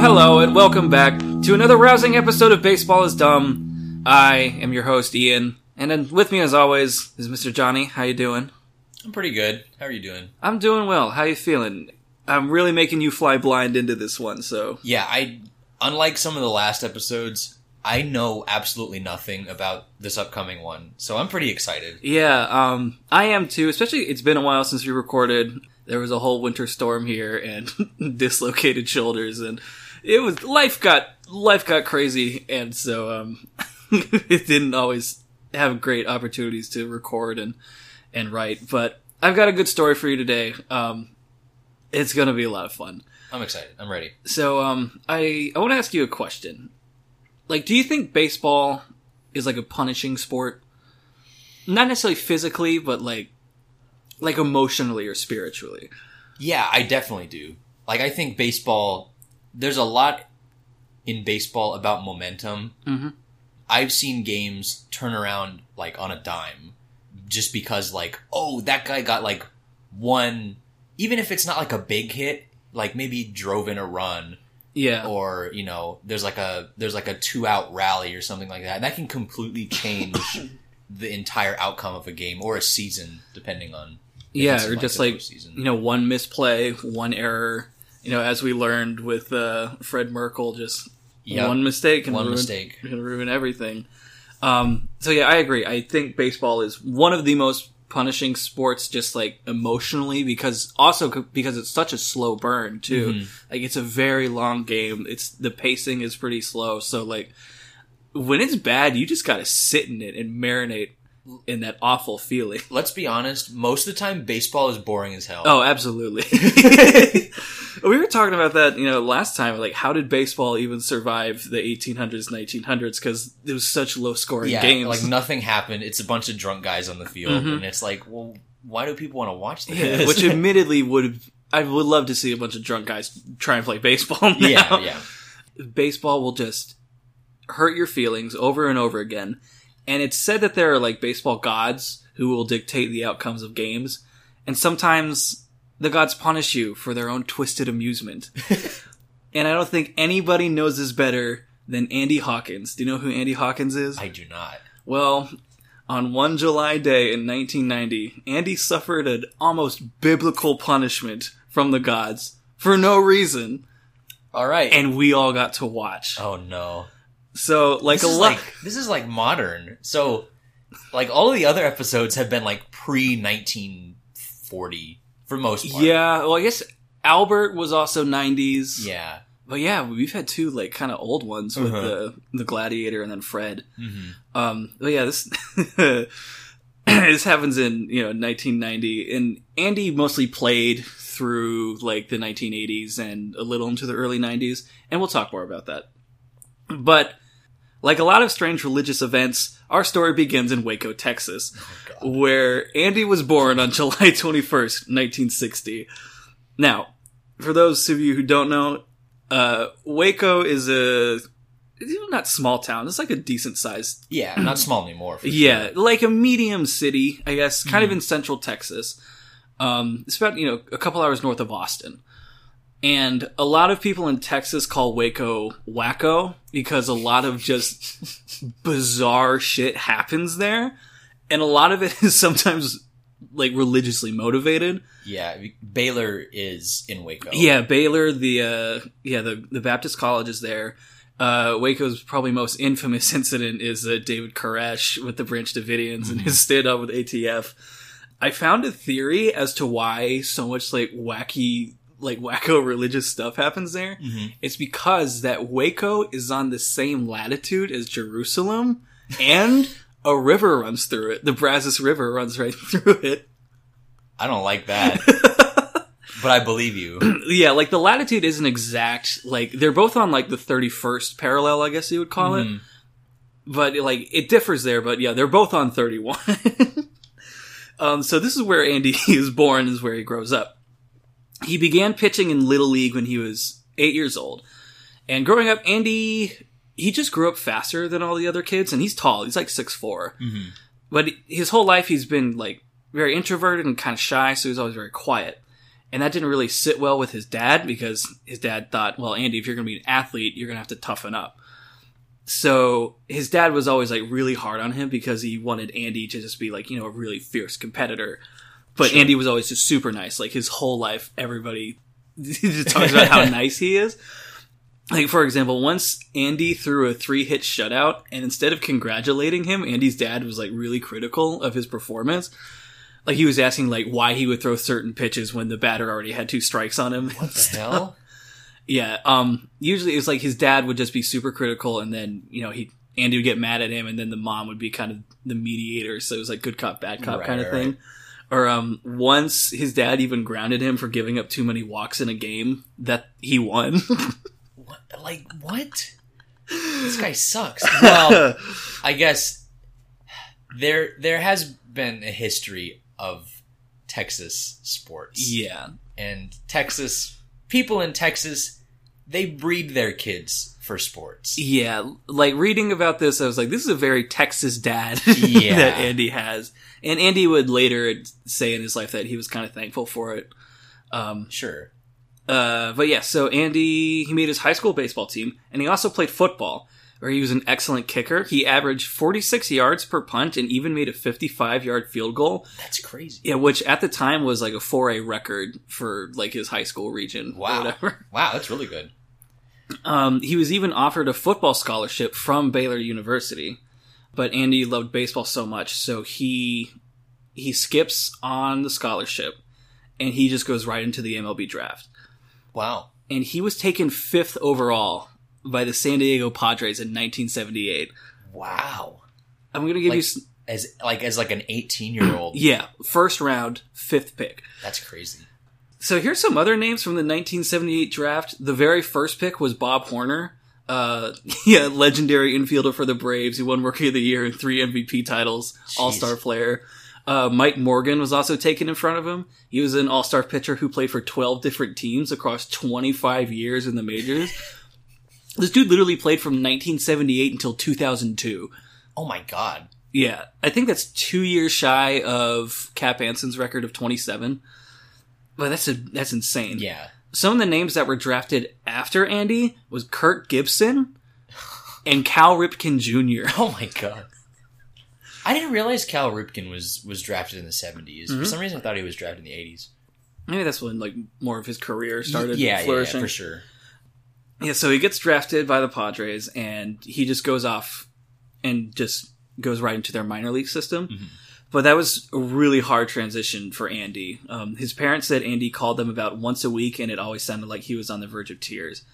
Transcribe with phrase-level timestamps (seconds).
[0.00, 4.02] hello, and welcome back to another rousing episode of Baseball is Dumb.
[4.06, 7.52] I am your host, Ian, and with me, as always, is Mr.
[7.52, 7.84] Johnny.
[7.86, 8.50] How you doing?
[9.04, 9.64] I'm pretty good.
[9.78, 10.30] How are you doing?
[10.42, 11.10] I'm doing well.
[11.10, 11.90] How you feeling?
[12.26, 15.40] I'm really making you fly blind into this one, so Yeah, I
[15.80, 20.92] unlike some of the last episodes, I know absolutely nothing about this upcoming one.
[20.96, 21.98] So I'm pretty excited.
[22.02, 23.68] yeah, um, I am too.
[23.68, 25.58] Especially, it's been a while since we recorded.
[25.86, 27.70] There was a whole winter storm here and
[28.18, 29.60] dislocated shoulders, and
[30.02, 33.48] it was life got life got crazy, and so um,
[33.90, 35.22] it didn't always
[35.54, 37.54] have great opportunities to record and
[38.12, 38.68] and write.
[38.70, 40.54] But I've got a good story for you today.
[40.70, 41.10] Um,
[41.92, 43.02] it's gonna be a lot of fun.
[43.32, 43.70] I'm excited.
[43.78, 44.12] I'm ready.
[44.24, 46.70] So, um, I I want to ask you a question.
[47.48, 48.82] Like, do you think baseball
[49.34, 50.62] is like a punishing sport?
[51.66, 53.30] Not necessarily physically, but like,
[54.20, 55.90] like emotionally or spiritually.
[56.38, 57.56] Yeah, I definitely do.
[57.86, 59.09] Like I think baseball
[59.54, 60.24] there's a lot
[61.06, 62.74] in baseball about momentum.
[62.86, 63.14] Mhm.
[63.68, 66.74] I've seen games turn around like on a dime
[67.28, 69.46] just because like, oh, that guy got like
[69.96, 70.56] one
[70.98, 74.36] even if it's not like a big hit, like maybe drove in a run
[74.74, 78.48] Yeah, or you know there's like a there's like a two out rally or something
[78.48, 80.16] like that and that can completely change
[80.90, 83.98] the entire outcome of a game or a season depending on
[84.32, 85.20] yeah, or just like
[85.56, 87.68] you know, one misplay, one error.
[88.02, 90.88] You know, as we learned with uh, Fred Merkle, just
[91.24, 91.48] Yep.
[91.48, 92.78] one mistake can One ruin, mistake.
[92.80, 93.84] can ruin everything.
[94.42, 95.66] Um, so yeah, I agree.
[95.66, 101.10] I think baseball is one of the most punishing sports, just like emotionally, because also
[101.12, 103.12] c- because it's such a slow burn too.
[103.12, 103.52] Mm-hmm.
[103.52, 105.06] Like it's a very long game.
[105.08, 106.80] It's the pacing is pretty slow.
[106.80, 107.32] So like
[108.12, 110.92] when it's bad, you just got to sit in it and marinate
[111.46, 112.60] in that awful feeling.
[112.70, 116.24] let's be honest most of the time baseball is boring as hell Oh, absolutely.
[117.82, 119.58] we were talking about that, you know, last time.
[119.58, 123.00] Like, how did baseball even survive the 1800s, 1900s?
[123.00, 124.88] Because it was such low scoring yeah games.
[124.88, 128.02] like nothing happened it's a bunch of drunk guys on the field and it's like
[128.06, 130.00] well why do people want to watch this Mm-hmm.
[130.02, 131.20] Yeah, which admittedly would
[131.52, 134.30] I would love to see a bunch of drunk guys try and play baseball.
[134.30, 134.36] Now.
[134.38, 135.00] yeah yeah
[135.74, 136.76] baseball will just
[137.48, 139.40] hurt your feelings over and over again.
[139.90, 143.56] And it's said that there are like baseball gods who will dictate the outcomes of
[143.56, 143.98] games,
[144.46, 145.48] and sometimes
[145.80, 148.30] the gods punish you for their own twisted amusement.
[149.34, 152.76] and I don't think anybody knows this better than Andy Hawkins.
[152.76, 153.98] Do you know who Andy Hawkins is?
[153.98, 155.28] i do not Well,
[155.88, 162.36] on one July day in 1990, Andy suffered an almost biblical punishment from the gods
[162.56, 163.66] for no reason,
[164.32, 166.16] all right and we all got to watch.
[166.20, 166.86] oh no
[167.34, 170.26] So, like this a is lot, like this is like modern so
[170.92, 176.18] like all of the other episodes have been like pre 1940 for most part yeah.
[176.18, 176.62] Well, I guess
[177.04, 178.84] Albert was also 90s.
[178.84, 181.80] yeah but yeah, we've had two like kind of old ones with Uh-huh.
[181.80, 183.64] the the Gladiator and then Fred.
[183.76, 185.28] hmm Um, but yeah, this
[186.86, 193.34] this happens in you know 1990, and Andy mostly played through like the 1980s and
[193.34, 195.90] a little into the early 90s, and we'll talk more about that.
[196.68, 197.14] But
[197.82, 201.56] like a lot of strange religious events, our story begins in Waco, Texas,
[202.02, 205.88] where Andy was born on July 21st, 1960.
[206.58, 206.94] Now,
[207.40, 208.84] for those of you who don't know,
[209.30, 211.20] uh, Waco is a
[211.82, 212.86] it's not small town.
[212.86, 215.74] It's like a decent sized yeah not small anymore yeah, sure.
[215.76, 219.00] like a medium city, I guess, kind of in central Texas.
[219.58, 222.02] Um, it's about you know a couple hours north of Austin,
[222.82, 228.44] and a lot of people in Texas call Waco Wacko because a lot of just
[228.62, 230.78] bizarre shit happens there,
[231.30, 232.86] and a lot of it is sometimes
[233.32, 234.82] like religiously motivated.
[235.04, 235.36] yeah
[235.72, 240.76] baylor is in waco Yeah, Baylor, the uh, yeah the the Baptist college is there.
[241.18, 246.22] Uh, Waco's probably most infamous incident is uh, David Koresh with the Branch Davidians and
[246.22, 247.52] his standoff with ATF.
[248.22, 253.36] I found a theory as to why so much like wacky like wacko religious stuff
[253.36, 253.96] happens there.
[254.02, 254.32] Mhm.
[254.42, 258.82] It's because that Waco is on the same latitude as Jerusalem
[259.20, 259.68] and
[260.04, 261.24] a river runs through it.
[261.24, 263.28] The Brazos River runs right through it.
[264.18, 265.00] i don't like that
[266.22, 266.98] but i believe you
[267.28, 269.20] yeah, like the latitude isn't exact.
[269.24, 272.46] Like they're both on like the 31st parallel, I guess you would call it.
[272.46, 272.60] Mhm.
[273.46, 276.18] But like it differs there, but yeah, they're both on 31.
[277.78, 280.58] um, so this is where Andy is born, is where he grows up.
[281.44, 284.42] He began pitching in Little League when he was eight years old.
[285.08, 286.46] And growing up, Andy,
[286.76, 289.24] he just grew up faster than all the other kids, and he's tall.
[289.24, 290.14] He's like 6'4.
[290.20, 290.46] Mhm.
[290.90, 294.58] But his whole life, he's been like very introverted and kind of shy, so he's
[294.58, 295.40] always very quiet.
[295.92, 299.38] And that didn't really sit well with his dad because his dad thought, well, Andy,
[299.38, 301.36] if you're going to be an athlete, you're going to have to toughen up.
[302.26, 306.20] So his dad was always like really hard on him because he wanted Andy to
[306.20, 308.20] just be like, you know, a really fierce competitor.
[308.80, 308.98] But Sure.
[309.00, 310.18] Andy was always just super nice.
[310.18, 311.78] Like his whole life, everybody
[312.20, 313.98] just talks about how nice he is.
[314.90, 319.62] Like for example, once Andy threw a three hit shutout, and instead of congratulating him,
[319.64, 322.30] Andy's dad was like really critical of his performance.
[323.06, 326.12] Like he was asking like why he would throw certain pitches when the batter already
[326.12, 327.10] had two strikes on him.
[327.10, 327.96] What the hell?
[328.66, 328.96] Yeah.
[329.04, 329.50] Um.
[329.60, 332.70] Usually it's like his dad would just be super critical, and then you know he
[332.98, 335.34] Andy would get mad at him, and then the mom would be kind of the
[335.34, 336.00] mediator.
[336.00, 337.76] So it was like good cop, bad cop Right, kind of right, thing.
[338.30, 342.08] Or um, once his dad even grounded him for giving up too many walks in
[342.08, 343.80] a game that he won.
[344.54, 345.02] What?
[345.02, 345.90] Like what?
[346.48, 347.64] This guy sucks.
[347.82, 348.36] Well,
[348.84, 349.46] I guess
[350.56, 353.42] there there has been a history of
[353.88, 355.28] Texas sports.
[355.28, 355.70] yeah.
[355.98, 358.60] and Texas people in Texas
[359.08, 361.36] they breed their kids for sports.
[361.36, 365.56] Yeah, like reading about this, I was like, this is a very Texas dad Yeah.
[365.56, 366.52] that Andy has.
[366.84, 367.92] And Andy would later
[368.24, 370.28] say in his life that he was kind of thankful for it.
[370.92, 371.72] Um, Sure.
[372.28, 375.90] uh, but yeah, so Andy, he made his high school baseball team, and he also
[375.90, 376.68] played football,
[377.00, 378.22] where he was an excellent kicker.
[378.22, 382.46] He averaged 46 yards per punt and even made a 55 yard field goal.
[382.58, 383.20] That's crazy.
[383.24, 386.92] Yeah, which at the time was like a 4A record for like his high school
[386.92, 387.32] region.
[387.36, 387.58] or Wow.
[387.64, 388.06] whatever.
[388.12, 388.92] Wow, that's really good.
[389.84, 393.58] Um, he was even offered a football scholarship from Baylor University,
[394.14, 396.70] but Andy loved baseball so much, so he
[397.32, 399.34] he skips on the scholarship,
[399.98, 401.88] and he just goes right into the MLB draft.
[402.52, 402.90] Wow.
[403.08, 405.08] And he was taken fifth overall
[405.44, 407.90] by the San Diego Padres in 1978.
[408.32, 409.00] Wow.
[409.54, 412.34] I'm gonna give Like- you, As like as like an 18-year-old.
[412.36, 414.42] yeah, first round, fifth pick.
[414.62, 415.20] That's crazy.
[415.80, 418.34] So here's some other names from the 1978 draft.
[418.38, 420.36] The very first pick was Bob Horner.
[420.68, 421.14] Uh,
[421.46, 423.38] yeah, legendary infielder for the Braves.
[423.38, 425.58] He won Rookie of the Year and three MVP titles.
[425.78, 426.62] All Star player.
[427.06, 429.24] Uh, Mike Morgan was also taken in front of him.
[429.48, 433.66] He was an All Star pitcher who played for 12 different teams across 25 years
[433.66, 434.30] in the majors.
[435.36, 438.50] this dude literally played from 1978 until 2002.
[438.98, 439.68] Oh my god.
[439.92, 444.42] Yeah, I think that's two years shy of Cap Anson's record of 27.
[445.40, 446.88] But that's a that's insane Yeah.
[447.12, 450.96] some of the names that were drafted after Andy was Kirk Gibson
[451.86, 453.28] and Cal Ripken Jr.
[453.38, 454.04] Oh my god.
[455.24, 458.08] I didn't realize Cal Ripken was was drafted in the 70s.
[458.10, 458.18] Mm-hmm.
[458.18, 459.68] For some reason I thought he was drafted in the 80s.
[460.26, 463.00] Maybe that's when like more of his career started yeah, yeah, yeah, flourishing.
[463.00, 463.42] for sure.
[464.42, 467.88] Yeah, so he gets drafted by the Padres and he just goes off
[468.44, 470.88] and just goes right into their minor league system.
[470.88, 471.04] Mm-hmm.
[471.52, 474.20] But that was a really hard transition for Andy.
[474.28, 477.48] Um, his parents said Andy called them about once a week and it always sounded
[477.48, 478.84] like he was on the verge of tears.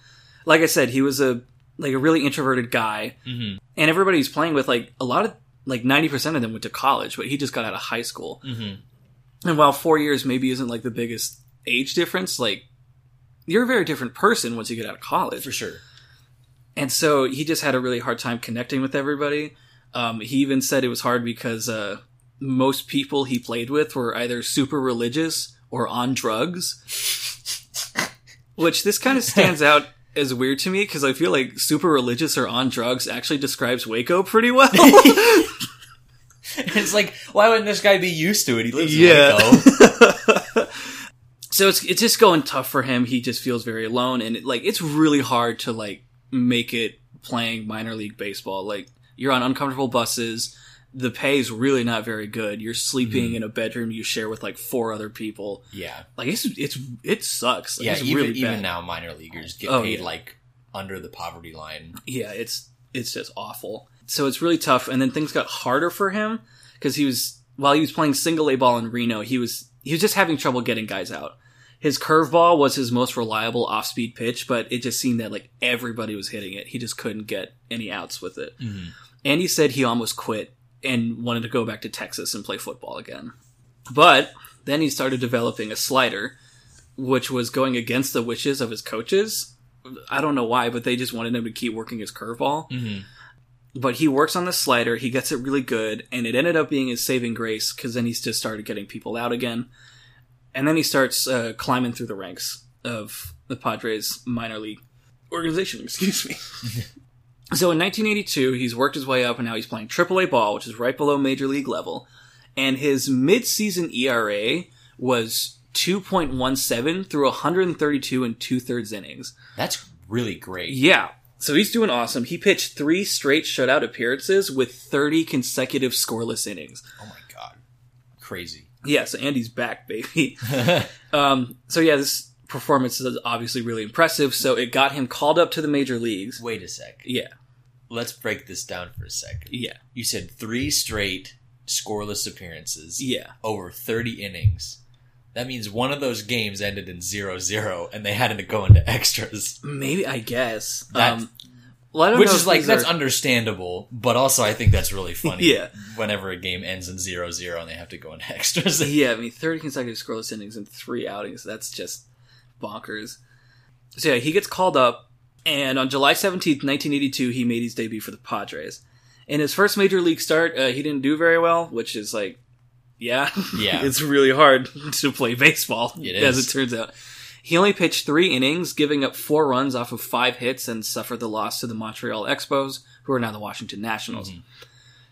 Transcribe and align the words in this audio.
Like 0.45 0.61
I 0.61 0.65
said, 0.65 0.89
he 0.89 1.01
was 1.01 1.21
a 1.21 1.41
like 1.77 1.93
a 1.93 1.99
really 1.99 2.25
introverted 2.25 2.71
guy 2.71 3.17
Mhm. 3.27 3.59
and 3.75 3.89
everybody 3.89 4.17
he's 4.17 4.29
playing 4.29 4.55
with 4.55 4.67
like 4.67 4.91
a 4.99 5.05
lot 5.05 5.25
of 5.25 5.35
like 5.67 5.83
90% 5.83 6.35
of 6.35 6.41
them 6.41 6.51
went 6.51 6.63
to 6.63 6.69
college, 6.71 7.15
but 7.17 7.27
he 7.27 7.37
just 7.37 7.53
got 7.53 7.65
out 7.65 7.75
of 7.75 7.79
high 7.79 8.01
school. 8.01 8.41
Mhm. 8.43 8.77
And 9.45 9.57
while 9.59 9.71
4 9.73 9.99
years 9.99 10.25
maybe 10.25 10.49
isn't 10.49 10.67
like 10.67 10.81
the 10.81 10.89
biggest 10.89 11.37
age 11.67 11.93
difference, 11.93 12.39
like 12.39 12.63
you're 13.45 13.63
a 13.65 13.67
very 13.67 13.85
different 13.85 14.15
person 14.15 14.55
once 14.55 14.71
you 14.71 14.75
get 14.75 14.87
out 14.87 14.95
of 14.95 15.01
college. 15.01 15.43
For 15.43 15.51
sure. 15.51 15.73
And 16.75 16.91
so 16.91 17.25
he 17.25 17.45
just 17.45 17.61
had 17.61 17.75
a 17.75 17.79
really 17.79 17.99
hard 17.99 18.17
time 18.17 18.39
connecting 18.39 18.81
with 18.81 18.95
everybody. 18.95 19.55
Um, 19.93 20.21
he 20.21 20.37
even 20.37 20.61
said 20.61 20.83
it 20.83 20.87
was 20.89 21.01
hard 21.01 21.23
because 21.23 21.69
uh, 21.69 21.97
most 22.39 22.87
people 22.87 23.23
he 23.23 23.39
played 23.39 23.69
with 23.69 23.95
were 23.95 24.15
either 24.15 24.41
super 24.43 24.79
religious 24.79 25.55
or 25.69 25.87
on 25.87 26.13
drugs. 26.13 26.83
Which 28.55 28.83
this 28.83 28.97
kind 28.97 29.17
of 29.17 29.23
stands 29.23 29.61
out 29.61 29.87
as 30.15 30.33
weird 30.33 30.59
to 30.59 30.69
me 30.69 30.81
because 30.81 31.03
I 31.03 31.13
feel 31.13 31.31
like 31.31 31.59
super 31.59 31.89
religious 31.89 32.37
or 32.37 32.47
on 32.47 32.69
drugs 32.69 33.07
actually 33.07 33.37
describes 33.37 33.85
Waco 33.85 34.23
pretty 34.23 34.49
well. 34.51 34.69
it's 36.57 36.93
like, 36.93 37.13
why 37.33 37.49
wouldn't 37.49 37.65
this 37.67 37.81
guy 37.81 37.97
be 37.99 38.09
used 38.09 38.45
to 38.47 38.57
it? 38.59 38.65
He 38.65 38.71
lives 38.71 38.95
in 38.95 39.01
Yeah. 39.01 39.35
Waco. 39.35 40.67
so 41.51 41.67
it's 41.69 41.83
it's 41.85 42.01
just 42.01 42.19
going 42.19 42.43
tough 42.43 42.67
for 42.69 42.81
him. 42.81 43.05
He 43.05 43.21
just 43.21 43.43
feels 43.43 43.63
very 43.63 43.85
alone, 43.85 44.21
and 44.21 44.35
it, 44.37 44.45
like 44.45 44.63
it's 44.63 44.81
really 44.81 45.21
hard 45.21 45.59
to 45.59 45.71
like 45.71 46.03
make 46.31 46.73
it 46.73 46.99
playing 47.21 47.67
minor 47.67 47.93
league 47.95 48.17
baseball. 48.17 48.65
Like 48.65 48.87
you're 49.15 49.31
on 49.31 49.43
uncomfortable 49.43 49.87
buses. 49.87 50.57
The 50.93 51.11
pay 51.11 51.37
is 51.37 51.51
really 51.51 51.83
not 51.83 52.05
very 52.05 52.27
good. 52.27 52.61
You're 52.61 52.73
sleeping 52.73 53.35
in 53.35 53.43
a 53.43 53.49
bedroom 53.49 53.91
you 53.91 54.03
share 54.03 54.29
with 54.29 54.41
like 54.41 54.57
four 54.57 54.93
other 54.93 55.09
people. 55.09 55.63
Yeah. 55.71 56.03
Like 56.17 56.27
it's 56.27 56.45
it's 56.57 56.77
it 57.03 57.23
sucks. 57.23 57.77
Like, 57.79 57.85
Yeah, 57.85 57.91
it's 57.93 58.01
even 58.03 58.15
really 58.15 58.39
even 58.39 58.61
now 58.61 58.81
minor 58.81 59.13
leaguers 59.13 59.57
get 59.57 59.69
Oh, 59.69 59.83
paid 59.83 59.99
yeah. 59.99 60.05
like 60.05 60.37
under 60.73 60.99
the 60.99 61.09
poverty 61.09 61.53
line. 61.53 61.95
yeah, 62.07 62.31
it's 62.31 62.69
it's 62.93 63.11
just 63.11 63.31
awful. 63.35 63.89
So 64.07 64.25
it's 64.27 64.41
really 64.41 64.57
tough. 64.57 64.87
And 64.87 65.01
then 65.01 65.11
things 65.11 65.31
got 65.31 65.45
harder 65.47 65.89
for 65.89 66.09
him 66.09 66.39
because 66.73 66.95
he 66.95 67.05
was 67.05 67.39
while 67.57 67.73
he 67.73 67.81
was 67.81 67.91
playing 67.91 68.13
single 68.13 68.49
A 68.49 68.55
ball 68.55 68.77
in 68.77 68.89
Reno, 68.89 69.21
he 69.21 69.37
was 69.37 69.69
he 69.83 69.91
was 69.91 70.01
just 70.01 70.15
having 70.15 70.37
trouble 70.37 70.61
getting 70.61 70.85
guys 70.85 71.11
out. 71.11 71.33
His 71.79 71.99
curveball 71.99 72.57
was 72.57 72.73
his 72.75 72.91
most 72.91 73.15
reliable 73.15 73.65
off 73.65 73.85
speed 73.85 74.15
pitch, 74.15 74.47
but 74.47 74.71
it 74.71 74.81
just 74.81 74.99
seemed 74.99 75.19
that 75.19 75.31
like 75.31 75.49
everybody 75.61 76.15
was 76.15 76.29
hitting 76.29 76.53
it. 76.53 76.67
He 76.67 76.79
just 76.79 76.97
couldn't 76.97 77.27
get 77.27 77.53
any 77.69 77.91
outs 77.91 78.19
with 78.19 78.37
it. 78.39 78.57
Mhm. 78.59 78.87
And 79.23 79.41
he 79.41 79.47
said 79.47 79.71
he 79.71 79.83
almost 79.83 80.15
quit 80.15 80.53
and 80.83 81.23
wanted 81.23 81.43
to 81.43 81.49
go 81.49 81.65
back 81.65 81.81
to 81.81 81.89
Texas 81.89 82.33
and 82.33 82.45
play 82.45 82.57
football 82.57 82.97
again. 82.97 83.33
But 83.91 84.31
then 84.65 84.81
he 84.81 84.89
started 84.89 85.19
developing 85.19 85.71
a 85.71 85.75
slider, 85.75 86.37
which 86.97 87.31
was 87.31 87.49
going 87.49 87.77
against 87.77 88.13
the 88.13 88.23
wishes 88.23 88.61
of 88.61 88.71
his 88.71 88.81
coaches. 88.81 89.55
I 90.09 90.21
don't 90.21 90.35
know 90.35 90.43
why, 90.43 90.69
but 90.69 90.83
they 90.83 90.95
just 90.95 91.13
wanted 91.13 91.35
him 91.35 91.45
to 91.45 91.51
keep 91.51 91.73
working 91.73 91.99
his 91.99 92.11
curveball. 92.11 92.69
Mm-hmm. 92.69 92.99
But 93.79 93.95
he 93.95 94.07
works 94.07 94.35
on 94.35 94.45
the 94.45 94.53
slider, 94.53 94.95
he 94.95 95.09
gets 95.09 95.31
it 95.31 95.37
really 95.37 95.61
good, 95.61 96.07
and 96.11 96.25
it 96.25 96.35
ended 96.35 96.55
up 96.55 96.69
being 96.69 96.87
his 96.87 97.03
saving 97.03 97.35
grace 97.35 97.73
because 97.73 97.93
then 97.93 98.05
he 98.05 98.13
just 98.13 98.39
started 98.39 98.65
getting 98.65 98.87
people 98.87 99.15
out 99.15 99.31
again. 99.31 99.69
And 100.55 100.67
then 100.67 100.75
he 100.75 100.83
starts 100.83 101.27
uh, 101.27 101.53
climbing 101.55 101.93
through 101.93 102.07
the 102.07 102.15
ranks 102.15 102.65
of 102.83 103.35
the 103.47 103.55
Padres 103.55 104.21
minor 104.25 104.57
league 104.57 104.79
organization, 105.31 105.81
excuse 105.83 106.27
me. 106.27 106.35
so 107.53 107.71
in 107.71 107.79
1982, 107.79 108.53
he's 108.53 108.75
worked 108.75 108.95
his 108.95 109.07
way 109.07 109.23
up 109.23 109.39
and 109.39 109.47
now 109.47 109.55
he's 109.55 109.67
playing 109.67 109.87
AAA 109.87 110.29
ball, 110.29 110.53
which 110.53 110.67
is 110.67 110.79
right 110.79 110.97
below 110.97 111.17
major 111.17 111.47
league 111.47 111.67
level. 111.67 112.07
And 112.57 112.77
his 112.77 113.09
mid-season 113.09 113.91
ERA 113.93 114.63
was 114.97 115.57
2.17 115.73 117.07
through 117.07 117.25
132 117.25 118.23
and 118.23 118.39
two 118.39 118.59
thirds 118.59 118.91
innings. 118.91 119.33
That's 119.55 119.87
really 120.07 120.35
great. 120.35 120.71
Yeah. 120.71 121.09
So 121.39 121.53
he's 121.53 121.71
doing 121.71 121.89
awesome. 121.89 122.23
He 122.23 122.37
pitched 122.37 122.75
three 122.75 123.03
straight 123.03 123.43
shutout 123.43 123.83
appearances 123.83 124.51
with 124.51 124.73
30 124.73 125.23
consecutive 125.23 125.91
scoreless 125.91 126.47
innings. 126.47 126.83
Oh 127.01 127.05
my 127.05 127.19
god, 127.33 127.57
crazy. 128.19 128.69
Yeah, 128.85 129.05
so 129.05 129.19
Andy's 129.19 129.49
back, 129.49 129.87
baby. 129.87 130.37
um, 131.13 131.57
so 131.67 131.79
yeah, 131.79 131.95
this 131.95 132.31
performance 132.47 132.99
is 132.99 133.19
obviously 133.23 133.61
really 133.61 133.83
impressive. 133.83 134.33
So 134.33 134.55
it 134.55 134.71
got 134.71 134.93
him 134.93 135.07
called 135.07 135.37
up 135.37 135.51
to 135.51 135.61
the 135.61 135.67
major 135.67 135.99
leagues. 135.99 136.41
Wait 136.41 136.63
a 136.63 136.67
sec. 136.67 137.01
Yeah, 137.05 137.27
Let's 137.89 138.11
break 138.11 138.47
this 138.47 138.63
down 138.65 138.89
for 138.97 139.05
a 139.05 139.09
second. 139.09 139.49
yeah, 139.51 139.77
You 139.93 140.03
said 140.03 140.29
three 140.31 140.69
straight 140.69 141.35
scoreless 141.65 142.27
appearances 142.27 143.01
yeah. 143.03 143.31
over 143.43 143.71
30 143.71 144.23
innings. 144.23 144.79
That 145.33 145.47
means 145.47 145.69
one 145.69 145.91
of 145.91 145.99
those 145.99 146.21
games 146.23 146.61
ended 146.61 146.89
in 146.89 146.97
0-0 146.97 147.93
and 147.93 148.05
they 148.05 148.13
had 148.13 148.35
to 148.35 148.43
go 148.43 148.65
into 148.65 148.87
extras. 148.89 149.59
Maybe 149.63 150.05
I 150.07 150.19
guess. 150.19 150.89
That- 150.93 151.13
um, 151.13 151.29
well, 151.93 152.03
I 152.03 152.09
don't 152.11 152.19
Which 152.19 152.29
is 152.29 152.45
like 152.45 152.63
that's 152.63 152.83
are- 152.83 152.89
understandable, 152.89 153.87
but 153.91 154.15
also 154.15 154.43
I 154.43 154.53
think 154.53 154.71
that's 154.71 154.91
really 154.93 155.13
funny. 155.13 155.43
Yeah. 155.53 155.69
Whenever 155.95 156.29
a 156.29 156.37
game 156.37 156.63
ends 156.63 156.89
in 156.89 156.97
0-0 156.97 157.59
and 157.59 157.69
they 157.69 157.73
have 157.73 157.89
to 157.89 157.97
go 157.97 158.13
into 158.13 158.29
extras. 158.33 158.81
yeah. 158.93 159.13
I 159.13 159.15
mean, 159.15 159.31
thirty 159.31 159.59
consecutive 159.59 159.97
scoreless 159.97 160.31
innings 160.31 160.57
in 160.57 160.65
three 160.65 161.07
outings—that's 161.07 161.71
just 161.71 162.03
bonkers. 162.61 163.17
So 163.91 164.09
yeah, 164.13 164.19
he 164.19 164.31
gets 164.31 164.45
called 164.47 164.77
up, 164.77 165.06
and 165.47 165.79
on 165.79 165.89
July 165.89 166.13
seventeenth, 166.13 166.63
nineteen 166.63 166.93
eighty-two, 166.93 167.29
he 167.29 167.43
made 167.43 167.63
his 167.63 167.73
debut 167.73 168.01
for 168.01 168.11
the 168.11 168.17
Padres. 168.17 168.81
In 169.27 169.39
his 169.39 169.53
first 169.53 169.77
major 169.77 169.99
league 170.01 170.21
start, 170.21 170.57
uh, 170.57 170.67
he 170.67 170.83
didn't 170.83 171.01
do 171.01 171.17
very 171.17 171.39
well, 171.39 171.65
which 171.67 171.95
is 171.95 172.13
like, 172.13 172.37
yeah, 172.97 173.29
Yeah. 173.57 173.81
it's 173.83 174.01
really 174.01 174.31
hard 174.31 174.69
to 174.91 175.11
play 175.11 175.33
baseball, 175.35 175.93
It 175.99 176.15
as 176.15 176.37
it 176.37 176.51
turns 176.51 176.73
out. 176.73 176.91
He 177.43 177.57
only 177.57 177.71
pitched 177.73 178.05
three 178.05 178.35
innings, 178.35 178.73
giving 178.73 179.03
up 179.05 179.15
four 179.15 179.47
runs 179.47 179.73
off 179.73 179.91
of 179.93 180.01
five 180.01 180.37
hits, 180.37 180.67
and 180.67 180.85
suffered 180.85 181.21
the 181.21 181.29
loss 181.29 181.61
to 181.61 181.67
the 181.67 181.73
Montreal 181.73 182.25
Expos, 182.25 182.79
who 183.03 183.13
are 183.13 183.19
now 183.19 183.31
the 183.31 183.39
Washington 183.39 183.79
Nationals. 183.81 184.31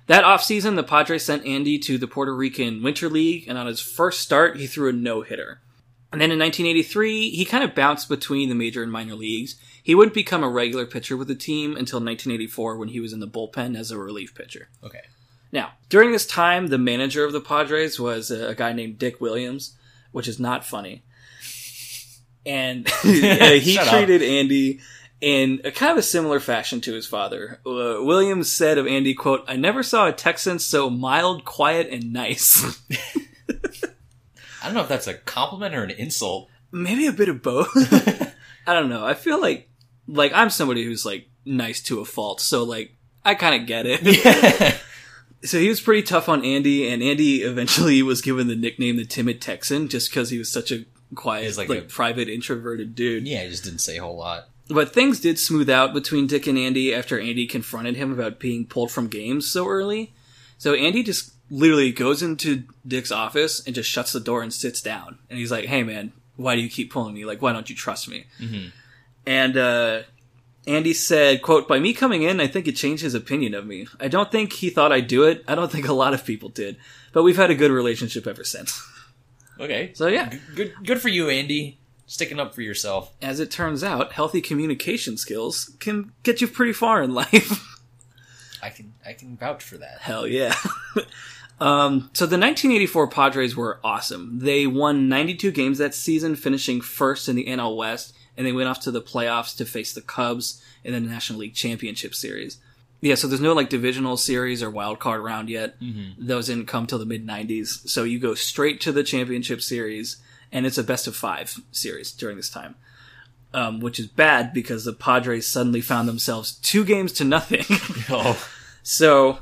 That 0.08 0.26
offseason, 0.26 0.76
the 0.76 0.84
Padres 0.84 1.24
sent 1.24 1.46
Andy 1.46 1.80
to 1.80 1.98
the 1.98 2.08
Puerto 2.08 2.36
Rican 2.36 2.84
Winter 2.84 3.10
League, 3.10 3.46
and 3.48 3.58
on 3.58 3.68
his 3.68 3.80
first 3.80 4.20
start, 4.20 4.58
he 4.58 4.68
threw 4.68 4.90
a 4.90 4.94
no 4.94 5.22
hitter. 5.22 5.62
And 6.16 6.22
then 6.22 6.32
in 6.32 6.40
1983, 6.40 7.30
he 7.32 7.44
kind 7.44 7.62
of 7.62 7.76
bounced 7.76 8.08
between 8.08 8.48
the 8.48 8.56
major 8.56 8.82
and 8.82 8.90
minor 8.90 9.16
leagues. 9.16 9.56
He 9.84 9.94
wouldn't 9.94 10.14
become 10.14 10.44
a 10.44 10.50
regular 10.50 10.86
pitcher 10.86 11.18
with 11.18 11.28
the 11.28 11.36
team 11.36 11.72
until 11.72 12.00
1984 12.00 12.78
when 12.78 12.88
he 12.88 13.02
was 13.02 13.12
in 13.12 13.20
the 13.20 13.28
bullpen 13.28 13.78
as 13.78 13.92
a 13.92 14.00
relief 14.00 14.34
pitcher. 14.34 14.70
okay. 14.82 15.02
Now, 15.52 15.74
during 15.90 16.12
this 16.14 16.26
time, 16.26 16.68
the 16.68 16.78
manager 16.78 17.26
of 17.26 17.34
the 17.34 17.42
Padres 17.42 18.00
was 18.00 18.32
a, 18.32 18.56
guy 18.56 18.72
named 18.72 18.98
Dick 18.98 19.20
Williams, 19.20 19.78
which 20.12 20.28
is 20.28 20.40
not 20.40 20.66
funny. 20.66 21.04
And 22.46 22.90
he 23.04 23.74
Shut 23.74 23.88
up. 23.88 23.94
treated 23.94 24.22
Andy 24.22 24.80
in 25.20 25.62
a 25.64 25.72
kind 25.72 25.92
of 25.92 25.98
a 25.98 26.02
similar 26.02 26.40
fashion 26.40 26.80
to 26.82 26.94
his 26.94 27.08
father. 27.08 27.60
Uh, 27.66 28.04
Williams 28.04 28.52
said 28.52 28.78
of 28.78 28.88
Andy, 28.88 29.14
quote, 29.14 29.44
I 29.48 29.56
never 29.58 29.84
saw 29.84 30.08
a 30.08 30.14
Texan 30.14 30.60
so 30.60 30.90
mild, 30.90 31.44
quiet, 31.46 31.90
and 31.90 32.14
nice. 32.14 32.82
I 34.66 34.70
don't 34.70 34.76
know 34.76 34.82
if 34.82 34.90
that's 34.90 35.06
a 35.06 35.14
compliment 35.14 35.76
or 35.76 35.84
an 35.84 35.92
insult. 35.92 36.50
Maybe 36.72 37.06
a 37.06 37.12
bit 37.12 37.30
of 37.30 37.44
both. 37.44 37.70
I 38.68 38.74
don't 38.74 38.90
know. 38.90 39.06
I 39.06 39.14
feel 39.14 39.40
like, 39.40 39.70
like, 40.08 40.34
I'm 40.34 40.50
somebody 40.50 40.84
who's, 40.84 41.06
like, 41.06 41.30
nice 41.46 41.82
to 41.84 42.00
a 42.00 42.06
fault, 42.06 42.42
so, 42.42 42.64
like, 42.64 42.96
I 43.24 43.36
kind 43.36 43.62
of 43.62 43.68
get 43.68 43.86
it. 43.86 44.02
yeah. 44.02 44.78
So 45.44 45.60
he 45.60 45.70
was 45.70 45.80
pretty 45.80 46.02
tough 46.02 46.28
on 46.28 46.44
Andy, 46.44 46.90
and 46.90 47.04
Andy 47.04 47.44
eventually 47.44 48.02
was 48.02 48.24
given 48.24 48.48
the 48.48 48.56
nickname 48.56 48.98
the 48.98 49.06
Timid 49.06 49.42
Texan 49.42 49.90
just 49.90 50.10
because 50.10 50.32
he 50.32 50.40
was 50.40 50.52
such 50.52 50.72
a 50.72 50.86
quiet, 51.14 51.56
like, 51.56 51.70
like 51.70 51.80
a- 51.80 51.82
private, 51.84 52.30
introverted 52.30 52.96
dude. 52.96 53.28
Yeah, 53.28 53.42
I 53.42 53.50
just 53.50 53.64
didn't 53.64 53.80
say 53.80 53.98
a 53.98 54.02
whole 54.02 54.18
lot. 54.18 54.46
But 54.70 54.92
things 54.92 55.20
did 55.20 55.38
smooth 55.38 55.70
out 55.70 55.94
between 55.94 56.26
Dick 56.26 56.48
and 56.48 56.58
Andy 56.58 56.96
after 56.96 57.20
Andy 57.20 57.46
confronted 57.46 57.96
him 57.96 58.12
about 58.12 58.40
being 58.40 58.66
pulled 58.66 58.90
from 58.90 59.08
games 59.08 59.48
so 59.48 59.68
early. 59.68 60.16
So 60.58 60.74
Andy 60.74 61.04
just 61.04 61.35
literally 61.50 61.92
goes 61.92 62.22
into 62.24 62.64
Dick's 62.88 63.12
office 63.12 63.66
and 63.66 63.76
just 63.76 63.90
shuts 63.90 64.12
the 64.14 64.20
door 64.20 64.42
and 64.42 64.54
sits 64.54 64.82
down. 64.82 65.18
And 65.30 65.38
he's 65.40 65.52
like, 65.52 65.66
"Hey, 65.66 65.84
man, 65.84 66.12
why 66.36 66.56
do 66.56 66.62
you 66.62 66.70
keep 66.70 66.92
pulling 66.92 67.14
me? 67.14 67.26
Like, 67.26 67.42
why 67.42 67.54
don't 67.54 67.70
you 67.70 67.76
trust 67.76 68.08
me?" 68.10 68.26
Mhm. 68.40 68.72
And 69.26 69.58
uh, 69.58 70.02
Andy 70.68 70.94
said, 70.94 71.42
"quote 71.42 71.68
By 71.68 71.80
me 71.80 71.94
coming 71.94 72.24
in, 72.24 72.40
I 72.40 72.48
think 72.48 72.68
it 72.68 72.76
changed 72.76 73.04
his 73.04 73.14
opinion 73.14 73.54
of 73.54 73.66
me. 73.66 73.88
I 74.00 74.08
don't 74.08 74.32
think 74.32 74.54
he 74.54 74.70
thought 74.70 74.92
I'd 74.92 75.08
do 75.08 75.24
it. 75.24 75.44
I 75.48 75.56
don't 75.56 75.72
think 75.72 75.88
a 75.88 75.94
lot 75.94 76.14
of 76.14 76.26
people 76.26 76.50
did, 76.50 76.78
but 77.14 77.24
we've 77.24 77.38
had 77.38 77.52
a 77.52 77.56
good 77.56 77.72
relationship 77.72 78.28
ever 78.28 78.44
since." 78.44 78.82
Okay. 79.58 79.92
So 79.94 80.08
yeah, 80.08 80.28
G- 80.32 80.40
Good, 80.54 80.74
good 80.84 81.02
for 81.02 81.08
you, 81.08 81.30
Andy. 81.30 81.78
Sticking 82.08 82.42
up 82.42 82.54
for 82.54 82.62
yourself. 82.62 83.14
as 83.22 83.40
it 83.40 83.50
turns 83.50 83.86
out, 83.86 84.12
healthy 84.12 84.42
communication 84.42 85.16
skills 85.16 85.72
can 85.80 86.12
get 86.24 86.42
you 86.42 86.48
pretty 86.48 86.74
far 86.74 87.02
in 87.02 87.14
life. 87.14 87.66
I 88.66 88.70
can, 88.70 88.94
I 89.06 89.14
can 89.14 89.38
vouch 89.38 89.64
for 89.64 89.78
that. 89.78 90.00
Hell 90.02 90.28
yeah. 90.28 90.56
um, 91.60 92.10
so 92.14 92.26
the 92.26 92.38
1984 92.38 93.08
Padres 93.08 93.56
were 93.56 93.80
awesome. 93.84 94.40
They 94.40 94.66
won 94.68 95.08
92 95.08 95.52
games 95.52 95.78
that 95.78 95.94
season, 95.94 96.36
finishing 96.36 96.82
first 96.82 97.30
in 97.30 97.36
the 97.36 97.46
NL 97.46 97.78
West, 97.78 98.16
and 98.36 98.46
they 98.46 98.52
went 98.52 98.70
off 98.70 98.82
to 98.82 98.92
the 98.92 99.02
playoffs 99.02 99.56
to 99.58 99.66
face 99.66 99.94
the 99.94 100.02
Cubs 100.02 100.64
in 100.84 100.94
the 100.94 101.00
National 101.00 101.40
League 101.40 101.54
Championship 101.54 102.16
Series. 102.16 102.58
Yeah, 103.02 103.16
so 103.16 103.28
there's 103.28 103.42
no 103.42 103.54
like 103.54 103.70
divisional 103.70 104.18
series 104.18 104.64
or 104.64 104.70
wild 104.72 105.00
card 105.00 105.22
round 105.22 105.48
yet. 105.50 105.76
Those 106.18 106.48
didn't 106.48 106.66
come 106.66 106.88
till 106.88 106.98
the 106.98 107.06
mid 107.06 107.28
90s. 107.28 107.88
So 107.88 108.04
you 108.04 108.18
go 108.20 108.34
straight 108.34 108.82
to 108.82 108.92
the 108.92 109.04
championship 109.04 109.62
series, 109.62 110.18
and 110.52 110.66
it's 110.66 110.78
a 110.78 110.84
best 110.84 111.06
of 111.06 111.16
five 111.16 111.60
series 111.72 112.12
during 112.12 112.38
this 112.38 112.50
time. 112.50 112.76
Um, 113.54 113.80
which 113.80 114.00
is 114.00 114.08
bad 114.08 114.54
because 114.54 114.84
the 114.84 114.92
Padres 114.92 115.48
suddenly 115.48 115.80
found 115.80 116.10
themselves 116.10 116.54
two 116.54 116.84
games 116.84 117.14
to 117.14 117.24
nothing. 117.24 117.64
Oh, 118.10 118.44
So, 118.88 119.40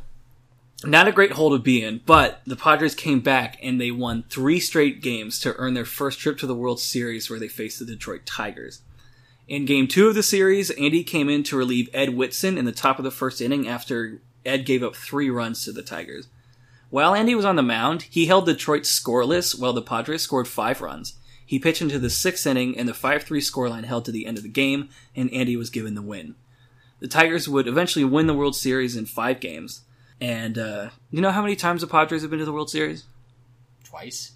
not 0.85 1.09
a 1.09 1.11
great 1.11 1.33
hole 1.33 1.51
to 1.51 1.59
be 1.59 1.83
in, 1.83 1.99
but 2.05 2.39
the 2.47 2.55
Padres 2.55 2.95
came 2.95 3.19
back 3.19 3.57
and 3.61 3.79
they 3.79 3.91
won 3.91 4.23
three 4.29 4.57
straight 4.57 5.01
games 5.01 5.37
to 5.41 5.53
earn 5.57 5.73
their 5.73 5.83
first 5.83 6.19
trip 6.19 6.37
to 6.37 6.47
the 6.47 6.55
World 6.55 6.79
Series 6.79 7.29
where 7.29 7.39
they 7.39 7.49
faced 7.49 7.79
the 7.79 7.85
Detroit 7.85 8.25
Tigers. 8.25 8.83
In 9.49 9.65
game 9.65 9.89
two 9.89 10.07
of 10.07 10.15
the 10.15 10.23
series, 10.23 10.69
Andy 10.69 11.03
came 11.03 11.27
in 11.27 11.43
to 11.43 11.57
relieve 11.57 11.89
Ed 11.93 12.11
Whitson 12.11 12.57
in 12.57 12.63
the 12.63 12.71
top 12.71 12.99
of 12.99 13.03
the 13.03 13.11
first 13.11 13.41
inning 13.41 13.67
after 13.67 14.21
Ed 14.45 14.65
gave 14.65 14.81
up 14.81 14.95
three 14.95 15.29
runs 15.29 15.65
to 15.65 15.73
the 15.73 15.83
Tigers. 15.83 16.29
While 16.89 17.13
Andy 17.13 17.35
was 17.35 17.43
on 17.43 17.57
the 17.57 17.61
mound, 17.61 18.03
he 18.03 18.27
held 18.27 18.45
Detroit 18.45 18.83
scoreless 18.83 19.59
while 19.59 19.73
the 19.73 19.81
Padres 19.81 20.21
scored 20.21 20.47
five 20.47 20.79
runs. 20.79 21.15
He 21.45 21.59
pitched 21.59 21.81
into 21.81 21.99
the 21.99 22.09
sixth 22.09 22.47
inning 22.47 22.77
and 22.77 22.87
the 22.87 22.93
5 22.93 23.23
3 23.23 23.41
scoreline 23.41 23.83
held 23.83 24.05
to 24.05 24.13
the 24.13 24.25
end 24.25 24.37
of 24.37 24.43
the 24.43 24.49
game, 24.49 24.87
and 25.17 25.29
Andy 25.33 25.57
was 25.57 25.69
given 25.69 25.95
the 25.95 26.01
win. 26.01 26.35
The 27.03 27.09
Tigers 27.09 27.49
would 27.49 27.67
eventually 27.67 28.05
win 28.05 28.27
the 28.27 28.33
World 28.33 28.55
Series 28.55 28.95
in 28.95 29.05
five 29.05 29.41
games. 29.41 29.81
And 30.21 30.57
uh, 30.57 30.91
you 31.11 31.19
know 31.19 31.31
how 31.31 31.41
many 31.41 31.57
times 31.57 31.81
the 31.81 31.87
Padres 31.87 32.21
have 32.21 32.31
been 32.31 32.39
to 32.39 32.45
the 32.45 32.53
World 32.53 32.69
Series? 32.69 33.03
twice, 33.83 34.31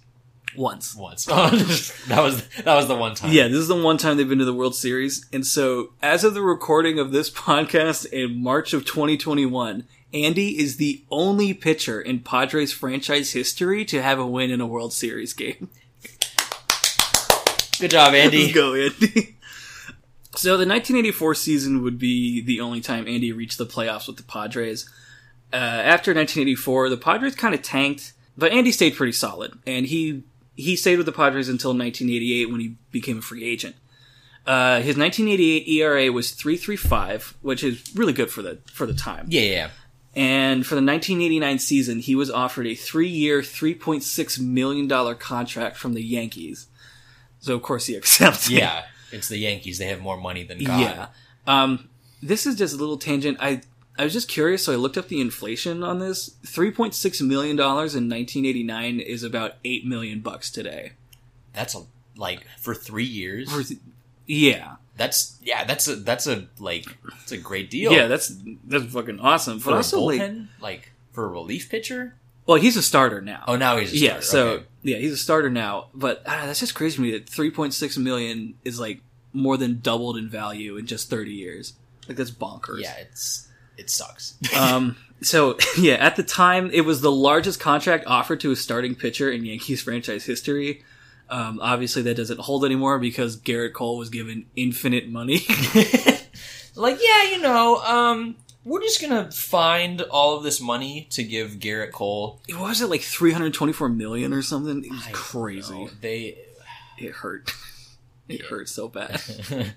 Once. 0.54 0.94
once. 0.94 1.24
that 2.08 2.22
was 2.22 2.46
that 2.56 2.74
was 2.74 2.86
the 2.86 2.94
one 2.94 3.14
time. 3.14 3.32
Yeah, 3.32 3.48
this 3.48 3.56
is 3.56 3.68
the 3.68 3.82
one 3.82 3.96
time 3.96 4.18
they've 4.18 4.28
been 4.28 4.38
to 4.40 4.44
the 4.44 4.52
World 4.52 4.74
Series. 4.74 5.24
And 5.32 5.46
so, 5.46 5.94
as 6.02 6.24
of 6.24 6.34
the 6.34 6.42
recording 6.42 6.98
of 6.98 7.10
this 7.10 7.30
podcast 7.48 8.04
in 8.12 8.42
March 8.42 8.74
of 8.74 8.84
2021, 8.84 9.84
Andy 10.12 10.58
is 10.58 10.76
the 10.76 11.02
only 11.10 11.54
pitcher 11.54 12.02
in 12.02 12.20
Padres 12.20 12.70
franchise 12.74 13.32
history 13.32 13.86
to 13.86 14.02
have 14.02 14.18
a 14.18 14.26
win 14.26 14.50
in 14.50 14.60
a 14.60 14.66
World 14.66 14.92
Series 14.92 15.32
game. 15.32 15.70
Good 17.80 17.92
job, 17.92 18.12
Andy. 18.12 18.42
Let's 18.42 18.54
go, 18.54 18.74
Andy. 18.74 19.36
So 20.38 20.50
the 20.50 20.66
1984 20.66 21.34
season 21.34 21.82
would 21.82 21.98
be 21.98 22.40
the 22.40 22.60
only 22.60 22.80
time 22.80 23.08
Andy 23.08 23.32
reached 23.32 23.58
the 23.58 23.66
playoffs 23.66 24.06
with 24.06 24.18
the 24.18 24.22
Padres. 24.22 24.88
Uh, 25.52 25.56
after 25.56 26.12
1984, 26.12 26.90
the 26.90 26.96
Padres 26.96 27.34
kind 27.34 27.54
of 27.54 27.62
tanked, 27.62 28.12
but 28.36 28.52
Andy 28.52 28.70
stayed 28.70 28.94
pretty 28.94 29.12
solid, 29.12 29.58
and 29.66 29.86
he 29.86 30.22
he 30.54 30.76
stayed 30.76 30.96
with 30.96 31.06
the 31.06 31.12
Padres 31.12 31.48
until 31.48 31.70
1988 31.70 32.50
when 32.50 32.60
he 32.60 32.76
became 32.92 33.18
a 33.18 33.22
free 33.22 33.44
agent. 33.44 33.74
Uh, 34.46 34.76
his 34.76 34.96
1988 34.96 35.68
ERA 35.68 36.12
was 36.12 36.32
3.35, 36.32 37.34
which 37.42 37.62
is 37.64 37.92
really 37.94 38.12
good 38.12 38.30
for 38.30 38.42
the 38.42 38.58
for 38.72 38.86
the 38.86 38.94
time. 38.94 39.26
Yeah, 39.28 39.42
yeah. 39.42 39.70
And 40.14 40.64
for 40.64 40.74
the 40.74 40.82
1989 40.82 41.58
season, 41.58 41.98
he 41.98 42.14
was 42.14 42.30
offered 42.30 42.66
a 42.66 42.74
three-year, 42.74 43.40
3.6 43.40 44.40
million 44.40 44.86
dollar 44.86 45.14
contract 45.14 45.76
from 45.76 45.94
the 45.94 46.02
Yankees. 46.02 46.68
So 47.40 47.54
of 47.56 47.62
course 47.62 47.86
he 47.86 47.94
accepted. 47.96 48.50
Yeah, 48.50 48.84
it's 49.12 49.28
the 49.28 49.38
Yankees. 49.38 49.78
They 49.78 49.86
have 49.86 50.00
more 50.00 50.16
money 50.16 50.44
than 50.44 50.58
God. 50.64 50.80
Yeah. 50.80 51.06
Um, 51.46 51.88
this 52.22 52.46
is 52.46 52.56
just 52.56 52.74
a 52.74 52.76
little 52.78 52.98
tangent. 52.98 53.38
I 53.40 53.62
I 53.98 54.04
was 54.04 54.12
just 54.12 54.28
curious, 54.28 54.64
so 54.64 54.72
I 54.72 54.76
looked 54.76 54.96
up 54.98 55.08
the 55.08 55.20
inflation 55.20 55.82
on 55.82 55.98
this. 55.98 56.36
Three 56.46 56.70
point 56.70 56.94
six 56.94 57.20
million 57.20 57.56
dollars 57.56 57.94
in 57.94 58.08
nineteen 58.08 58.44
eighty 58.46 58.62
nine 58.62 59.00
is 59.00 59.22
about 59.22 59.54
eight 59.64 59.84
million 59.86 60.20
bucks 60.20 60.50
today. 60.50 60.92
That's 61.52 61.74
a 61.74 61.82
like 62.16 62.44
for 62.58 62.74
three 62.74 63.04
years. 63.04 63.52
Or 63.52 63.60
is 63.60 63.70
it- 63.72 63.78
Yeah, 64.26 64.76
That's 64.96 65.38
yeah. 65.42 65.64
That's 65.64 65.88
a 65.88 65.96
that's 65.96 66.26
a 66.26 66.48
like 66.58 66.86
it's 67.22 67.32
a 67.32 67.38
great 67.38 67.70
deal. 67.70 67.92
yeah, 67.92 68.06
that's 68.08 68.32
that's 68.64 68.84
fucking 68.92 69.20
awesome. 69.20 69.58
for 69.58 69.70
But 69.70 69.74
a 69.74 69.76
also, 69.78 70.00
like, 70.00 70.20
bullpen, 70.20 70.48
like, 70.60 70.92
for 71.12 71.24
a 71.24 71.28
relief 71.28 71.70
pitcher. 71.70 72.14
Well, 72.48 72.56
he's 72.56 72.76
a 72.78 72.82
starter 72.82 73.20
now. 73.20 73.44
Oh, 73.46 73.56
now 73.56 73.76
he's 73.76 73.92
a 73.92 73.96
yeah. 73.98 74.08
starter. 74.20 74.22
So 74.22 74.48
Okay. 74.48 74.64
yeah, 74.82 74.96
he's 74.96 75.12
a 75.12 75.16
starter 75.18 75.50
now. 75.50 75.88
But 75.94 76.22
uh, 76.26 76.46
that's 76.46 76.60
just 76.60 76.74
crazy 76.74 76.96
to 76.96 77.02
me 77.02 77.10
that 77.12 77.26
3.6 77.26 77.98
million 77.98 78.54
is 78.64 78.80
like 78.80 79.02
more 79.34 79.56
than 79.58 79.80
doubled 79.80 80.16
in 80.16 80.28
value 80.30 80.76
in 80.78 80.86
just 80.86 81.10
30 81.10 81.30
years. 81.32 81.74
Like 82.08 82.16
that's 82.16 82.30
bonkers. 82.30 82.80
yeah, 82.80 82.94
it's 82.98 83.46
it 83.76 83.90
sucks. 83.90 84.34
um, 84.56 84.96
so 85.20 85.58
yeah, 85.78 85.94
at 85.96 86.16
the 86.16 86.22
time, 86.22 86.70
it 86.72 86.80
was 86.86 87.02
the 87.02 87.12
largest 87.12 87.60
contract 87.60 88.06
offered 88.06 88.40
to 88.40 88.50
a 88.50 88.56
starting 88.56 88.94
pitcher 88.94 89.30
in 89.30 89.44
Yankees 89.44 89.82
franchise 89.82 90.24
history. 90.24 90.82
Um, 91.28 91.58
obviously, 91.60 92.00
that 92.02 92.16
doesn't 92.16 92.40
hold 92.40 92.64
anymore 92.64 92.98
because 92.98 93.36
Gerrit 93.36 93.74
Cole 93.74 93.98
was 93.98 94.08
given 94.08 94.46
infinite 94.56 95.06
money. 95.10 95.40
like, 96.74 96.98
yeah, 97.02 97.22
you 97.32 97.42
know, 97.42 97.76
um, 97.82 98.36
we're 98.68 98.82
just 98.82 99.00
gonna 99.00 99.30
find 99.32 100.02
all 100.02 100.36
of 100.36 100.42
this 100.42 100.60
money 100.60 101.06
to 101.10 101.22
give 101.24 101.52
Gerrit 101.52 101.92
Cole. 101.92 102.40
what 102.50 102.68
was 102.68 102.80
it 102.80 102.88
like 102.88 103.00
324 103.00 103.88
million 103.88 104.32
or 104.32 104.42
something? 104.42 104.84
It 104.84 104.90
was 104.90 105.06
I 105.06 105.10
crazy. 105.12 105.72
know. 105.72 105.90
They, 106.00 106.38
It 106.98 107.12
hurt. 107.12 107.52
It 108.28 108.42
hurt 108.42 108.68
so 108.68 108.88
bad. 108.88 109.22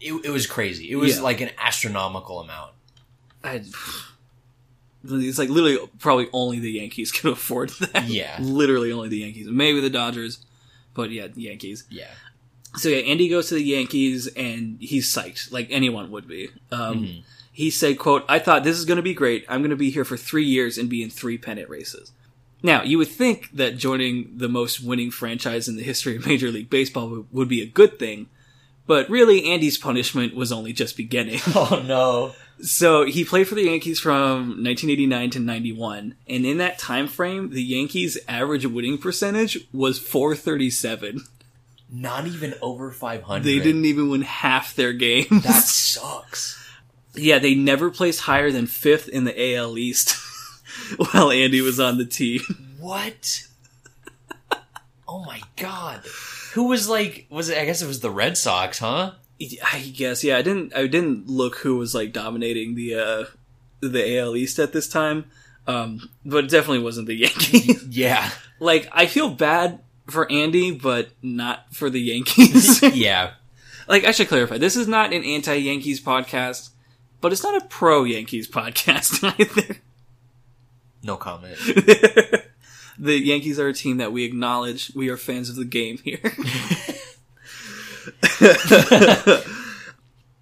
it, 0.00 0.12
it 0.24 0.30
was 0.30 0.46
crazy. 0.48 0.90
It 0.90 0.96
was 0.96 1.16
Yeah. 1.18 1.22
like 1.22 1.40
an 1.40 1.50
astronomical 1.58 2.40
amount. 2.40 2.72
I, 3.44 3.62
it's 5.04 5.38
like 5.38 5.48
literally 5.48 5.78
probably 5.98 6.28
only 6.32 6.58
the 6.58 6.72
Yankees 6.72 7.12
can 7.18 7.30
afford 7.30 7.70
that. 7.80 8.08
Yeah. 8.08 8.36
literally 8.40 8.92
only 8.92 9.08
the 9.08 9.18
Yankees. 9.18 9.46
Maybe 9.48 9.80
the 9.80 9.90
Dodgers, 9.90 10.44
but 10.94 11.10
yeah, 11.10 11.28
the 11.28 11.42
Yankees. 11.42 11.84
Yeah. 11.88 12.08
So 12.76 12.88
yeah, 12.88 12.98
Andy 12.98 13.28
goes 13.28 13.48
to 13.48 13.54
the 13.54 13.62
Yankees 13.64 14.26
and 14.28 14.76
he's 14.80 15.12
psyched, 15.12 15.52
like 15.52 15.68
anyone 15.70 16.10
would 16.10 16.26
be. 16.28 16.48
Um, 16.72 16.98
Mhm. 17.04 17.22
He 17.60 17.70
said, 17.70 17.98
"quote 17.98 18.24
I 18.26 18.38
thought 18.38 18.64
this 18.64 18.78
is 18.78 18.86
going 18.86 18.96
to 18.96 19.02
be 19.02 19.12
great. 19.12 19.44
I'm 19.46 19.60
going 19.60 19.70
to 19.70 19.76
be 19.76 19.90
here 19.90 20.04
for 20.04 20.16
three 20.16 20.46
years 20.46 20.78
and 20.78 20.88
be 20.88 21.02
in 21.02 21.10
three 21.10 21.36
pennant 21.36 21.68
races." 21.68 22.12
Now, 22.62 22.82
you 22.82 22.96
would 22.96 23.08
think 23.08 23.50
that 23.52 23.76
joining 23.76 24.38
the 24.38 24.48
most 24.48 24.80
winning 24.80 25.10
franchise 25.10 25.68
in 25.68 25.76
the 25.76 25.82
history 25.82 26.16
of 26.16 26.26
Major 26.26 26.50
League 26.50 26.70
Baseball 26.70 27.08
would, 27.10 27.26
would 27.32 27.48
be 27.48 27.60
a 27.60 27.66
good 27.66 27.98
thing, 27.98 28.28
but 28.86 29.10
really, 29.10 29.44
Andy's 29.44 29.76
punishment 29.76 30.34
was 30.34 30.50
only 30.50 30.72
just 30.72 30.96
beginning. 30.96 31.40
Oh 31.54 31.82
no. 31.86 32.32
So 32.62 33.04
he 33.04 33.24
played 33.24 33.46
for 33.46 33.54
the 33.54 33.64
Yankees 33.64 34.00
from 34.00 34.62
1989 34.62 35.30
to 35.30 35.40
91, 35.40 36.14
and 36.28 36.46
in 36.46 36.58
that 36.58 36.78
time 36.78 37.08
frame, 37.08 37.50
the 37.50 37.62
Yankees' 37.62 38.18
average 38.26 38.66
winning 38.66 38.96
percentage 38.96 39.66
was 39.72 39.98
437. 39.98 41.24
Not 41.90 42.26
even 42.26 42.54
over 42.62 42.90
500. 42.90 43.44
They 43.44 43.58
didn't 43.58 43.84
even 43.84 44.08
win 44.08 44.22
half 44.22 44.74
their 44.76 44.92
games. 44.92 45.42
That 45.42 45.62
sucks. 45.64 46.59
Yeah, 47.14 47.38
they 47.38 47.54
never 47.54 47.90
placed 47.90 48.20
higher 48.20 48.50
than 48.50 48.66
fifth 48.66 49.08
in 49.08 49.24
the 49.24 49.54
AL 49.56 49.78
East 49.78 50.16
while 50.96 51.30
Andy 51.30 51.60
was 51.60 51.80
on 51.80 51.98
the 51.98 52.04
team. 52.06 52.40
What? 52.78 53.46
oh 55.06 55.24
my 55.24 55.42
god. 55.56 56.02
Who 56.54 56.64
was 56.64 56.88
like 56.88 57.26
was 57.30 57.48
it 57.48 57.58
I 57.58 57.64
guess 57.64 57.82
it 57.82 57.86
was 57.86 58.00
the 58.00 58.10
Red 58.10 58.38
Sox, 58.38 58.78
huh? 58.78 59.12
I 59.72 59.92
guess, 59.96 60.22
yeah, 60.22 60.36
I 60.36 60.42
didn't, 60.42 60.76
I 60.76 60.86
didn't 60.86 61.28
look 61.28 61.56
who 61.56 61.76
was 61.78 61.94
like 61.94 62.12
dominating 62.12 62.74
the 62.74 62.94
uh, 62.94 63.24
the 63.80 64.18
AL 64.18 64.36
East 64.36 64.58
at 64.58 64.72
this 64.72 64.86
time, 64.86 65.24
um, 65.66 66.10
but 66.26 66.44
it 66.44 66.50
definitely 66.50 66.82
wasn't 66.82 67.06
the 67.06 67.14
Yankees. 67.16 67.86
Yeah. 67.90 68.30
like, 68.60 68.88
I 68.92 69.06
feel 69.06 69.30
bad 69.30 69.80
for 70.08 70.30
Andy, 70.30 70.72
but 70.72 71.10
not 71.22 71.74
for 71.74 71.88
the 71.90 72.00
Yankees. 72.00 72.82
yeah. 72.94 73.32
like 73.88 74.04
I 74.04 74.10
should 74.10 74.28
clarify, 74.28 74.58
this 74.58 74.76
is 74.76 74.86
not 74.86 75.12
an 75.12 75.24
anti-Yankees 75.24 76.02
podcast, 76.02 76.70
but 77.20 77.32
it's 77.32 77.42
not 77.42 77.62
a 77.62 77.66
pro-Yankees 77.66 78.48
podcast 78.48 79.22
either. 79.40 79.76
No 81.02 81.16
comment. 81.16 81.56
the 82.98 83.18
Yankees 83.18 83.58
are 83.58 83.68
a 83.68 83.74
team 83.74 83.96
that 83.98 84.12
we 84.12 84.24
acknowledge. 84.24 84.92
We 84.94 85.08
are 85.08 85.16
fans 85.16 85.48
of 85.48 85.56
the 85.56 85.64
game 85.64 85.98
here. 85.98 86.20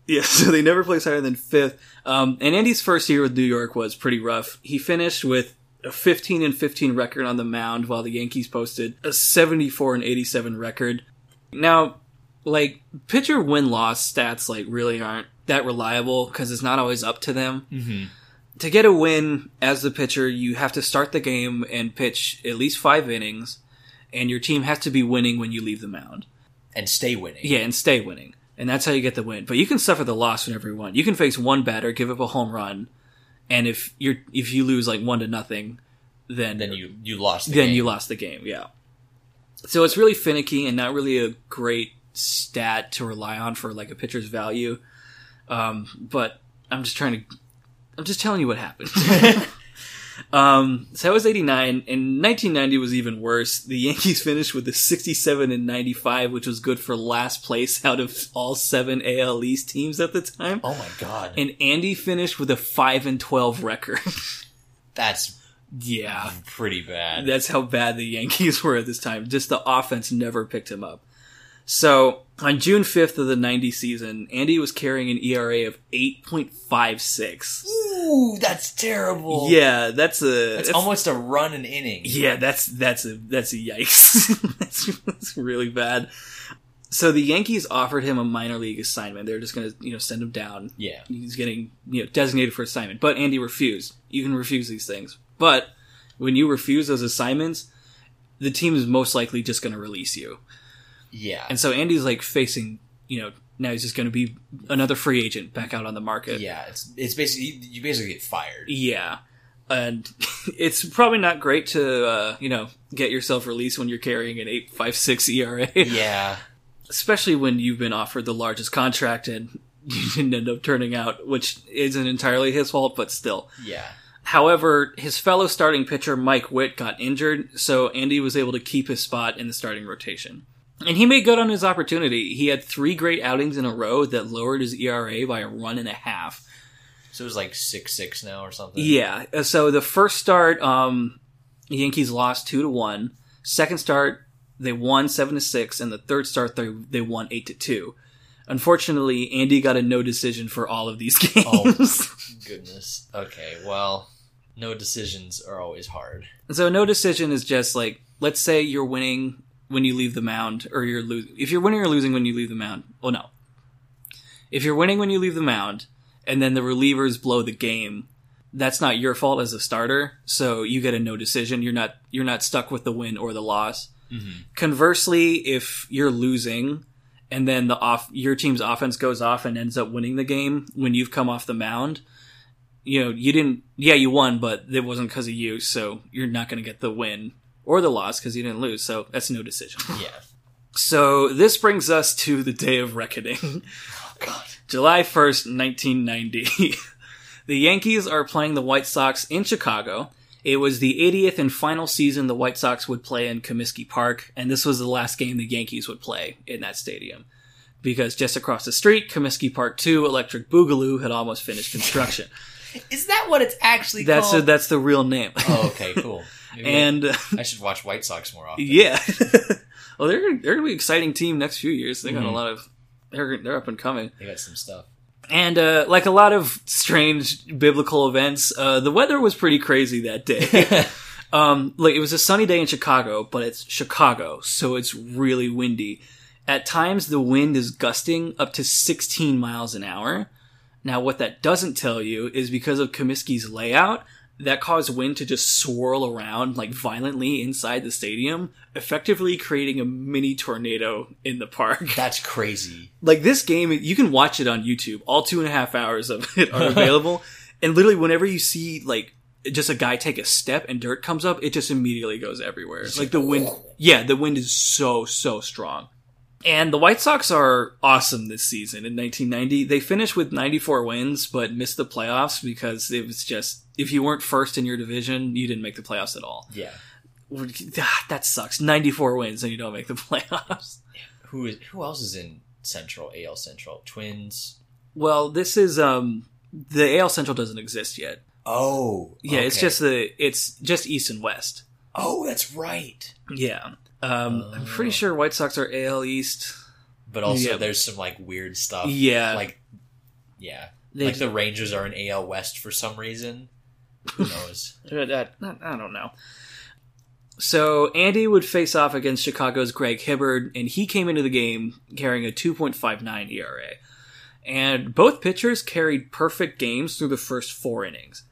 yeah, 0.06 0.22
so 0.22 0.50
they 0.50 0.62
never 0.62 0.82
placed 0.82 1.04
higher 1.04 1.20
than 1.20 1.36
fifth. 1.36 1.80
Um, 2.04 2.38
and 2.40 2.54
Andy's 2.54 2.82
first 2.82 3.08
year 3.08 3.22
with 3.22 3.36
New 3.36 3.42
York 3.42 3.76
was 3.76 3.94
pretty 3.94 4.18
rough. 4.18 4.58
He 4.62 4.78
finished 4.78 5.24
with 5.24 5.54
a 5.84 5.92
15 5.92 6.42
and 6.42 6.56
15 6.56 6.96
record 6.96 7.24
on 7.24 7.36
the 7.36 7.44
mound, 7.44 7.86
while 7.86 8.02
the 8.02 8.10
Yankees 8.10 8.48
posted 8.48 8.96
a 9.04 9.12
74 9.12 9.96
and 9.96 10.04
87 10.04 10.58
record. 10.58 11.04
Now, 11.52 11.98
like 12.44 12.82
pitcher 13.06 13.40
win 13.40 13.70
loss 13.70 14.12
stats, 14.12 14.48
like 14.48 14.66
really 14.68 15.00
aren't 15.00 15.28
that 15.48 15.64
reliable 15.64 16.26
because 16.26 16.50
it's 16.52 16.62
not 16.62 16.78
always 16.78 17.02
up 17.04 17.20
to 17.22 17.32
them 17.32 17.66
hmm 17.70 18.04
to 18.58 18.70
get 18.70 18.84
a 18.84 18.92
win 18.92 19.50
as 19.62 19.82
the 19.82 19.90
pitcher, 19.92 20.26
you 20.28 20.56
have 20.56 20.72
to 20.72 20.82
start 20.82 21.12
the 21.12 21.20
game 21.20 21.64
and 21.70 21.94
pitch 21.94 22.40
at 22.44 22.56
least 22.56 22.76
five 22.78 23.08
innings, 23.08 23.58
and 24.12 24.28
your 24.28 24.40
team 24.40 24.62
has 24.64 24.80
to 24.80 24.90
be 24.90 25.00
winning 25.00 25.38
when 25.38 25.52
you 25.52 25.62
leave 25.62 25.80
the 25.80 25.86
mound. 25.86 26.26
And 26.74 26.88
stay 26.88 27.14
winning. 27.14 27.42
Yeah, 27.44 27.60
and 27.60 27.72
stay 27.72 28.00
winning. 28.00 28.34
And 28.56 28.68
that's 28.68 28.84
how 28.84 28.90
you 28.90 29.00
get 29.00 29.14
the 29.14 29.22
win. 29.22 29.44
But 29.44 29.58
you 29.58 29.66
can 29.66 29.78
suffer 29.78 30.02
the 30.02 30.14
loss 30.14 30.48
whenever 30.48 30.66
you 30.66 30.74
want. 30.74 30.96
You 30.96 31.04
can 31.04 31.14
face 31.14 31.38
one 31.38 31.62
batter, 31.62 31.92
give 31.92 32.10
up 32.10 32.18
a 32.18 32.26
home 32.26 32.50
run, 32.50 32.88
and 33.48 33.68
if 33.68 33.94
you're 33.96 34.16
if 34.32 34.52
you 34.52 34.64
lose 34.64 34.88
like 34.88 35.02
one 35.02 35.20
to 35.20 35.28
nothing, 35.28 35.78
then 36.28 36.58
Then 36.58 36.72
you 36.72 36.94
you 37.04 37.16
lost 37.16 37.46
the 37.46 37.54
then 37.54 37.66
game. 37.66 37.76
you 37.76 37.84
lost 37.84 38.08
the 38.08 38.16
game. 38.16 38.40
Yeah. 38.44 38.64
So 39.66 39.84
it's 39.84 39.96
really 39.96 40.14
finicky 40.14 40.66
and 40.66 40.76
not 40.76 40.94
really 40.94 41.18
a 41.24 41.34
great 41.48 41.92
stat 42.12 42.90
to 42.92 43.04
rely 43.04 43.38
on 43.38 43.54
for 43.54 43.72
like 43.72 43.92
a 43.92 43.94
pitcher's 43.94 44.26
value. 44.26 44.80
Um, 45.48 45.88
but 45.98 46.40
I'm 46.70 46.84
just 46.84 46.96
trying 46.96 47.12
to, 47.12 47.36
I'm 47.96 48.04
just 48.04 48.20
telling 48.20 48.40
you 48.40 48.46
what 48.46 48.58
happened. 48.58 48.90
um, 50.32 50.86
so 50.92 51.08
that 51.08 51.14
was 51.14 51.26
89 51.26 51.68
and 51.68 52.22
1990 52.22 52.78
was 52.78 52.94
even 52.94 53.20
worse. 53.20 53.60
The 53.60 53.78
Yankees 53.78 54.22
finished 54.22 54.54
with 54.54 54.68
a 54.68 54.72
67 54.72 55.50
and 55.50 55.66
95, 55.66 56.32
which 56.32 56.46
was 56.46 56.60
good 56.60 56.78
for 56.78 56.96
last 56.96 57.42
place 57.42 57.84
out 57.84 58.00
of 58.00 58.28
all 58.34 58.54
seven 58.54 59.02
AL 59.04 59.42
East 59.44 59.68
teams 59.68 60.00
at 60.00 60.12
the 60.12 60.20
time. 60.20 60.60
Oh 60.62 60.74
my 60.74 60.88
god. 60.98 61.32
And 61.36 61.56
Andy 61.60 61.94
finished 61.94 62.38
with 62.38 62.50
a 62.50 62.56
5 62.56 63.06
and 63.06 63.20
12 63.20 63.64
record. 63.64 64.00
That's 64.94 65.40
yeah. 65.78 66.30
pretty 66.46 66.82
bad. 66.82 67.26
That's 67.26 67.48
how 67.48 67.62
bad 67.62 67.96
the 67.96 68.04
Yankees 68.04 68.62
were 68.64 68.76
at 68.76 68.86
this 68.86 68.98
time. 68.98 69.28
Just 69.28 69.48
the 69.48 69.62
offense 69.64 70.10
never 70.10 70.44
picked 70.44 70.70
him 70.70 70.84
up. 70.84 71.04
So 71.70 72.22
on 72.38 72.60
June 72.60 72.82
5th 72.82 73.18
of 73.18 73.26
the 73.26 73.36
90 73.36 73.70
season, 73.72 74.26
Andy 74.32 74.58
was 74.58 74.72
carrying 74.72 75.10
an 75.10 75.18
ERA 75.22 75.66
of 75.66 75.76
8.56. 75.92 77.66
Ooh, 77.66 78.38
that's 78.40 78.72
terrible. 78.72 79.48
Yeah, 79.50 79.90
that's 79.90 80.22
a 80.22 80.58
It's 80.60 80.68
that's- 80.68 80.74
almost 80.74 81.06
a 81.06 81.12
run 81.12 81.52
an 81.52 81.66
inning. 81.66 82.02
yeah, 82.04 82.36
that's 82.36 82.64
that's 82.64 83.04
a 83.04 83.16
that's 83.16 83.52
a 83.52 83.56
yikes. 83.56 84.28
that's, 84.58 84.98
that's 85.02 85.36
really 85.36 85.68
bad. 85.68 86.08
So 86.90 87.12
the 87.12 87.20
Yankees 87.20 87.66
offered 87.70 88.02
him 88.02 88.16
a 88.16 88.24
minor 88.24 88.56
league 88.56 88.80
assignment. 88.80 89.26
They're 89.26 89.40
just 89.40 89.54
going 89.54 89.70
to 89.70 89.76
you 89.80 89.92
know 89.92 89.98
send 89.98 90.22
him 90.22 90.30
down. 90.30 90.70
Yeah. 90.78 91.02
He's 91.06 91.36
getting 91.36 91.72
you 91.86 92.04
know 92.04 92.10
designated 92.10 92.54
for 92.54 92.62
assignment, 92.62 93.00
but 93.00 93.18
Andy 93.18 93.38
refused. 93.38 93.94
You 94.08 94.22
can 94.22 94.34
refuse 94.34 94.68
these 94.68 94.86
things, 94.86 95.18
but 95.36 95.66
when 96.16 96.34
you 96.34 96.48
refuse 96.48 96.86
those 96.86 97.02
assignments, 97.02 97.66
the 98.38 98.50
team 98.50 98.74
is 98.74 98.86
most 98.86 99.14
likely 99.14 99.42
just 99.42 99.60
going 99.60 99.74
to 99.74 99.78
release 99.78 100.16
you. 100.16 100.38
Yeah. 101.10 101.44
And 101.48 101.58
so 101.58 101.72
Andy's 101.72 102.04
like 102.04 102.22
facing 102.22 102.78
you 103.08 103.20
know 103.20 103.32
now 103.58 103.72
he's 103.72 103.82
just 103.82 103.96
going 103.96 104.06
to 104.06 104.10
be 104.10 104.36
another 104.68 104.94
free 104.94 105.24
agent 105.24 105.52
back 105.52 105.74
out 105.74 105.86
on 105.86 105.94
the 105.94 106.00
market. 106.00 106.40
yeah, 106.40 106.66
it's 106.68 106.92
it's 106.96 107.14
basically 107.14 107.66
you 107.68 107.82
basically 107.82 108.12
get 108.12 108.22
fired. 108.22 108.68
Yeah. 108.68 109.18
And 109.70 110.10
it's 110.56 110.84
probably 110.84 111.18
not 111.18 111.40
great 111.40 111.66
to, 111.68 112.06
uh, 112.06 112.36
you 112.40 112.48
know, 112.48 112.68
get 112.94 113.10
yourself 113.10 113.46
released 113.46 113.78
when 113.78 113.88
you're 113.88 113.98
carrying 113.98 114.40
an 114.40 114.46
8.56 114.46 115.34
ERA. 115.34 115.68
Yeah. 115.74 116.36
Especially 116.88 117.34
when 117.34 117.58
you've 117.58 117.78
been 117.78 117.92
offered 117.92 118.24
the 118.24 118.32
largest 118.32 118.72
contract 118.72 119.28
and 119.28 119.58
you 119.84 120.10
didn't 120.14 120.34
end 120.34 120.48
up 120.48 120.62
turning 120.62 120.94
out, 120.94 121.26
which 121.26 121.58
isn't 121.68 122.06
entirely 122.06 122.52
his 122.52 122.70
fault, 122.70 122.96
but 122.96 123.10
still. 123.10 123.50
Yeah. 123.62 123.84
However, 124.22 124.94
his 124.96 125.18
fellow 125.18 125.46
starting 125.46 125.84
pitcher 125.84 126.16
Mike 126.16 126.50
Witt 126.50 126.76
got 126.76 127.00
injured, 127.00 127.58
so 127.58 127.88
Andy 127.90 128.20
was 128.20 128.36
able 128.36 128.52
to 128.52 128.60
keep 128.60 128.88
his 128.88 129.00
spot 129.00 129.38
in 129.38 129.48
the 129.48 129.54
starting 129.54 129.86
rotation. 129.86 130.46
And 130.86 130.96
he 130.96 131.06
made 131.06 131.24
good 131.24 131.38
on 131.38 131.48
his 131.48 131.64
opportunity. 131.64 132.34
He 132.34 132.46
had 132.48 132.62
three 132.62 132.94
great 132.94 133.22
outings 133.22 133.56
in 133.56 133.64
a 133.64 133.74
row 133.74 134.04
that 134.06 134.30
lowered 134.30 134.60
his 134.60 134.74
ERA 134.74 135.26
by 135.26 135.40
a 135.40 135.48
run 135.48 135.78
and 135.78 135.88
a 135.88 135.92
half. 135.92 136.44
So 137.12 137.24
it 137.24 137.26
was 137.26 137.36
like 137.36 137.54
six 137.54 137.94
six 137.94 138.22
now 138.22 138.42
or 138.44 138.52
something. 138.52 138.82
Yeah. 138.84 139.24
uh, 139.34 139.42
So 139.42 139.70
the 139.72 139.80
first 139.80 140.18
start, 140.18 140.60
um, 140.62 141.18
the 141.68 141.78
Yankees 141.78 142.10
lost 142.12 142.46
two 142.46 142.62
to 142.62 142.68
one. 142.68 143.10
Second 143.42 143.78
start, 143.78 144.20
they 144.60 144.72
won 144.72 145.08
seven 145.08 145.34
to 145.34 145.40
six, 145.40 145.80
and 145.80 145.90
the 145.90 145.98
third 145.98 146.26
start, 146.28 146.54
they 146.54 146.68
they 146.68 147.00
won 147.00 147.26
eight 147.32 147.46
to 147.46 147.54
two. 147.54 147.94
Unfortunately, 148.46 149.30
Andy 149.32 149.60
got 149.60 149.76
a 149.76 149.82
no 149.82 150.02
decision 150.02 150.48
for 150.48 150.66
all 150.66 150.88
of 150.88 150.98
these 150.98 151.18
games. 151.18 151.44
Oh. 151.46 152.14
Goodness. 152.46 153.08
Okay. 153.14 153.58
Well, 153.66 154.08
no 154.56 154.74
decisions 154.74 155.40
are 155.42 155.60
always 155.60 155.86
hard. 155.88 156.24
so 156.50 156.68
no 156.68 156.84
decision 156.86 157.30
is 157.30 157.44
just 157.44 157.74
like, 157.76 158.00
let's 158.20 158.40
say 158.40 158.60
you're 158.62 158.84
winning 158.84 159.42
when 159.68 159.84
you 159.84 159.94
leave 159.94 160.14
the 160.14 160.22
mound, 160.22 160.66
or 160.72 160.84
you're 160.84 161.02
losing. 161.02 161.34
If 161.38 161.50
you're 161.50 161.60
winning 161.60 161.80
or 161.80 161.88
losing 161.88 162.12
when 162.12 162.24
you 162.24 162.34
leave 162.34 162.48
the 162.48 162.54
mound, 162.54 162.84
well, 163.02 163.12
no. 163.12 163.26
If 164.50 164.64
you're 164.64 164.74
winning 164.74 164.98
when 164.98 165.10
you 165.10 165.18
leave 165.18 165.34
the 165.34 165.42
mound, 165.42 165.86
and 166.26 166.42
then 166.42 166.54
the 166.54 166.60
relievers 166.60 167.20
blow 167.20 167.42
the 167.42 167.52
game, 167.52 168.08
that's 168.52 168.80
not 168.80 168.98
your 168.98 169.14
fault 169.14 169.40
as 169.40 169.52
a 169.52 169.60
starter. 169.60 170.12
So 170.24 170.62
you 170.62 170.80
get 170.80 170.94
a 170.94 170.98
no 170.98 171.16
decision. 171.16 171.62
You're 171.62 171.72
not 171.72 171.96
you're 172.10 172.24
not 172.24 172.42
stuck 172.42 172.70
with 172.70 172.84
the 172.84 172.92
win 172.92 173.16
or 173.16 173.32
the 173.32 173.42
loss. 173.42 173.88
Mm-hmm. 174.12 174.42
Conversely, 174.54 175.36
if 175.36 175.86
you're 175.90 176.10
losing 176.10 176.84
and 177.30 177.46
then 177.46 177.68
the 177.68 177.78
off 177.78 178.08
your 178.10 178.34
team's 178.34 178.60
offense 178.60 178.96
goes 178.96 179.20
off 179.20 179.44
and 179.44 179.58
ends 179.58 179.76
up 179.76 179.90
winning 179.90 180.16
the 180.16 180.24
game 180.24 180.66
when 180.74 180.94
you've 180.94 181.10
come 181.10 181.28
off 181.28 181.46
the 181.46 181.54
mound, 181.54 182.00
you 182.84 183.04
know, 183.04 183.10
you 183.10 183.32
didn't 183.32 183.64
yeah, 183.76 183.94
you 183.94 184.10
won, 184.10 184.38
but 184.38 184.64
it 184.70 184.80
wasn't 184.80 185.08
because 185.08 185.28
of 185.28 185.34
you, 185.34 185.60
so 185.60 186.00
you're 186.10 186.26
not 186.26 186.48
going 186.48 186.62
to 186.62 186.68
get 186.68 186.80
the 186.80 186.90
win 186.90 187.32
or 187.68 187.82
the 187.82 187.90
loss 187.90 188.18
because 188.18 188.34
you 188.34 188.42
didn't 188.42 188.60
lose. 188.60 188.82
So 188.82 189.06
that's 189.10 189.30
no 189.30 189.42
decision. 189.42 189.80
Yeah. 190.00 190.08
So 190.74 191.28
this 191.28 191.58
brings 191.58 191.90
us 191.90 192.14
to 192.16 192.42
the 192.42 192.52
day 192.52 192.78
of 192.78 192.96
reckoning. 192.96 193.36
Oh 193.42 194.14
God. 194.18 194.44
July 194.66 195.02
1st, 195.02 195.54
1990. 195.54 196.74
the 197.46 197.58
Yankees 197.58 198.06
are 198.08 198.24
playing 198.24 198.54
the 198.54 198.62
White 198.62 198.86
Sox 198.86 199.24
in 199.26 199.44
Chicago. 199.44 200.10
It 200.44 200.56
was 200.56 200.78
the 200.78 200.98
80th 200.98 201.38
and 201.38 201.52
final 201.52 201.86
season 201.86 202.26
the 202.26 202.34
White 202.34 202.56
Sox 202.56 202.88
would 202.88 203.02
play 203.02 203.28
in 203.28 203.42
Comiskey 203.42 203.86
Park, 203.86 204.32
and 204.34 204.50
this 204.50 204.64
was 204.64 204.78
the 204.78 204.88
last 204.88 205.18
game 205.18 205.36
the 205.36 205.44
Yankees 205.44 205.88
would 205.88 206.00
play 206.00 206.38
in 206.46 206.60
that 206.60 206.76
stadium. 206.76 207.26
Because 207.82 208.14
just 208.14 208.36
across 208.36 208.64
the 208.64 208.72
street, 208.72 209.10
Comiskey 209.10 209.52
Park 209.52 209.76
2 209.76 210.06
Electric 210.06 210.48
Boogaloo 210.48 211.02
had 211.02 211.10
almost 211.10 211.42
finished 211.42 211.72
construction. 211.72 212.28
Is 212.90 213.06
that 213.06 213.26
what 213.28 213.42
it's 213.42 213.56
actually 213.60 214.04
that's 214.04 214.30
called? 214.30 214.46
that's 214.46 214.68
the 214.68 214.78
real 214.78 215.04
name. 215.04 215.32
oh, 215.36 215.68
okay, 215.74 215.92
cool. 215.94 216.22
Maybe 216.56 216.68
and 216.70 217.04
uh, 217.04 217.12
I 217.36 217.42
should 217.42 217.60
watch 217.60 217.84
White 217.84 218.04
Sox 218.04 218.32
more 218.34 218.48
often. 218.48 218.64
yeah. 218.66 218.98
well, 219.98 220.08
they're 220.08 220.20
gonna- 220.20 220.40
they're 220.42 220.54
going 220.54 220.64
to 220.64 220.66
be 220.66 220.70
an 220.72 220.76
exciting 220.76 221.12
team 221.12 221.38
next 221.38 221.58
few 221.58 221.70
years. 221.70 222.02
They 222.02 222.12
got 222.12 222.22
a 222.24 222.26
Mhm. 222.28 222.32
lot 222.32 222.48
of 222.50 222.68
they're 223.10 223.38
they're 223.42 223.56
up 223.56 223.68
and 223.68 223.78
coming. 223.78 224.10
They 224.18 224.26
got 224.26 224.38
some 224.40 224.56
stuff. 224.56 224.86
And 225.30 225.58
uh, 225.58 225.84
like 225.88 226.06
a 226.06 226.10
lot 226.10 226.32
of 226.32 226.60
strange 226.64 227.58
biblical 227.58 228.08
events, 228.08 228.52
uh, 228.56 228.80
the 228.80 228.90
weather 228.90 229.20
was 229.20 229.34
pretty 229.34 229.58
crazy 229.58 230.00
that 230.02 230.24
day. 230.24 230.86
um, 231.32 231.74
like 231.76 231.94
it 231.94 232.00
was 232.00 232.12
a 232.14 232.18
sunny 232.18 232.46
day 232.46 232.60
in 232.60 232.66
Chicago, 232.66 233.24
but 233.24 233.42
it's 233.42 233.64
Chicago, 233.70 234.40
so 234.40 234.76
it's 234.76 234.94
really 234.94 235.48
windy. 235.50 236.00
At 236.46 236.64
times, 236.64 237.08
the 237.08 237.20
wind 237.20 237.58
is 237.58 237.70
gusting 237.70 238.34
up 238.38 238.54
to 238.54 238.64
16 238.64 239.38
miles 239.38 239.74
an 239.74 239.84
hour. 239.84 240.30
Now, 240.82 240.98
what 241.00 241.18
that 241.18 241.42
doesn't 241.42 241.74
tell 241.76 242.00
you 242.00 242.30
is 242.32 242.48
because 242.50 242.78
of 242.78 242.92
Comiskey's 242.92 243.50
layout, 243.50 244.06
that 244.40 244.60
caused 244.60 244.94
wind 244.94 245.16
to 245.16 245.24
just 245.26 245.58
swirl 245.58 246.06
around 246.06 246.56
like 246.56 246.70
violently 246.70 247.42
inside 247.42 247.82
the 247.82 247.90
stadium, 247.90 248.52
effectively 248.74 249.36
creating 249.36 249.80
a 249.80 249.84
mini 249.84 250.34
tornado 250.34 251.08
in 251.24 251.38
the 251.38 251.46
park. 251.46 251.84
That's 251.96 252.20
crazy. 252.20 252.90
like 253.02 253.22
this 253.22 253.42
game 253.42 253.72
you 253.72 253.96
can 253.96 254.12
watch 254.12 254.38
it 254.40 254.46
on 254.46 254.62
youtube. 254.62 255.02
All 255.06 255.22
two 255.22 255.40
and 255.40 255.48
a 255.48 255.52
half 255.52 255.74
hours 255.74 256.10
of 256.10 256.26
it 256.36 256.52
are 256.52 256.64
available. 256.68 257.22
And 257.60 257.74
literally 257.74 257.96
whenever 257.96 258.24
you 258.24 258.38
see 258.38 258.84
like 258.84 259.14
just 259.50 259.68
a 259.68 259.74
guy 259.74 259.96
take 259.96 260.16
a 260.16 260.24
step 260.24 260.66
and 260.68 260.80
dirt 260.80 261.02
comes 261.02 261.24
up 261.24 261.42
it 261.42 261.52
just 261.52 261.72
immediately 261.72 262.16
goes 262.20 262.40
everywhere. 262.40 262.86
Like 262.96 263.10
the 263.10 263.20
wind 263.20 263.48
yeah 263.78 264.04
the 264.04 264.14
wind 264.14 264.38
is 264.38 264.52
so 264.52 265.04
so 265.04 265.40
strong. 265.40 265.88
And 266.46 266.72
the 266.72 266.78
white 266.78 267.00
sox 267.00 267.32
are 267.32 267.72
awesome 267.82 268.28
this 268.28 268.44
season. 268.44 268.86
In 268.86 268.94
1990 268.94 269.64
they 269.64 269.80
finished 269.80 270.14
with 270.14 270.30
94 270.30 270.84
wins 270.84 271.26
but 271.26 271.52
missed 271.52 271.76
the 271.76 271.84
playoffs 271.84 272.40
because 272.40 272.92
it 272.92 273.04
was 273.04 273.24
just 273.24 273.64
if 273.78 273.90
you 273.92 274.02
weren't 274.02 274.22
first 274.22 274.58
in 274.58 274.66
your 274.66 274.76
division 274.76 275.34
you 275.36 275.46
didn't 275.46 275.62
make 275.62 275.76
the 275.76 275.82
playoffs 275.82 276.16
at 276.16 276.22
all 276.24 276.46
Yeah. 276.52 276.72
that 278.08 278.24
sucks 278.24 278.60
94 278.60 279.16
wins 279.16 279.42
and 279.42 279.52
you 279.52 279.58
don't 279.58 279.72
make 279.72 279.86
the 279.86 279.94
playoffs 280.10 280.78
Who 281.28 281.46
is 281.46 281.56
who 281.70 281.82
else 281.82 282.00
is 282.02 282.14
in 282.14 282.40
Central 282.62 283.10
AL 283.16 283.36
Central? 283.36 283.82
Twins. 283.86 284.58
Well, 284.94 285.28
this 285.30 285.56
is 285.56 285.78
um 285.78 286.24
the 286.52 286.98
AL 286.98 287.08
Central 287.10 287.34
doesn't 287.34 287.58
exist 287.58 287.98
yet. 287.98 288.20
Oh. 288.44 289.16
Yeah, 289.22 289.40
it's 289.40 289.60
just 289.60 289.78
the 289.80 290.10
it's 290.22 290.52
just 290.60 290.86
East 290.86 291.10
and 291.10 291.22
West. 291.22 291.62
Oh, 291.94 292.26
that's 292.26 292.52
right. 292.54 293.12
Yeah. 293.34 293.74
Um 294.02 294.42
I'm 294.54 294.64
pretty 294.66 294.88
Oh. 294.88 294.92
sure 294.92 295.14
White 295.14 295.34
Sox 295.34 295.56
are 295.58 295.70
AL 295.72 296.04
East. 296.04 296.54
But 297.10 297.24
also 297.24 297.50
Yeah. 297.52 297.56
there's 297.56 297.82
some 297.82 297.96
like 297.96 298.16
weird 298.18 298.56
stuff. 298.56 298.86
Yeah. 298.88 299.34
Like 299.34 299.60
yeah. 300.38 300.68
They 300.94 301.04
like 301.06 301.18
the 301.18 301.30
Rangers 301.30 301.72
are 301.72 301.86
in 301.86 301.94
AL 302.08 302.26
West 302.26 302.58
for 302.58 302.70
some 302.70 302.96
reason. 302.96 303.48
Who 304.14 304.24
knows? 304.24 304.78
That- 304.90 305.34
I 305.62 305.76
don't 305.76 305.92
know. 305.92 306.10
So 307.38 307.90
Andy 307.92 308.26
would 308.26 308.44
face 308.44 308.74
off 308.74 308.94
against 308.94 309.22
Chicago's 309.22 309.70
Greg 309.70 310.00
Hibbard, 310.00 310.50
and 310.56 310.68
he 310.68 310.86
came 310.86 311.08
into 311.08 311.22
the 311.22 311.30
game 311.30 311.80
carrying 311.96 312.26
a 312.26 312.32
2.59 312.32 313.30
ERA. 313.30 313.74
And 314.44 314.94
both 314.94 315.20
pitchers 315.20 315.62
carried 315.62 316.10
perfect 316.10 316.58
games 316.58 316.96
through 316.96 317.08
the 317.08 317.16
first 317.16 317.52
four 317.52 317.84
innings. 317.84 318.24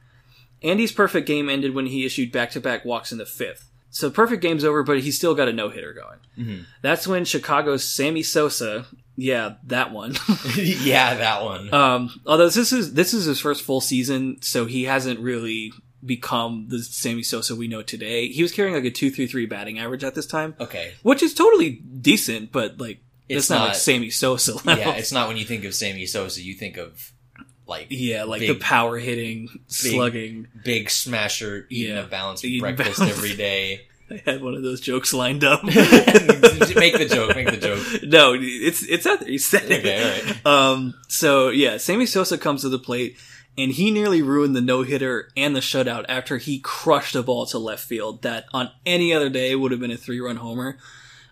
Andy's 0.63 0.91
perfect 0.91 1.27
game 1.27 1.47
ended 1.49 1.73
when 1.75 1.85
he 1.85 2.05
issued 2.05 2.31
back-to-back 2.31 2.83
walks 2.83 3.11
in 3.11 3.17
the 3.17 3.25
fifth. 3.25 3.69
So 3.91 4.09
perfect 4.09 4.41
game's 4.41 4.65
over, 4.65 4.83
but 4.83 4.99
he 4.99 5.11
still 5.11 5.35
got 5.35 5.47
a 5.47 5.53
no-hitter 5.53 5.93
going. 5.93 6.19
Mhm. 6.37 6.65
That's 6.81 7.07
when 7.07 7.23
Chicago's 7.23 7.83
Sammy 7.85 8.23
Sosa, 8.23 8.87
yeah, 9.17 9.55
that 9.65 9.91
one, 9.91 10.15
yeah, 10.55 11.15
that 11.15 11.43
one. 11.43 11.73
um, 11.73 12.21
although 12.25 12.47
this 12.49 12.71
is 12.71 12.93
this 12.93 13.13
is 13.13 13.25
his 13.25 13.39
first 13.39 13.63
full 13.63 13.81
season, 13.81 14.37
so 14.41 14.65
he 14.65 14.83
hasn't 14.85 15.19
really 15.19 15.73
become 16.05 16.67
the 16.69 16.79
Sammy 16.83 17.23
Sosa 17.23 17.55
we 17.55 17.67
know 17.67 17.81
today. 17.81 18.27
He 18.29 18.43
was 18.43 18.51
carrying 18.51 18.75
like 18.75 18.85
a 18.85 18.91
two 18.91 19.09
three 19.09 19.27
three 19.27 19.45
batting 19.47 19.79
average 19.79 20.03
at 20.03 20.13
this 20.15 20.27
time, 20.27 20.55
okay. 20.59 20.93
which 21.01 21.23
is 21.23 21.33
totally 21.33 21.71
decent, 21.71 22.51
but 22.51 22.79
like 22.79 22.99
it's, 23.27 23.39
It's 23.45 23.49
not, 23.49 23.67
like 23.69 23.75
Sammy 23.75 24.09
Sosa 24.11 24.53
level. 24.65 24.77
Yeah, 24.77 24.91
it's 24.93 25.11
not 25.11 25.27
when 25.27 25.35
you 25.37 25.43
think 25.45 25.65
of 25.65 25.73
Sammy 25.73 26.05
Sosa, 26.05 26.41
you 26.41 26.53
think 26.53 26.77
of 26.77 27.11
like 27.67 27.87
Yeah, 27.89 28.23
like 28.23 28.39
Big- 28.41 28.49
the 28.49 28.63
power 28.63 28.97
hitting, 28.97 29.49
slugging. 29.67 30.47
big 30.63 30.89
smasher 30.89 31.65
eating 31.69 31.95
Yeah. 31.95 32.03
a 32.03 32.07
balanced 32.07 32.45
Eating 32.45 32.61
breakfast 32.61 33.01
every 33.01 33.35
day. 33.35 33.81
I 34.11 34.21
had 34.25 34.41
one 34.41 34.53
of 34.55 34.63
those 34.63 34.79
jokes 34.81 35.13
lined 35.13 35.43
up. 35.43 35.63
make 35.65 35.73
the 35.75 37.07
joke, 37.09 37.35
make 37.35 37.49
the 37.49 37.57
joke. 37.57 38.03
no, 38.03 38.35
it's 38.39 38.83
it's 38.83 39.05
out 39.05 39.19
there. 39.19 39.29
You 39.29 39.39
said 39.39 39.69
it. 39.69 39.79
Okay, 39.79 40.01
all 40.45 40.53
right. 40.55 40.71
Um, 40.73 40.93
so 41.07 41.49
yeah, 41.49 41.77
Sammy 41.77 42.05
Sosa 42.05 42.37
comes 42.37 42.61
to 42.61 42.69
the 42.69 42.79
plate 42.79 43.17
and 43.57 43.71
he 43.71 43.91
nearly 43.91 44.21
ruined 44.21 44.55
the 44.55 44.61
no 44.61 44.83
hitter 44.83 45.29
and 45.35 45.55
the 45.55 45.59
shutout 45.59 46.05
after 46.07 46.37
he 46.37 46.59
crushed 46.59 47.15
a 47.15 47.23
ball 47.23 47.45
to 47.47 47.57
left 47.57 47.83
field 47.83 48.21
that 48.21 48.45
on 48.53 48.69
any 48.85 49.13
other 49.13 49.29
day 49.29 49.55
would 49.55 49.71
have 49.71 49.81
been 49.81 49.91
a 49.91 49.97
three 49.97 50.19
run 50.19 50.37
homer. 50.37 50.77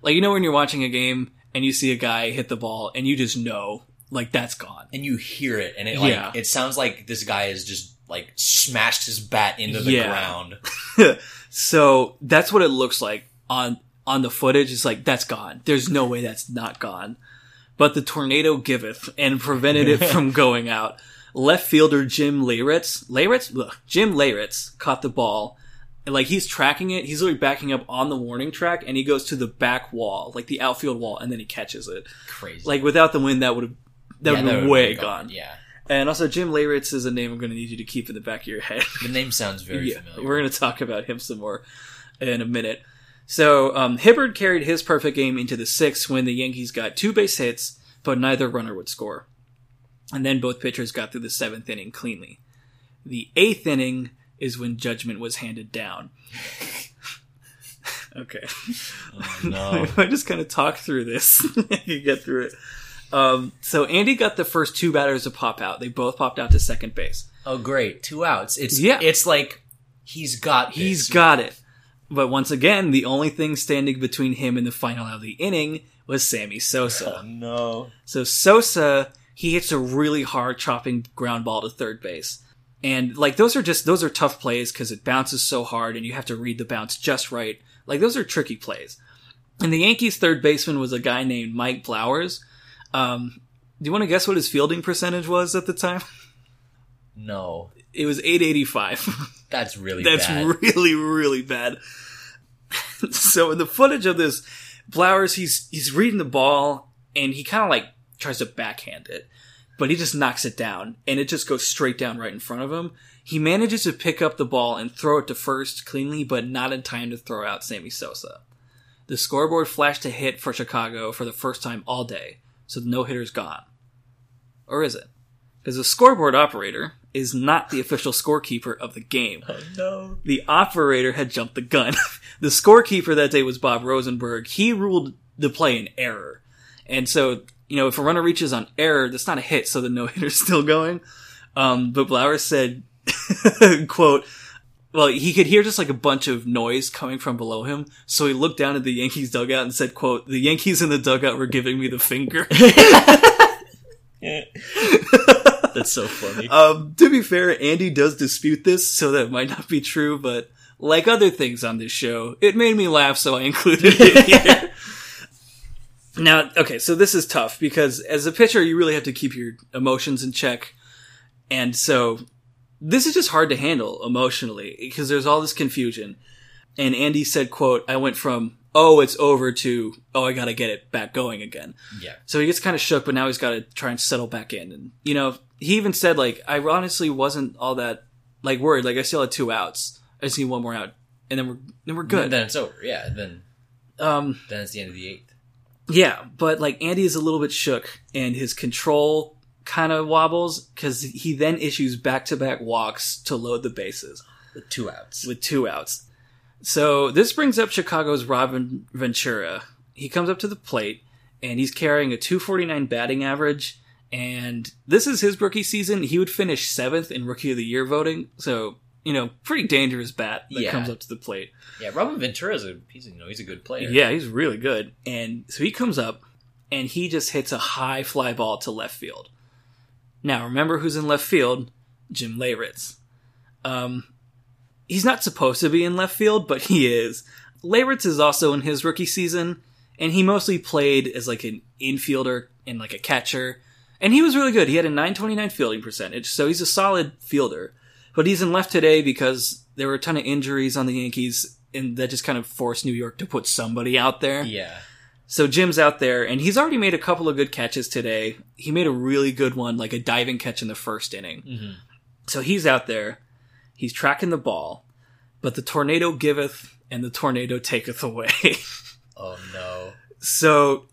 Like, 0.02 0.16
you 0.16 0.22
know, 0.22 0.32
when 0.34 0.44
you're 0.44 0.52
watching 0.52 0.84
a 0.84 0.90
game 0.90 1.32
and 1.54 1.64
you 1.64 1.72
see 1.72 1.92
a 1.92 1.96
guy 1.98 2.32
hit 2.32 2.50
the 2.50 2.58
ball 2.58 2.92
and 2.94 3.08
you 3.08 3.16
just 3.16 3.38
know, 3.38 3.84
like, 4.12 4.32
that's 4.32 4.54
gone. 4.56 4.88
And 4.94 5.04
you 5.06 5.18
hear 5.18 5.60
it, 5.60 5.76
and 5.78 5.88
it 5.88 5.98
like 6.00 6.12
Yeah. 6.14 6.32
it 6.36 6.46
sounds 6.46 6.78
like 6.78 7.08
this 7.08 7.24
guy 7.24 7.46
has 7.46 7.64
just 7.64 7.94
like 8.08 8.32
smashed 8.36 9.06
his 9.08 9.20
bat 9.20 9.60
into 9.60 9.82
the 9.82 9.92
Yeah. 9.92 10.08
ground. 10.98 11.18
So 11.58 12.18
that's 12.20 12.52
what 12.52 12.62
it 12.62 12.68
looks 12.68 13.02
like 13.02 13.30
on, 13.50 13.80
on 14.06 14.24
the 14.24 14.30
footage. 14.30 14.74
It's 14.74 14.84
like, 14.84 15.06
that's 15.06 15.24
gone. 15.24 15.62
There's 15.64 15.90
no 15.90 16.06
way 16.06 16.22
that's 16.22 16.50
not 16.50 16.80
gone. 16.80 17.16
But 17.78 17.94
the 17.94 18.02
tornado 18.02 18.58
giveth 18.58 19.08
and 19.18 19.40
prevented 19.40 19.88
it 19.88 20.04
from 20.12 20.32
going 20.32 20.68
out. 20.68 21.00
Left 21.34 21.66
fielder 21.66 22.04
Jim 22.04 22.42
Leyritz, 22.44 23.10
Leyritz, 23.10 23.58
Ugh. 23.58 23.74
Jim 23.88 24.16
Leyritz 24.16 24.78
caught 24.80 25.02
the 25.02 25.08
ball. 25.08 25.58
And 26.06 26.14
like 26.14 26.28
he's 26.28 26.46
tracking 26.46 26.92
it, 26.92 27.06
he's 27.06 27.22
literally 27.22 27.40
backing 27.40 27.72
up 27.72 27.86
on 27.88 28.10
the 28.10 28.18
warning 28.18 28.52
track, 28.52 28.84
and 28.86 28.98
he 28.98 29.04
goes 29.06 29.24
to 29.26 29.38
the 29.38 29.48
back 29.48 29.94
wall, 29.94 30.34
like 30.36 30.48
the 30.48 30.60
outfield 30.60 31.00
wall, 31.00 31.18
and 31.18 31.32
then 31.32 31.40
he 31.40 31.46
catches 31.46 31.88
it. 31.88 32.06
Crazy. 32.28 32.68
Like 32.68 32.84
without 32.84 33.14
the 33.14 33.20
wind, 33.22 33.42
that 33.44 33.56
would 33.56 33.64
have 33.64 33.74
that 34.22 34.34
Yeah, 34.34 34.44
would 34.44 34.54
have 34.56 34.70
way 34.70 34.94
been 34.94 35.02
gone. 35.02 35.30
Yeah, 35.30 35.56
And 35.88 36.10
also, 36.10 36.28
Jim 36.28 36.50
Leyritz 36.50 36.94
is 36.94 37.06
a 37.06 37.12
name 37.12 37.32
I'm 37.32 37.38
going 37.38 37.52
to 37.52 37.56
need 37.56 37.70
you 37.70 37.78
to 37.78 37.84
keep 37.84 38.10
in 38.10 38.16
the 38.16 38.22
back 38.22 38.42
of 38.42 38.48
your 38.48 38.62
head. 38.62 38.84
the 39.04 39.10
name 39.10 39.32
sounds 39.32 39.62
very 39.62 39.90
Yeah, 39.92 40.00
familiar. 40.00 40.28
We're 40.28 40.40
going 40.40 40.50
to 40.50 40.60
talk 40.60 40.82
about 40.82 41.06
him 41.06 41.20
some 41.20 41.40
more 41.40 41.64
in 42.20 42.42
a 42.42 42.46
minute. 42.46 42.82
So, 43.28 43.76
um, 43.76 43.98
Hibbard 43.98 44.36
carried 44.36 44.64
his 44.64 44.84
perfect 44.84 45.16
game 45.16 45.38
into 45.38 45.56
the 45.56 45.66
sixth 45.66 46.10
when 46.10 46.26
the 46.26 46.34
Yankees 46.34 46.72
got 46.72 46.96
two 46.96 47.14
base 47.14 47.38
hits, 47.38 47.80
but 48.04 48.20
neither 48.20 48.48
runner 48.48 48.74
would 48.74 48.90
score. 48.90 49.28
And 50.14 50.26
then 50.26 50.40
both 50.40 50.60
pitchers 50.60 50.92
got 50.92 51.12
through 51.12 51.22
the 51.22 51.30
seventh 51.30 51.70
inning 51.70 51.92
cleanly. 51.92 52.40
The 53.06 53.30
eighth 53.36 53.66
inning 53.68 54.12
is 54.40 54.58
when 54.58 54.78
judgment 54.78 55.20
was 55.20 55.38
handed 55.38 55.72
down. 55.72 56.10
okay. 58.16 58.44
Oh, 59.14 59.40
no. 59.44 59.88
I 59.98 60.06
just 60.06 60.28
kind 60.28 60.42
of 60.42 60.48
talk 60.48 60.78
through 60.78 61.06
this, 61.06 61.46
you 61.86 62.02
get 62.02 62.22
through 62.24 62.46
it. 62.46 62.54
Um, 63.16 63.54
so 63.62 63.86
Andy 63.86 64.16
got 64.16 64.36
the 64.36 64.44
first 64.46 64.76
two 64.76 64.92
batters 64.92 65.24
to 65.24 65.32
pop 65.32 65.62
out. 65.62 65.80
They 65.80 65.88
both 65.88 66.18
popped 66.18 66.38
out 66.40 66.52
to 66.52 66.60
second 66.60 66.96
base. 66.96 67.30
oh, 67.46 67.58
great, 67.58 68.04
two 68.04 68.26
outs. 68.26 68.58
It's 68.58 68.80
Yeah. 68.80 69.00
It's 69.02 69.26
like 69.26 69.62
he's 70.04 70.40
got. 70.40 70.68
This. 70.70 70.76
He's 70.78 71.10
got 71.10 71.40
it. 71.40 71.60
But 72.12 72.28
once 72.28 72.52
again, 72.52 72.92
the 72.92 73.06
only 73.06 73.30
thing 73.30 73.56
standing 73.56 74.00
between 74.00 74.34
him 74.34 74.58
and 74.58 74.68
the 74.68 74.72
final 74.72 75.06
out 75.06 75.16
of 75.16 75.22
the 75.22 75.32
inning 75.34 75.82
was 76.08 76.24
Sammy 76.24 76.58
Oh 76.58 76.60
Sosa. 76.60 77.24
no. 77.26 77.90
So 78.06 78.24
Sosa, 78.24 79.12
he 79.34 79.54
hits 79.54 79.72
a 79.72 79.78
really 79.80 80.22
hard 80.24 80.60
chopping 80.60 81.06
ground 81.16 81.46
ball 81.46 81.62
to 81.62 81.70
third 81.70 82.02
base. 82.02 82.44
And 82.84 83.18
like 83.18 83.38
those 83.38 83.56
are 83.56 83.64
just 83.64 83.86
those 83.86 84.04
are 84.04 84.10
tough 84.10 84.40
plays 84.40 84.72
because 84.72 84.92
it 84.92 85.04
bounces 85.04 85.42
so 85.42 85.64
hard 85.64 85.96
and 85.98 86.06
you 86.06 86.14
have 86.14 86.26
to 86.26 86.36
read 86.36 86.58
the 86.60 86.66
bounce 86.66 86.98
just 86.98 87.32
right. 87.32 87.60
Like 87.88 88.02
those 88.02 88.18
are 88.18 88.24
tricky 88.24 88.56
plays. 88.58 88.98
And 89.62 89.72
the 89.74 89.80
Yankees' 89.80 90.18
third 90.18 90.42
baseman 90.44 90.80
was 90.80 90.92
a 90.94 91.00
guy 91.00 91.24
named 91.24 91.56
Mike 91.56 91.84
Blowers. 91.84 92.42
Um, 92.96 93.42
do 93.82 93.88
you 93.88 93.92
want 93.92 94.04
to 94.04 94.08
guess 94.08 94.28
what 94.28 94.38
his 94.38 94.48
fielding 94.48 94.82
percentage 94.82 95.28
was 95.28 95.56
at 95.56 95.66
the 95.66 95.74
time? 95.74 96.02
No. 97.16 97.72
It 97.94 98.06
was 98.06 98.20
885. 98.20 99.44
That's 99.50 99.78
really 99.78 100.04
That's 100.04 100.28
bad. 100.28 100.46
really, 100.62 100.96
really 100.96 101.42
bad. 101.42 101.78
so 103.12 103.52
in 103.52 103.58
the 103.58 103.66
footage 103.66 104.06
of 104.06 104.18
this, 104.18 104.46
Blowers, 104.90 105.36
he's 105.36 105.68
he's 105.72 105.92
reading 105.92 106.20
the 106.20 106.26
ball 106.26 106.94
and 107.16 107.34
he 107.34 107.44
kind 107.44 107.64
of 107.64 107.70
like 107.70 107.86
tries 108.20 108.38
to 108.38 108.46
backhand 108.46 109.08
it, 109.08 109.28
but 109.80 109.90
he 109.90 109.96
just 109.96 110.14
knocks 110.14 110.46
it 110.46 110.56
down 110.56 110.98
and 111.08 111.20
it 111.20 111.28
just 111.28 111.48
goes 111.50 111.68
straight 111.68 111.98
down 111.98 112.18
right 112.18 112.34
in 112.34 112.40
front 112.40 112.62
of 112.62 112.72
him. 112.72 112.92
He 113.24 113.40
manages 113.40 113.84
to 113.84 113.94
pick 113.94 114.22
up 114.22 114.38
the 114.38 114.46
ball 114.46 114.78
and 114.78 114.92
throw 114.92 115.18
it 115.18 115.28
to 115.28 115.36
first 115.36 115.86
cleanly, 115.86 116.24
but 116.24 116.48
not 116.48 116.72
in 116.72 116.84
time 116.84 117.10
to 117.10 117.18
throw 117.18 117.48
out 117.48 117.64
Sammy 117.64 117.90
Sosa. 117.90 118.42
The 119.08 119.18
scoreboard 119.18 119.68
flashed 119.68 120.06
a 120.06 120.10
hit 120.10 120.40
for 120.40 120.54
Chicago 120.54 121.12
for 121.12 121.26
the 121.26 121.32
first 121.34 121.64
time 121.64 121.84
all 121.88 122.04
day, 122.04 122.38
so 122.68 122.80
the 122.80 122.90
no 122.90 123.04
hitter's 123.04 123.32
gone. 123.32 123.64
Or 124.68 124.84
is 124.84 124.96
it? 124.96 125.06
Because 125.62 125.78
the 125.78 125.84
scoreboard 125.84 126.36
operator 126.36 126.94
is 127.14 127.34
not 127.34 127.70
the 127.70 127.80
official 127.80 128.12
scorekeeper 128.12 128.78
of 128.78 128.94
the 128.94 129.02
game. 129.02 129.44
oh 129.48 129.60
no. 129.78 130.18
The 130.24 130.44
operator 130.48 131.14
had 131.14 131.30
jumped 131.30 131.56
the 131.56 131.62
gun. 131.62 131.94
the 132.40 132.50
scorekeeper 132.50 133.16
that 133.16 133.32
day 133.32 133.42
was 133.42 133.58
Bob 133.58 133.84
Rosenberg. 133.84 134.48
He 134.48 134.74
ruled 134.74 135.14
the 135.38 135.50
play 135.50 135.80
an 135.80 135.90
error. 135.98 136.42
And 136.86 137.10
so, 137.10 137.44
you 137.68 137.78
know, 137.78 137.88
if 137.88 137.98
a 137.98 138.02
runner 138.04 138.22
reaches 138.22 138.54
on 138.54 138.68
error, 138.78 139.10
that's 139.10 139.28
not 139.28 139.38
a 139.38 139.42
hit, 139.42 139.68
so 139.68 139.82
the 139.82 139.90
no 139.90 140.08
hitter's 140.08 140.40
still 140.40 140.62
going. 140.62 141.02
Um, 141.56 141.94
but 141.94 142.08
Blowers 142.08 142.44
said, 142.44 142.84
quote, 143.88 144.26
well, 144.96 145.08
he 145.08 145.34
could 145.34 145.48
hear 145.48 145.62
just 145.62 145.78
like 145.78 145.90
a 145.90 145.94
bunch 145.94 146.28
of 146.28 146.48
noise 146.48 146.90
coming 146.90 147.20
from 147.20 147.36
below 147.36 147.64
him, 147.64 147.86
so 148.06 148.28
he 148.28 148.34
looked 148.34 148.58
down 148.58 148.76
at 148.76 148.84
the 148.84 148.94
Yankees 148.94 149.30
dugout 149.30 149.64
and 149.64 149.74
said, 149.74 149.94
quote, 149.94 150.26
the 150.28 150.40
Yankees 150.40 150.82
in 150.82 150.90
the 150.90 150.98
dugout 150.98 151.38
were 151.38 151.48
giving 151.48 151.78
me 151.80 151.90
the 151.90 152.00
finger. 152.00 152.48
That's 155.76 155.92
so 155.92 156.08
funny. 156.08 156.48
Um, 156.48 156.96
to 156.96 157.10
be 157.10 157.22
fair, 157.22 157.62
Andy 157.62 157.90
does 157.90 158.16
dispute 158.16 158.64
this, 158.64 158.90
so 158.90 159.12
that 159.12 159.30
might 159.30 159.50
not 159.50 159.68
be 159.68 159.82
true, 159.82 160.18
but 160.18 160.50
like 160.80 161.08
other 161.08 161.30
things 161.30 161.64
on 161.64 161.78
this 161.78 161.92
show, 161.92 162.36
it 162.40 162.56
made 162.56 162.78
me 162.78 162.88
laugh, 162.88 163.18
so 163.18 163.36
I 163.36 163.42
included 163.42 163.96
it 163.98 164.26
here. 164.26 164.72
now, 166.18 166.50
okay, 166.56 166.80
so 166.80 166.96
this 166.96 167.14
is 167.14 167.26
tough 167.26 167.60
because 167.60 168.00
as 168.00 168.26
a 168.26 168.32
pitcher, 168.32 168.64
you 168.64 168.78
really 168.78 168.94
have 168.94 169.04
to 169.04 169.14
keep 169.14 169.36
your 169.36 169.54
emotions 169.74 170.24
in 170.24 170.32
check. 170.32 170.74
And 171.52 171.76
so 171.76 172.20
this 172.88 173.06
is 173.08 173.14
just 173.14 173.30
hard 173.30 173.50
to 173.50 173.56
handle 173.56 174.06
emotionally 174.06 174.76
because 174.80 175.10
there's 175.10 175.26
all 175.26 175.42
this 175.42 175.54
confusion. 175.54 176.18
And 176.78 176.94
Andy 176.94 177.24
said, 177.24 177.50
quote, 177.52 177.84
I 177.88 177.96
went 177.96 178.18
from, 178.18 178.58
oh, 178.76 179.00
it's 179.00 179.18
over 179.18 179.52
to, 179.52 179.94
oh, 180.14 180.26
I 180.26 180.34
gotta 180.34 180.54
get 180.54 180.70
it 180.70 180.92
back 180.92 181.14
going 181.14 181.42
again. 181.42 181.74
yeah. 182.02 182.16
So 182.26 182.40
he 182.40 182.46
gets 182.46 182.60
kind 182.60 182.76
of 182.76 182.82
shook, 182.82 183.06
but 183.06 183.16
now 183.16 183.28
he's 183.28 183.38
got 183.38 183.52
to 183.52 183.62
try 183.62 183.90
and 183.92 184.00
settle 184.00 184.28
back 184.28 184.52
in. 184.54 184.72
And 184.72 184.92
you 185.04 185.14
know, 185.14 185.38
he 185.60 185.76
even 185.78 185.94
said 185.94 186.18
like, 186.18 186.42
I 186.48 186.60
honestly 186.60 187.10
wasn't 187.10 187.56
all 187.58 187.76
that 187.76 188.04
like 188.44 188.60
worried. 188.60 188.86
Like 188.86 188.98
I 188.98 189.02
still 189.04 189.22
had 189.22 189.32
two 189.32 189.52
outs. 189.52 190.00
I 190.22 190.26
just 190.28 190.38
need 190.38 190.46
one 190.46 190.62
more 190.62 190.74
out, 190.76 190.94
and 191.30 191.40
then 191.40 191.48
we're 191.48 191.58
then 191.86 191.96
we're 191.96 192.04
good. 192.04 192.30
Then 192.32 192.44
it's 192.44 192.56
over. 192.56 192.74
Yeah. 192.84 193.10
Then 193.10 193.42
Um, 194.00 194.40
then 194.50 194.62
it's 194.62 194.72
the 194.74 194.82
end 194.82 194.90
of 194.90 194.96
the 194.96 195.08
eighth. 195.08 195.34
yeah, 195.90 196.26
but 196.38 196.60
like 196.60 196.82
Andy 196.84 197.04
is 197.06 197.16
a 197.16 197.22
little 197.22 197.40
bit 197.40 197.52
shook, 197.52 198.02
and 198.14 198.36
his 198.36 198.54
control 198.54 199.35
kind 199.66 199.92
of 199.92 200.08
wobbles 200.08 200.62
because 200.62 201.02
he 201.02 201.36
then 201.36 201.58
issues 201.58 201.96
back 201.96 202.26
to 202.26 202.38
back 202.38 202.62
walks 202.62 203.18
to 203.24 203.36
load 203.36 203.64
the 203.64 203.70
bases 203.70 204.24
With 204.54 204.70
two 204.70 204.90
outs. 204.90 205.26
with 205.26 205.42
two 205.42 205.68
outs. 205.68 206.06
So 206.62 207.12
this 207.12 207.34
brings 207.34 207.60
up 207.60 207.70
Chicago's 207.72 208.26
Robin 208.26 208.88
Ventura. 208.94 209.64
He 209.94 210.08
comes 210.10 210.30
up 210.30 210.40
to 210.40 210.48
the 210.48 210.56
plate 210.56 211.04
and 211.44 211.60
he's 211.60 211.72
carrying 211.72 212.12
a 212.14 212.18
249 212.18 212.86
batting 212.88 213.24
average. 213.24 213.80
And 214.12 214.72
this 214.88 215.08
is 215.08 215.22
his 215.22 215.40
rookie 215.42 215.64
season. 215.64 216.04
He 216.04 216.18
would 216.20 216.30
finish 216.30 216.70
seventh 216.70 217.12
in 217.12 217.26
rookie 217.26 217.52
of 217.52 217.58
the 217.58 217.66
year 217.66 217.86
voting. 217.86 218.30
So, 218.38 218.78
you 219.04 219.14
know, 219.14 219.32
pretty 219.44 219.68
dangerous 219.68 220.12
bat 220.12 220.44
that 220.52 220.62
Yeah. 220.62 220.72
comes 220.72 220.90
up 220.90 221.00
to 221.02 221.08
the 221.10 221.16
plate. 221.18 221.52
Yeah. 221.82 221.92
Robin 221.94 222.20
Ventura 222.20 222.56
is 222.56 222.66
a 222.66 222.78
he's 222.88 223.08
you 223.08 223.16
know 223.16 223.28
he's 223.28 223.40
a 223.40 223.44
good 223.44 223.66
player. 223.66 223.90
Yeah, 223.90 224.12
he's 224.12 224.28
really 224.28 224.58
good. 224.58 224.94
And 225.06 225.46
so 225.50 225.64
he 225.64 225.72
comes 225.72 225.98
up 226.00 226.22
and 226.72 226.88
he 226.88 227.10
just 227.10 227.32
hits 227.32 227.52
a 227.52 227.58
high 227.58 228.04
fly 228.04 228.34
ball 228.34 228.58
to 228.60 228.72
left 228.72 228.96
field. 228.96 229.30
Now, 230.26 230.44
remember 230.46 230.80
who's 230.80 230.96
in 230.96 231.08
left 231.08 231.24
field? 231.24 231.70
Jim 232.12 232.38
Leyritz. 232.40 232.96
Um, 233.64 234.06
he's 234.88 235.06
not 235.06 235.22
supposed 235.22 235.62
to 235.62 235.70
be 235.70 235.84
in 235.84 235.96
left 235.96 236.16
field, 236.16 236.48
but 236.48 236.64
he 236.64 236.92
is. 236.92 237.24
Leyritz 237.64 238.08
is 238.08 238.20
also 238.20 238.52
in 238.52 238.62
his 238.62 238.84
rookie 238.84 239.06
season, 239.06 239.62
and 240.00 240.12
he 240.12 240.24
mostly 240.24 240.58
played 240.58 241.08
as 241.08 241.28
like 241.28 241.44
an 241.44 241.62
infielder 241.80 242.48
and 242.66 242.80
like 242.80 242.92
a 242.92 242.98
catcher. 242.98 243.62
And 244.02 244.14
he 244.14 244.24
was 244.24 244.36
really 244.36 244.52
good. 244.52 244.68
He 244.68 244.78
had 244.78 244.86
a 244.86 244.90
929 244.90 245.52
fielding 245.52 245.84
percentage, 245.84 246.32
so 246.32 246.48
he's 246.48 246.60
a 246.60 246.66
solid 246.66 247.14
fielder. 247.20 247.76
But 248.16 248.26
he's 248.26 248.42
in 248.42 248.52
left 248.52 248.72
today 248.72 249.04
because 249.04 249.64
there 249.76 249.88
were 249.88 249.94
a 249.94 250.00
ton 250.00 250.18
of 250.18 250.26
injuries 250.26 250.76
on 250.76 250.88
the 250.88 250.94
Yankees, 250.94 251.60
and 251.72 251.98
that 251.98 252.10
just 252.10 252.24
kind 252.24 252.40
of 252.40 252.48
forced 252.48 252.84
New 252.84 252.94
York 252.94 253.20
to 253.20 253.28
put 253.28 253.46
somebody 253.46 253.96
out 253.96 254.22
there. 254.22 254.42
Yeah. 254.42 254.76
So 255.28 255.48
Jim's 255.48 255.80
out 255.80 256.00
there, 256.00 256.24
and 256.28 256.40
he's 256.40 256.58
already 256.58 256.78
made 256.78 256.94
a 256.94 257.00
couple 257.00 257.28
of 257.28 257.36
good 257.36 257.52
catches 257.52 257.88
today. 257.88 258.38
He 258.56 258.72
made 258.72 258.86
a 258.88 258.92
really 258.92 259.32
good 259.32 259.56
one, 259.56 259.76
like 259.78 259.92
a 259.94 260.00
diving 260.00 260.38
catch 260.38 260.62
in 260.62 260.68
the 260.68 260.76
first 260.76 261.14
inning. 261.14 261.42
Mhm. 261.42 261.76
So 262.28 262.42
he's 262.42 262.66
out 262.68 262.86
there, 262.88 263.20
he's 263.76 263.92
tracking 263.94 264.30
the 264.30 264.38
ball, 264.38 264.86
but 265.42 265.56
the 265.56 265.62
tornado 265.62 266.12
giveth 266.12 266.76
and 266.92 267.04
the 267.04 267.10
tornado 267.10 267.60
taketh 267.60 268.04
away. 268.04 268.30
Oh 269.18 269.38
no. 269.54 269.94
so, 270.20 270.88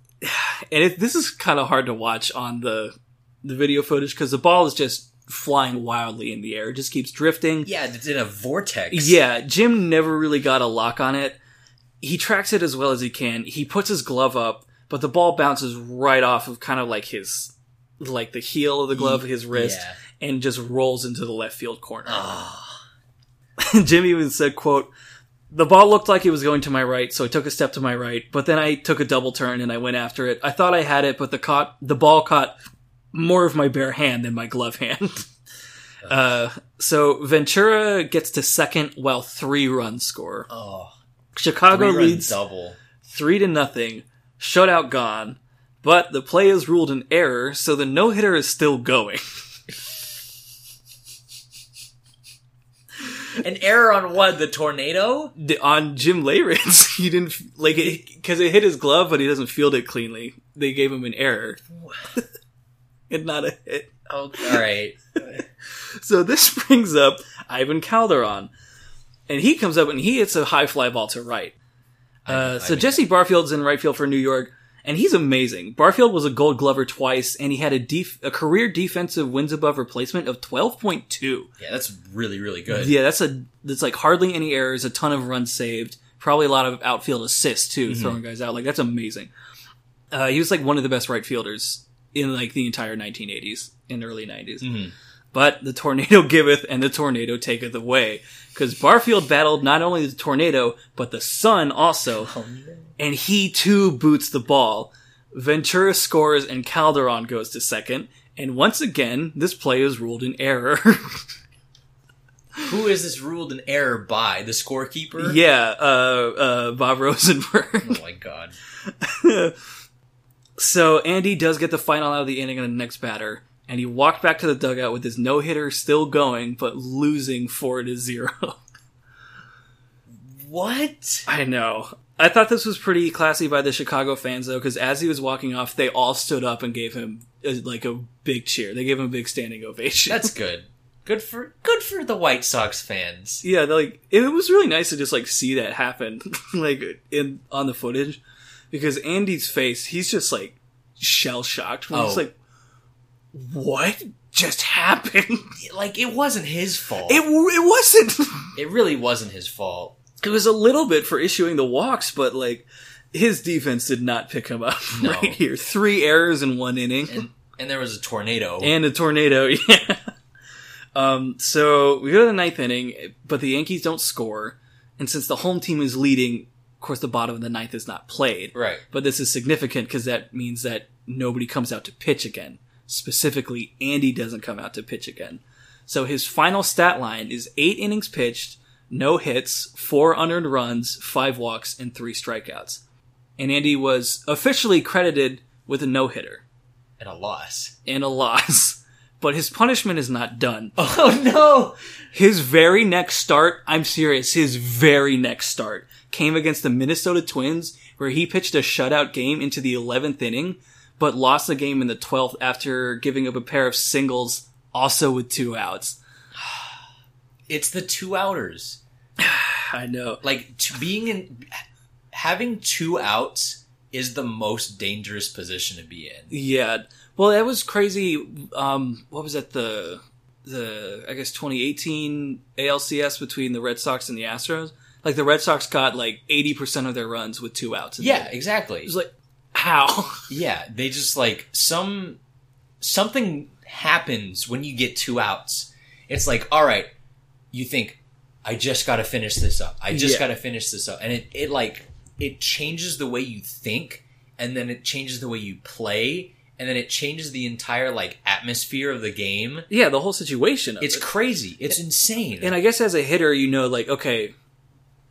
and 0.71 0.85
it, 0.85 1.01
this 1.01 1.17
is 1.17 1.29
kind 1.31 1.59
of 1.59 1.67
hard 1.67 1.87
to 1.87 1.95
watch 1.95 2.31
on 2.33 2.61
the 2.61 2.95
the 3.43 3.57
video 3.57 3.83
footage 3.83 4.15
because 4.15 4.31
the 4.31 4.39
ball 4.39 4.65
is 4.67 4.75
just 4.75 5.11
flying 5.29 5.83
wildly 5.83 6.33
in 6.33 6.41
the 6.41 6.55
air. 6.55 6.69
It 6.71 6.75
just 6.75 6.93
keeps 6.93 7.11
drifting. 7.11 7.65
Yeah, 7.67 7.87
it's 7.87 8.07
in 8.07 8.17
a 8.17 8.25
vortex. 8.25 9.09
Yeah, 9.09 9.41
Jim 9.41 9.89
never 9.89 10.17
really 10.17 10.39
got 10.39 10.63
a 10.63 10.67
lock 10.67 11.01
on 11.01 11.17
it. 11.17 11.37
He 12.03 12.19
tracks 12.19 12.53
it 12.53 12.63
as 12.63 12.77
well 12.77 12.91
as 12.91 13.01
he 13.01 13.09
can. 13.09 13.45
He 13.45 13.65
puts 13.65 13.89
his 13.89 14.03
glove 14.03 14.37
up, 14.37 14.67
but 14.91 15.01
the 15.01 15.09
ball 15.09 15.37
bounces 15.37 15.75
right 15.77 16.23
off 16.23 16.49
of 16.49 16.61
kind 16.61 16.79
of 16.81 16.89
like 16.89 17.07
his, 17.07 17.57
like 18.01 18.33
the 18.33 18.41
heel 18.41 18.83
of 18.83 18.89
the 18.91 18.97
glove, 18.97 19.23
his 19.23 19.47
wrist, 19.47 19.79
Yeah. 19.81 20.29
and 20.29 20.43
just 20.43 20.59
rolls 20.59 21.05
into 21.05 21.25
the 21.25 21.33
left 21.33 21.55
field 21.57 21.81
corner. 21.81 22.09
Ah. 22.11 22.89
Jim 23.85 24.05
even 24.05 24.31
said, 24.31 24.57
quote, 24.57 24.91
the 25.55 25.65
ball 25.67 25.89
looked 25.89 26.09
like 26.09 26.27
it 26.27 26.31
was 26.31 26.43
going 26.43 26.63
to 26.63 26.71
my 26.71 26.83
right, 26.83 27.13
so 27.13 27.25
I 27.25 27.29
took 27.29 27.47
a 27.47 27.51
step 27.51 27.75
to 27.75 27.81
my 27.81 27.95
right, 27.95 28.25
but 28.33 28.47
then 28.47 28.59
I 28.59 28.75
took 28.75 29.01
a 29.01 29.05
double 29.05 29.33
turn 29.33 29.61
and 29.61 29.71
I 29.71 29.77
went 29.79 29.97
after 29.97 30.27
it. 30.27 30.41
I 30.43 30.51
thought 30.51 30.75
I 30.75 30.83
had 30.83 31.05
it, 31.05 31.19
but 31.19 31.31
the 31.31 31.39
caught, 31.39 31.77
the 31.83 31.95
ball 31.95 32.23
caught 32.23 32.57
more 33.13 33.45
of 33.45 33.55
my 33.55 33.69
bare 33.69 33.93
hand 33.93 34.25
than 34.25 34.35
my 34.35 34.47
glove 34.47 34.77
hand. 34.77 35.11
uh, 36.11 36.49
so 36.81 37.25
Ventura 37.25 38.03
gets 38.03 38.31
to 38.33 38.43
second 38.43 38.95
while 38.97 39.23
three 39.23 39.69
runs 39.69 40.05
score. 40.05 40.47
Oh. 40.51 40.89
Chicago 41.37 41.89
Three-run 41.91 41.97
leads 42.07 42.29
double. 42.29 42.75
three 43.05 43.39
to 43.39 43.47
nothing. 43.47 44.03
Shutout 44.39 44.91
gone. 44.91 45.39
But 45.83 46.13
the 46.13 46.23
play 46.23 46.49
is 46.49 46.69
ruled 46.69 46.91
an 46.91 47.05
error, 47.11 47.55
so 47.55 47.75
the 47.75 47.87
no 47.87 48.11
hitter 48.11 48.35
is 48.35 48.49
still 48.49 48.79
going. 48.79 49.19
An 53.47 53.57
error 53.63 53.93
on 53.93 54.13
what? 54.13 54.39
The 54.39 54.47
tornado? 54.47 55.33
The- 55.35 55.59
On 55.59 55.97
Jim 55.97 56.23
Leyritz, 56.23 56.97
he 57.03 57.09
didn't 57.09 57.35
like 57.57 57.79
it 57.79 58.07
because 58.15 58.41
it 58.41 58.53
hit 58.53 58.63
his 58.63 58.77
glove, 58.77 59.09
but 59.11 59.21
he 59.21 59.27
doesn't 59.27 59.47
field 59.47 59.75
it 59.75 59.87
cleanly. 59.87 60.35
They 60.55 60.73
gave 60.75 60.93
him 60.93 61.05
an 61.05 61.15
error 61.15 61.57
and 63.11 63.25
not 63.25 63.45
a 63.47 63.57
hit. 63.65 63.91
Oh, 64.11 64.31
all 64.51 64.59
right. 64.61 64.93
So 66.03 66.23
this 66.23 66.53
brings 66.67 66.95
up 66.95 67.17
Ivan 67.49 67.81
Calderon, 67.81 68.51
and 69.33 69.41
he 69.41 69.55
comes 69.57 69.79
up 69.79 69.89
and 69.89 69.99
he 69.99 70.19
hits 70.19 70.37
a 70.37 70.45
high 70.45 70.67
fly 70.67 70.91
ball 70.91 71.07
to 71.09 71.23
right. 71.23 71.55
Uh, 72.27 72.33
Ivan- 72.33 72.61
so 72.61 72.67
Ivan 72.67 72.79
Jesse 72.81 73.05
Barfield's 73.07 73.53
in 73.53 73.63
right 73.63 73.81
field 73.81 73.97
for 73.97 74.07
New 74.07 74.17
York, 74.17 74.53
and 74.85 74.97
he's 74.97 75.13
amazing. 75.13 75.73
Barfield 75.73 76.13
was 76.13 76.25
a 76.25 76.31
Gold 76.31 76.59
Glover 76.59 76.85
twice, 76.85 77.35
and 77.37 77.51
he 77.53 77.59
had 77.59 77.73
a 77.73 77.79
def- 77.79 78.19
a 78.23 78.31
career 78.31 78.69
defensive 78.69 79.29
wins 79.29 79.53
above 79.53 79.79
replacement 79.79 80.29
of 80.29 80.41
twelve 80.41 80.79
point 80.81 81.09
two. 81.11 81.49
Yeah, 81.61 81.71
that's 81.73 81.93
really 82.13 82.39
really 82.41 82.63
good. 82.63 82.87
Yeah, 82.87 83.03
that's 83.03 83.21
a 83.21 83.45
that's 83.65 83.83
like 83.83 83.97
hardly 83.97 84.35
any 84.35 84.53
errors, 84.55 84.85
a 84.85 84.91
ton 84.91 85.13
of 85.13 85.27
runs 85.29 85.51
saved, 85.53 85.97
probably 86.19 86.47
a 86.47 86.51
lot 86.51 86.67
of 86.67 86.81
outfield 86.83 87.23
assists 87.23 87.73
too, 87.75 87.95
throwing 87.95 88.23
guys 88.23 88.41
out. 88.41 88.55
Like 88.55 88.65
that's 88.65 88.79
amazing. 88.79 89.31
Uh, 90.13 90.27
he 90.29 90.39
was 90.39 90.51
like 90.51 90.63
one 90.63 90.77
of 90.77 90.83
the 90.83 90.89
best 90.91 91.09
right 91.09 91.25
fielders 91.25 91.87
in 92.15 92.35
like 92.35 92.53
the 92.53 92.67
entire 92.67 92.95
1980s 92.97 93.71
and 93.89 94.05
early 94.05 94.27
90s. 94.27 94.63
But 95.33 95.65
the 95.65 95.73
tornado 95.73 96.23
giveth 96.29 96.65
and 96.69 96.83
the 96.83 96.91
tornado 96.91 97.37
taketh 97.37 97.75
away. 97.75 98.23
Because 98.51 98.79
Barfield 98.79 99.29
battled 99.29 99.65
not 99.65 99.81
only 99.83 100.07
the 100.07 100.15
tornado, 100.15 100.77
but 100.95 101.11
the 101.11 101.21
sun 101.21 101.73
also. 101.73 102.29
And 102.99 103.15
he 103.15 103.51
too 103.51 103.93
boots 103.93 104.29
the 104.29 104.41
ball. 104.41 104.93
Ventura 105.33 105.95
scores 105.95 106.45
and 106.45 106.67
Calderon 106.67 107.25
goes 107.25 107.49
to 107.51 107.61
second. 107.61 108.09
And 108.37 108.55
once 108.57 108.81
again, 108.81 109.33
this 109.35 109.55
play 109.55 109.81
is 109.81 110.01
ruled 110.01 110.23
in 110.23 110.37
error. 110.39 110.77
Who 112.55 112.87
is 112.87 113.03
this 113.03 113.21
ruled 113.21 113.51
an 113.53 113.63
error 113.67 113.97
by? 113.97 114.43
The 114.43 114.53
scorekeeper? 114.53 115.35
yeah, 115.35 115.75
uh, 115.81 116.33
uh, 116.37 116.73
Bob 116.73 117.01
Rosenberg. 117.01 117.87
Oh 117.89 118.03
my 118.03 118.13
god. 118.13 118.53
So 120.59 121.01
Andy 121.01 121.35
does 121.35 121.59
get 121.59 121.71
the 121.73 121.79
final 121.79 122.13
out 122.13 122.21
of 122.21 122.27
the 122.29 122.41
inning 122.41 122.61
on 122.61 122.65
the 122.65 122.77
next 122.77 122.99
batter, 122.99 123.43
and 123.69 123.79
he 123.81 123.87
walked 123.87 124.23
back 124.23 124.39
to 124.39 124.47
the 124.47 124.55
dugout 124.55 124.93
with 124.93 125.05
his 125.05 125.19
no 125.19 125.41
hitter 125.41 125.71
still 125.71 126.07
going, 126.07 126.55
but 126.55 126.77
losing 126.77 127.49
four 127.49 127.83
to 127.83 127.97
zero. 127.97 128.31
What? 130.49 131.25
I 131.27 131.45
know. 131.45 131.97
I 132.19 132.29
thought 132.29 132.49
this 132.49 132.67
was 132.67 132.79
pretty 132.79 133.11
classy 133.11 133.49
by 133.49 133.63
the 133.63 133.73
Chicago 133.73 134.15
fans 134.17 134.47
though, 134.47 134.59
because 134.59 134.77
as 134.77 135.01
he 135.01 135.09
was 135.09 135.21
walking 135.21 135.55
off, 135.55 135.75
they 135.75 135.89
all 135.89 136.15
stood 136.15 136.45
up 136.45 136.63
and 136.63 136.75
gave 136.75 136.95
him 136.95 137.21
a, 137.43 137.55
like 137.61 137.85
a 137.85 137.95
big 138.25 138.45
cheer. 138.47 138.75
They 138.75 138.85
gave 138.85 138.99
him 138.99 139.07
a 139.07 139.09
big 139.09 139.29
standing 139.29 139.65
ovation. 139.65 140.11
That's 140.13 140.31
good. 140.35 140.65
Good 141.05 141.21
for 141.23 141.55
good 141.65 141.83
for 141.83 142.05
the 142.05 142.17
White 142.17 142.45
Sox 142.45 142.81
fans. 142.81 143.45
yeah, 143.45 143.63
like 143.65 144.01
it 144.13 144.21
was 144.21 144.51
really 144.51 144.69
nice 144.69 144.91
to 144.91 144.97
just 144.97 145.13
like 145.13 145.27
see 145.27 145.55
that 145.57 145.73
happen, 145.73 146.21
like 146.55 147.03
in 147.11 147.41
on 147.51 147.67
the 147.67 147.75
footage, 147.75 148.23
because 148.71 148.99
Andy's 148.99 149.49
face, 149.49 149.87
he's 149.87 150.09
just 150.11 150.31
like 150.31 150.55
shell 150.97 151.43
shocked. 151.43 151.91
When 151.91 152.05
he's 152.05 152.17
Oh. 152.17 152.21
like, 152.21 152.39
"What 153.53 154.03
just 154.31 154.63
happened?" 154.63 155.39
Like 155.75 155.99
it 155.99 156.13
wasn't 156.15 156.47
his 156.47 156.77
fault. 156.77 157.11
It 157.11 157.23
it 157.25 157.67
wasn't. 157.67 158.29
it 158.59 158.71
really 158.71 158.95
wasn't 158.97 159.33
his 159.33 159.49
fault. 159.49 159.99
it 160.25 160.29
was 160.29 160.47
a 160.47 160.53
little 160.53 160.87
bit 160.87 161.07
for 161.07 161.19
issuing 161.19 161.57
the 161.57 161.65
walks, 161.65 162.11
but 162.11 162.35
like 162.35 162.67
his 163.13 163.43
defense 163.43 163.87
did 163.87 164.03
not 164.03 164.31
pick 164.31 164.49
him 164.49 164.63
up 164.63 164.79
No. 165.03 165.11
right 165.11 165.33
here. 165.33 165.57
Three 165.57 166.05
errors 166.05 166.43
in 166.43 166.57
one 166.59 166.79
inning 166.79 167.09
And 167.11 167.29
and 167.59 167.71
there 167.71 167.79
was 167.79 167.97
a 167.97 168.01
tornado. 168.01 168.59
and 168.63 168.85
a 168.85 168.91
tornado. 168.91 169.47
Yeah. 169.47 169.97
Um. 170.95 171.37
So 171.39 171.99
we 172.01 172.13
go 172.13 172.21
to 172.21 172.27
the 172.27 172.33
ninth 172.33 172.59
inning, 172.59 173.15
but 173.27 173.41
the 173.41 173.49
Yankees 173.51 173.83
don't 173.83 174.01
score, 174.01 174.59
and 174.99 175.09
since 175.09 175.27
the 175.27 175.37
home 175.37 175.59
team 175.61 175.81
is 175.81 175.97
leading, 175.97 176.49
of 176.77 176.81
course, 176.81 176.99
the 177.01 177.09
bottom 177.09 177.35
of 177.35 177.41
the 177.41 177.49
ninth 177.49 177.75
is 177.75 177.89
not 177.89 178.09
played. 178.09 178.53
right. 178.55 178.79
But 178.91 179.03
this 179.05 179.19
is 179.19 179.31
significant 179.33 179.89
because 179.89 180.05
that 180.05 180.35
means 180.35 180.63
that 180.65 180.89
nobody 181.07 181.47
comes 181.47 181.73
out 181.73 181.85
to 181.85 181.93
pitch 181.93 182.25
again. 182.27 182.59
Specifically, 182.87 183.75
Andy 183.81 184.13
doesn't 184.13 184.43
come 184.43 184.59
out 184.59 184.75
to 184.75 184.83
pitch 184.83 185.09
again. 185.09 185.41
So 185.87 186.05
his 186.05 186.27
final 186.27 186.63
stat 186.63 187.01
line 187.01 187.31
is 187.31 187.51
eight 187.57 187.79
innings 187.79 188.09
pitched, 188.09 188.59
no 188.91 189.17
hits, 189.17 189.73
four 189.77 190.15
unearned 190.17 190.51
runs, 190.53 190.97
five 191.03 191.39
walks, 191.39 191.79
and 191.79 191.95
three 191.95 192.13
strikeouts. 192.15 192.81
And 193.39 193.51
Andy 193.51 193.75
was 193.77 194.25
officially 194.29 194.81
credited 194.83 195.41
with 195.67 195.83
a 195.83 195.87
no 195.87 196.09
hitter 196.09 196.45
And 197.01 197.09
a 197.09 197.15
loss. 197.15 197.77
and 197.87 198.03
a 198.05 198.09
loss. 198.09 198.79
But 199.23 199.37
his 199.37 199.51
punishment 199.51 200.01
is 200.01 200.11
not 200.11 200.41
done. 200.41 200.73
Oh 200.77 201.21
no! 201.23 201.77
His 202.13 202.41
very 202.41 202.83
next 202.83 203.19
start, 203.19 203.63
I'm 203.69 203.85
serious, 203.85 204.33
his 204.33 204.57
very 204.57 205.17
next 205.17 205.47
start 205.47 205.87
came 206.11 206.35
against 206.35 206.65
the 206.65 206.71
Minnesota 206.71 207.23
Twins, 207.23 207.79
where 207.99 208.11
he 208.11 208.27
pitched 208.27 208.57
a 208.57 208.59
shutout 208.59 209.13
game 209.13 209.41
into 209.41 209.61
the 209.61 209.75
11th 209.75 210.21
inning, 210.23 210.57
but 210.99 211.15
lost 211.15 211.47
the 211.47 211.55
game 211.55 211.81
in 211.81 211.89
the 211.89 211.97
12th 211.97 212.37
after 212.41 212.97
giving 212.97 213.27
up 213.27 213.37
a 213.37 213.41
pair 213.41 213.67
of 213.67 213.75
singles, 213.75 214.49
also 214.73 215.11
with 215.11 215.29
two 215.29 215.57
outs. 215.57 216.01
It's 217.49 217.71
the 217.71 217.83
two 217.83 218.17
outers. 218.17 218.83
I 219.73 219.87
know. 219.87 220.19
Like 220.23 220.57
to 220.59 220.79
being 220.79 221.09
in 221.09 221.45
having 222.13 222.61
two 222.61 222.99
outs 222.99 223.63
is 223.93 224.15
the 224.15 224.23
most 224.23 224.79
dangerous 224.79 225.29
position 225.29 225.77
to 225.77 225.83
be 225.83 226.07
in. 226.07 226.25
Yeah. 226.31 226.85
Well, 227.17 227.31
that 227.31 227.45
was 227.45 227.63
crazy. 227.63 228.49
Um, 228.55 229.07
what 229.11 229.23
was 229.23 229.35
that? 229.35 229.51
The, 229.51 230.01
the, 230.45 231.05
I 231.09 231.13
guess 231.15 231.31
2018 231.33 232.43
ALCS 232.59 233.21
between 233.21 233.53
the 233.53 233.61
Red 233.61 233.79
Sox 233.79 234.09
and 234.09 234.17
the 234.17 234.23
Astros? 234.23 234.73
Like 235.05 235.17
the 235.17 235.25
Red 235.25 235.41
Sox 235.41 235.67
got 235.67 235.95
like 235.95 236.23
80% 236.31 236.89
of 236.89 236.95
their 236.95 237.09
runs 237.09 237.41
with 237.41 237.53
two 237.53 237.77
outs. 237.77 237.99
Yeah, 237.99 238.29
exactly. 238.29 238.81
It 238.81 238.87
was 238.87 238.97
like, 238.97 239.13
how? 239.55 240.11
Yeah, 240.31 240.65
they 240.75 240.89
just 240.89 241.17
like 241.17 241.49
some 241.53 242.19
something 242.81 243.51
happens 243.67 244.49
when 244.49 244.65
you 244.65 244.75
get 244.77 244.97
two 244.97 245.21
outs. 245.21 245.75
It's 246.09 246.27
like, 246.27 246.49
all 246.51 246.65
right, 246.65 246.87
you 247.51 247.65
think 247.65 248.03
I 248.45 248.55
just 248.55 248.87
got 248.87 248.97
to 248.97 249.05
finish 249.05 249.37
this 249.37 249.61
up. 249.61 249.77
I 249.83 249.95
just 249.95 250.15
Yeah. 250.15 250.19
got 250.21 250.27
to 250.29 250.37
finish 250.37 250.71
this 250.71 250.89
up, 250.89 250.99
and 251.03 251.13
it 251.13 251.27
it 251.33 251.51
like 251.51 251.87
it 252.19 252.41
changes 252.41 252.99
the 252.99 253.07
way 253.07 253.21
you 253.21 253.41
think, 253.41 254.05
and 254.39 254.57
then 254.57 254.71
it 254.71 254.85
changes 254.85 255.21
the 255.21 255.29
way 255.29 255.39
you 255.39 255.57
play, 255.65 256.33
and 256.59 256.69
then 256.69 256.77
it 256.77 256.89
changes 256.89 257.31
the 257.33 257.47
entire 257.47 257.91
like 257.91 258.19
atmosphere 258.27 258.91
of 258.91 259.01
the 259.03 259.13
game. 259.13 259.63
Yeah, 259.69 259.89
the 259.91 260.01
whole 260.01 260.13
situation. 260.13 260.77
Of 260.79 260.83
It's 260.83 260.97
it. 260.97 261.03
crazy. 261.03 261.57
It's 261.61 261.79
insane. 261.79 262.41
And 262.43 262.55
I 262.55 262.61
guess 262.61 262.81
as 262.81 262.95
a 262.95 263.03
hitter, 263.03 263.33
you 263.35 263.49
know, 263.49 263.67
like 263.69 263.89
okay, 263.89 264.35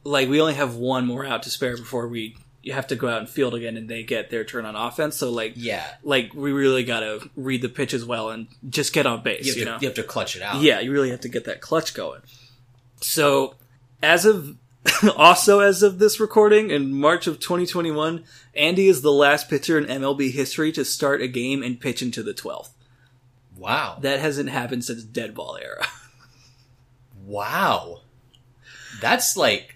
like 0.03 0.27
we 0.29 0.41
only 0.41 0.55
have 0.55 0.75
one 0.75 1.05
more 1.05 1.25
out 1.25 1.43
to 1.43 1.49
spare 1.51 1.77
before 1.77 2.07
we 2.07 2.35
you 2.63 2.73
have 2.73 2.87
to 2.87 2.95
go 2.95 3.07
out 3.07 3.19
and 3.19 3.29
field 3.29 3.55
again, 3.55 3.75
and 3.77 3.89
they 3.89 4.03
get 4.03 4.29
their 4.29 4.43
turn 4.43 4.65
on 4.65 4.75
offense. 4.75 5.17
So 5.17 5.31
like, 5.31 5.53
yeah, 5.55 5.85
like 6.03 6.33
we 6.33 6.51
really 6.51 6.83
got 6.83 6.99
to 7.01 7.29
read 7.35 7.61
the 7.61 7.69
pitches 7.69 8.05
well 8.05 8.29
and 8.29 8.47
just 8.69 8.93
get 8.93 9.05
on 9.05 9.23
base. 9.23 9.45
you 9.45 9.51
have, 9.51 9.57
You, 9.57 9.65
to, 9.65 9.71
know, 9.71 9.77
you 9.81 9.87
have 9.87 9.95
to 9.95 10.03
clutch 10.03 10.35
it 10.35 10.41
out. 10.41 10.61
yeah, 10.61 10.79
you 10.79 10.91
really 10.91 11.09
have 11.09 11.21
to 11.21 11.29
get 11.29 11.45
that 11.45 11.61
clutch 11.61 11.93
going. 11.93 12.21
So 13.01 13.55
as 14.03 14.25
of 14.25 14.57
also 15.15 15.59
as 15.59 15.83
of 15.83 15.99
this 15.99 16.19
recording 16.19 16.69
in 16.71 16.93
March 16.93 17.27
of 17.27 17.39
2021, 17.39 18.23
Andy 18.55 18.87
is 18.87 19.01
the 19.01 19.11
last 19.11 19.49
pitcher 19.49 19.77
in 19.77 19.85
MLB 19.85 20.31
history 20.31 20.71
to 20.71 20.83
start 20.85 21.21
a 21.21 21.27
game 21.27 21.61
and 21.63 21.79
pitch 21.79 22.01
into 22.01 22.21
the 22.23 22.33
12th. 22.33 22.69
Wow. 23.55 23.97
That 24.01 24.19
hasn't 24.19 24.49
happened 24.49 24.83
since 24.83 25.03
dead 25.03 25.33
ball 25.35 25.57
era. 25.61 25.85
Wow. 27.23 28.01
That's 28.99 29.37
like 29.37 29.70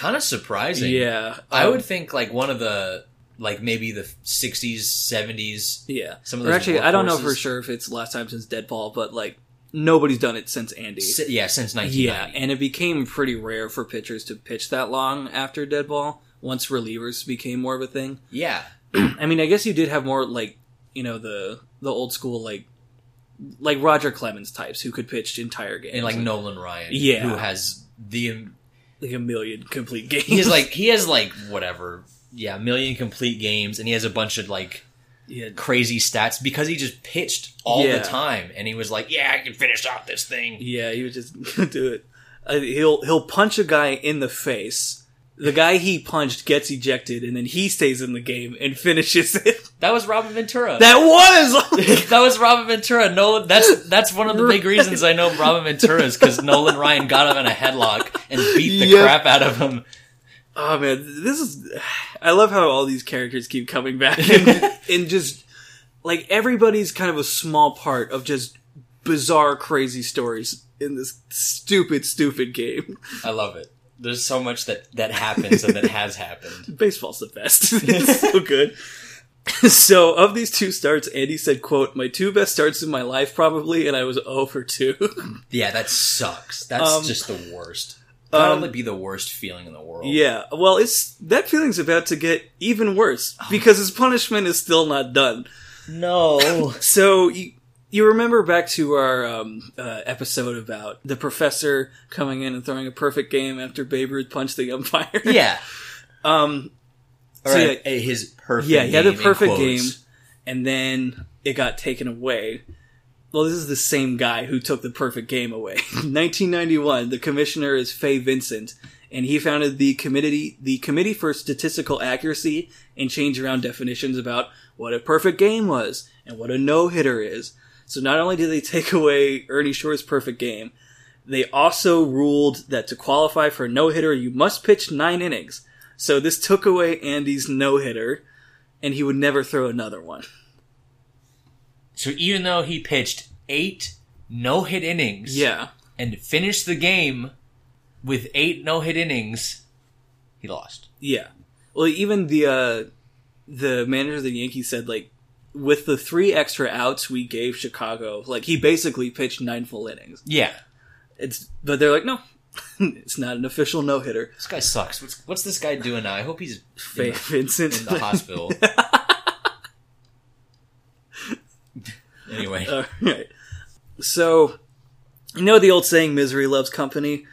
kind 0.00 0.16
of 0.16 0.22
surprising. 0.22 0.90
yeah, 0.90 1.38
I 1.52 1.64
um, 1.64 1.72
would 1.72 1.84
think 1.84 2.14
like 2.14 2.32
one 2.32 2.48
of 2.48 2.58
the 2.58 3.04
like 3.38 3.62
maybe 3.62 3.92
the 3.92 4.02
60s, 4.24 4.80
70s. 4.80 5.84
Yeah. 5.86 6.16
Some 6.22 6.40
of 6.40 6.46
or 6.46 6.50
those 6.50 6.56
actually, 6.56 6.80
I 6.80 6.90
don't 6.90 7.06
know 7.06 7.18
for 7.18 7.34
sure 7.34 7.58
if 7.58 7.68
it's 7.68 7.88
the 7.88 7.94
last 7.94 8.12
time 8.12 8.28
since 8.28 8.46
Deadball, 8.46 8.94
but 8.94 9.14
like 9.14 9.38
nobody's 9.72 10.18
done 10.18 10.36
it 10.36 10.48
since 10.48 10.72
Andy. 10.72 11.00
Si- 11.00 11.32
Yeah, 11.32 11.46
since 11.46 11.74
Yeah, 11.74 12.30
and 12.34 12.50
it 12.50 12.58
became 12.58 13.06
pretty 13.06 13.34
rare 13.34 13.68
for 13.68 13.84
pitchers 13.84 14.24
to 14.24 14.34
pitch 14.34 14.70
that 14.70 14.90
long 14.90 15.28
after 15.28 15.66
Deadball. 15.66 16.18
Once 16.42 16.66
relievers 16.66 17.26
became 17.26 17.60
more 17.60 17.74
of 17.74 17.82
a 17.82 17.86
thing. 17.86 18.18
Yeah. 18.30 18.62
I 18.94 19.26
mean, 19.26 19.40
I 19.40 19.46
guess 19.46 19.66
you 19.66 19.74
did 19.74 19.88
have 19.90 20.04
more 20.06 20.24
like 20.24 20.56
you 20.94 21.02
know 21.02 21.18
the 21.18 21.60
the 21.82 21.90
old 21.90 22.12
school 22.12 22.42
like 22.42 22.64
like 23.58 23.78
Roger 23.80 24.10
Clemens 24.10 24.50
types 24.50 24.80
who 24.80 24.90
could 24.90 25.08
pitch 25.08 25.38
entire 25.38 25.78
games 25.78 25.94
And 25.94 26.04
like 26.04 26.16
Nolan 26.16 26.58
Ryan. 26.58 26.90
Yeah. 26.92 27.20
Who 27.20 27.36
has 27.36 27.84
the 27.98 28.48
like 29.00 29.12
a 29.12 29.18
million 29.18 29.62
complete 29.64 30.08
games. 30.08 30.24
he 30.24 30.38
has 30.38 30.48
like 30.48 30.66
he 30.70 30.88
has 30.88 31.06
like 31.08 31.32
whatever. 31.48 32.04
Yeah, 32.32 32.56
a 32.56 32.58
million 32.60 32.94
complete 32.94 33.40
games 33.40 33.78
and 33.78 33.88
he 33.88 33.94
has 33.94 34.04
a 34.04 34.10
bunch 34.10 34.38
of 34.38 34.48
like 34.48 34.84
yeah, 35.26 35.50
crazy 35.50 35.98
stats 35.98 36.42
because 36.42 36.66
he 36.68 36.76
just 36.76 37.02
pitched 37.02 37.54
all 37.64 37.84
Yeah. 37.84 37.98
the 37.98 38.04
time 38.04 38.50
and 38.56 38.66
he 38.68 38.74
was 38.74 38.90
like, 38.90 39.10
"Yeah, 39.10 39.32
I 39.34 39.38
can 39.38 39.52
finish 39.54 39.86
off 39.86 40.06
this 40.06 40.24
thing." 40.24 40.58
Yeah, 40.60 40.90
he 40.92 41.02
would 41.02 41.12
just 41.12 41.34
do 41.70 41.92
it. 41.92 42.04
Uh, 42.46 42.58
he'll 42.60 43.02
he'll 43.02 43.22
punch 43.26 43.58
a 43.58 43.64
guy 43.64 43.90
in 43.90 44.20
the 44.20 44.28
face. 44.28 44.99
The 45.42 45.52
guy 45.52 45.78
he 45.78 45.98
punched 45.98 46.44
gets 46.44 46.70
ejected, 46.70 47.24
and 47.24 47.34
then 47.34 47.46
he 47.46 47.70
stays 47.70 48.02
in 48.02 48.12
the 48.12 48.20
game 48.20 48.56
and 48.60 48.76
finishes 48.78 49.34
it. 49.34 49.56
That 49.80 49.94
was 49.94 50.06
Robin 50.06 50.34
Ventura. 50.34 50.76
That 50.78 50.98
was 50.98 51.70
that 52.10 52.20
was 52.20 52.38
Robin 52.38 52.66
Ventura. 52.66 53.08
Nolan. 53.14 53.48
That's 53.48 53.88
that's 53.88 54.12
one 54.12 54.28
of 54.28 54.36
the 54.36 54.46
big 54.46 54.66
reasons 54.66 55.02
I 55.02 55.14
know 55.14 55.34
Robin 55.36 55.64
Ventura 55.64 56.02
is 56.02 56.18
because 56.18 56.42
Nolan 56.42 56.76
Ryan 56.76 57.08
got 57.08 57.30
him 57.34 57.38
in 57.38 57.46
a 57.46 57.54
headlock 57.54 58.14
and 58.28 58.38
beat 58.54 58.78
the 58.78 58.86
Yep. 58.88 59.02
crap 59.02 59.24
out 59.24 59.42
of 59.42 59.56
him. 59.56 59.86
oh 60.54 60.78
man, 60.78 61.02
this 61.24 61.40
is. 61.40 61.72
I 62.20 62.32
love 62.32 62.50
how 62.50 62.68
all 62.68 62.84
these 62.84 63.02
characters 63.02 63.48
keep 63.48 63.68
coming 63.68 63.96
back 63.96 64.18
and, 64.18 64.70
and 64.90 65.08
just 65.08 65.46
like 66.02 66.26
everybody's 66.28 66.92
kind 66.92 67.08
of 67.08 67.16
a 67.16 67.24
small 67.24 67.74
part 67.74 68.10
of 68.12 68.24
just 68.24 68.58
bizarre, 69.04 69.56
crazy 69.56 70.02
stories 70.02 70.66
in 70.78 70.96
this 70.96 71.22
stupid, 71.30 72.04
stupid 72.04 72.52
game. 72.52 72.98
I 73.24 73.30
love 73.30 73.56
it. 73.56 73.72
There's 74.00 74.24
so 74.24 74.42
much 74.42 74.64
that 74.64 74.90
that 74.94 75.12
happens 75.12 75.62
and 75.62 75.74
that 75.76 75.84
has 75.90 76.16
happened. 76.16 76.76
Baseball's 76.78 77.18
the 77.18 77.26
best. 77.28 77.72
it's 77.72 78.20
so 78.20 78.40
good. 78.40 78.76
So 79.46 80.14
of 80.14 80.34
these 80.34 80.50
two 80.50 80.70
starts, 80.70 81.08
Andy 81.08 81.36
said, 81.38 81.62
"quote 81.62 81.96
My 81.96 82.08
two 82.08 82.30
best 82.30 82.52
starts 82.52 82.82
in 82.82 82.90
my 82.90 83.00
life, 83.02 83.34
probably, 83.34 83.88
and 83.88 83.96
I 83.96 84.04
was 84.04 84.16
0 84.16 84.44
for 84.46 84.62
two. 84.62 84.94
Yeah, 85.50 85.70
that 85.70 85.88
sucks. 85.88 86.66
That's 86.66 86.88
Um, 86.90 87.04
just 87.04 87.26
the 87.26 87.50
worst. 87.52 87.98
That'd 88.30 88.62
um, 88.62 88.70
be 88.70 88.82
the 88.82 88.94
worst 88.94 89.32
feeling 89.32 89.66
in 89.66 89.72
the 89.72 89.80
world. 89.80 90.04
yeah, 90.12 90.44
well, 90.52 90.76
it's 90.76 91.14
that 91.22 91.48
feeling's 91.48 91.78
about 91.78 92.06
to 92.06 92.16
get 92.16 92.50
even 92.60 92.94
worse 92.94 93.36
because 93.50 93.78
his 93.78 93.90
punishment 93.90 94.46
is 94.46 94.60
still 94.60 94.84
not 94.86 95.14
done. 95.14 95.46
No. 95.88 96.72
So 96.80 97.28
you 97.28 97.52
you 97.90 98.06
remember 98.06 98.42
back 98.42 98.68
to 98.68 98.92
our 98.94 99.26
um, 99.26 99.72
uh, 99.78 100.00
episode 100.06 100.56
about 100.56 101.00
the 101.04 101.16
professor 101.16 101.90
coming 102.08 102.42
in 102.42 102.54
and 102.54 102.64
throwing 102.64 102.86
a 102.86 102.90
perfect 102.92 103.30
game 103.30 103.58
after 103.60 103.84
Babe 103.84 104.10
Ruth 104.12 104.30
punched 104.30 104.56
the 104.56 104.72
umpire? 104.72 105.20
yeah. 105.24 105.58
Um. 106.22 106.70
Or 107.46 107.52
So, 107.52 107.58
yeah, 107.58 107.90
his 107.92 108.34
perfect. 108.36 108.68
yeah, 108.70 108.82
he 108.84 108.92
had 108.92 109.06
a 109.06 109.12
game 109.12 109.22
perfect 109.22 109.56
game, 109.56 109.80
and 110.46 110.66
then 110.66 111.24
it 111.46 111.54
got 111.54 111.78
taken 111.78 112.06
away. 112.06 112.60
Well, 113.32 113.44
this 113.44 113.54
is 113.54 113.68
the 113.68 113.76
same 113.76 114.18
guy 114.18 114.44
who 114.44 114.60
took 114.60 114.82
the 114.82 114.90
perfect 114.90 115.28
game 115.28 115.50
away. 115.50 115.74
1991. 115.94 117.08
The 117.08 117.18
commissioner 117.18 117.74
is 117.74 117.90
Fay 117.90 118.18
Vincent, 118.18 118.74
and 119.10 119.24
he 119.24 119.38
founded 119.38 119.78
the 119.78 119.94
committee, 119.94 120.58
the 120.60 120.76
Committee 120.78 121.14
for 121.14 121.32
Statistical 121.32 122.02
Accuracy, 122.02 122.68
and 122.98 123.08
changed 123.08 123.40
around 123.40 123.62
definitions 123.62 124.18
about 124.18 124.48
what 124.76 124.92
a 124.92 124.98
perfect 124.98 125.38
game 125.38 125.68
was 125.68 126.06
and 126.26 126.38
what 126.38 126.50
a 126.50 126.58
no 126.58 126.88
hitter 126.88 127.22
is. 127.22 127.54
So 127.90 128.00
not 128.00 128.20
only 128.20 128.36
did 128.36 128.50
they 128.50 128.60
take 128.60 128.92
away 129.00 129.46
Ernie 129.48 129.72
Shore's 129.72 130.00
perfect 130.02 130.38
game, 130.38 130.70
they 131.26 131.44
also 131.50 132.04
ruled 132.04 132.68
that 132.68 132.86
to 132.88 132.94
qualify 132.96 133.50
for 133.50 133.64
a 133.64 133.68
no 133.68 133.88
hitter, 133.88 134.12
you 134.14 134.30
must 134.30 134.62
pitch 134.62 134.92
nine 134.92 135.20
innings. 135.20 135.62
So 135.96 136.20
this 136.20 136.38
took 136.38 136.64
away 136.64 137.00
Andy's 137.00 137.48
no 137.48 137.78
hitter, 137.78 138.22
and 138.80 138.94
he 138.94 139.02
would 139.02 139.16
never 139.16 139.42
throw 139.42 139.66
another 139.68 140.00
one. 140.00 140.22
So 141.94 142.10
even 142.10 142.44
though 142.44 142.62
he 142.62 142.78
pitched 142.80 143.28
eight 143.48 143.94
no 144.28 144.62
hit 144.62 144.84
innings, 144.84 145.36
Yeah. 145.36 145.68
and 145.98 146.16
finished 146.20 146.66
the 146.66 146.76
game 146.76 147.32
with 148.04 148.28
eight 148.34 148.62
no 148.64 148.80
hit 148.80 148.96
innings, 148.96 149.62
he 150.38 150.46
lost. 150.46 150.86
Yeah. 151.00 151.28
Well, 151.74 151.88
even 151.88 152.28
the 152.28 152.46
uh, 152.46 152.84
the 153.48 153.84
manager 153.86 154.16
of 154.18 154.22
the 154.22 154.30
Yankees 154.30 154.68
said 154.70 154.88
like, 154.88 155.10
with 155.54 155.86
the 155.86 155.96
three 155.96 156.32
extra 156.32 156.68
outs 156.68 157.10
we 157.10 157.26
gave 157.26 157.56
Chicago, 157.56 158.22
like 158.26 158.44
he 158.44 158.56
basically 158.56 159.10
pitched 159.10 159.40
nine 159.40 159.64
full 159.64 159.86
innings. 159.86 160.22
Yeah, 160.24 160.52
It's 161.18 161.48
but 161.64 161.78
they're 161.78 161.90
like, 161.90 162.04
no, 162.04 162.20
it's 162.80 163.18
not 163.18 163.36
an 163.36 163.44
official 163.44 163.82
no 163.82 164.00
hitter. 164.00 164.32
this 164.36 164.46
guy 164.46 164.60
sucks. 164.60 165.02
What's 165.02 165.26
what's 165.26 165.42
this 165.42 165.58
guy 165.58 165.76
doing 165.76 166.04
now? 166.04 166.14
I 166.14 166.22
hope 166.22 166.40
he's 166.40 166.62
in 166.96 167.06
the, 167.06 167.10
Vincent 167.12 167.80
in 167.80 167.86
the 167.86 167.98
hospital. 167.98 168.52
anyway, 172.32 172.66
All 172.66 172.84
right. 173.00 173.26
So, 174.00 174.58
you 175.34 175.42
know 175.42 175.58
the 175.58 175.70
old 175.70 175.86
saying, 175.86 176.14
"Misery 176.14 176.46
loves 176.46 176.70
company." 176.70 177.26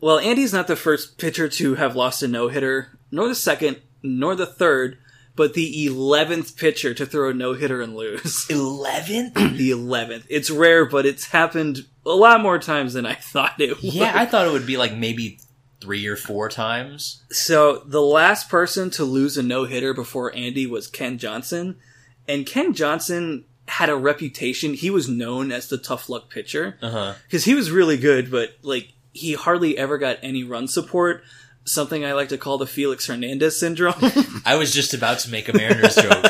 Well, 0.00 0.18
Andy's 0.18 0.52
not 0.52 0.66
the 0.66 0.74
first 0.76 1.16
pitcher 1.16 1.48
to 1.48 1.76
have 1.76 1.94
lost 1.94 2.24
a 2.24 2.28
no 2.28 2.48
hitter, 2.48 2.98
nor 3.12 3.28
the 3.28 3.36
second, 3.36 3.80
nor 4.02 4.34
the 4.34 4.46
third, 4.46 4.98
but 5.36 5.54
the 5.54 5.86
eleventh 5.86 6.56
pitcher 6.56 6.92
to 6.94 7.06
throw 7.06 7.30
a 7.30 7.34
no 7.34 7.54
hitter 7.54 7.80
and 7.80 7.96
lose. 7.96 8.46
eleventh. 8.50 9.34
the 9.34 9.70
eleventh. 9.70 10.26
It's 10.28 10.50
rare, 10.50 10.84
but 10.86 11.06
it's 11.06 11.26
happened 11.26 11.86
a 12.04 12.10
lot 12.10 12.40
more 12.40 12.58
times 12.58 12.94
than 12.94 13.06
I 13.06 13.14
thought 13.14 13.60
it 13.60 13.70
would. 13.82 13.94
Yeah, 13.94 14.12
I 14.14 14.26
thought 14.26 14.46
it 14.46 14.52
would 14.52 14.66
be 14.66 14.76
like 14.76 14.94
maybe 14.94 15.38
three 15.80 16.06
or 16.06 16.16
four 16.16 16.48
times. 16.48 17.22
So 17.30 17.78
the 17.86 18.00
last 18.02 18.48
person 18.48 18.90
to 18.90 19.04
lose 19.04 19.36
a 19.36 19.42
no 19.42 19.64
hitter 19.64 19.92
before 19.94 20.34
Andy 20.34 20.66
was 20.66 20.86
Ken 20.86 21.18
Johnson, 21.18 21.76
and 22.28 22.46
Ken 22.46 22.72
Johnson 22.72 23.44
had 23.68 23.88
a 23.88 23.96
reputation. 23.96 24.74
He 24.74 24.90
was 24.90 25.08
known 25.08 25.50
as 25.52 25.68
the 25.68 25.78
tough 25.78 26.08
luck 26.08 26.28
pitcher 26.30 26.76
Uh 26.82 26.90
huh. 26.90 27.14
because 27.24 27.44
he 27.44 27.54
was 27.54 27.70
really 27.70 27.96
good, 27.96 28.30
but 28.30 28.50
like 28.62 28.92
he 29.12 29.34
hardly 29.34 29.76
ever 29.78 29.98
got 29.98 30.18
any 30.22 30.44
run 30.44 30.66
support. 30.68 31.22
Something 31.64 32.04
I 32.04 32.12
like 32.12 32.28
to 32.30 32.38
call 32.38 32.58
the 32.58 32.66
Felix 32.66 33.06
Hernandez 33.06 33.58
syndrome. 33.58 33.94
I 34.44 34.56
was 34.56 34.72
just 34.72 34.94
about 34.94 35.20
to 35.20 35.30
make 35.30 35.48
a 35.48 35.56
Mariners 35.56 35.94
joke. 35.94 36.26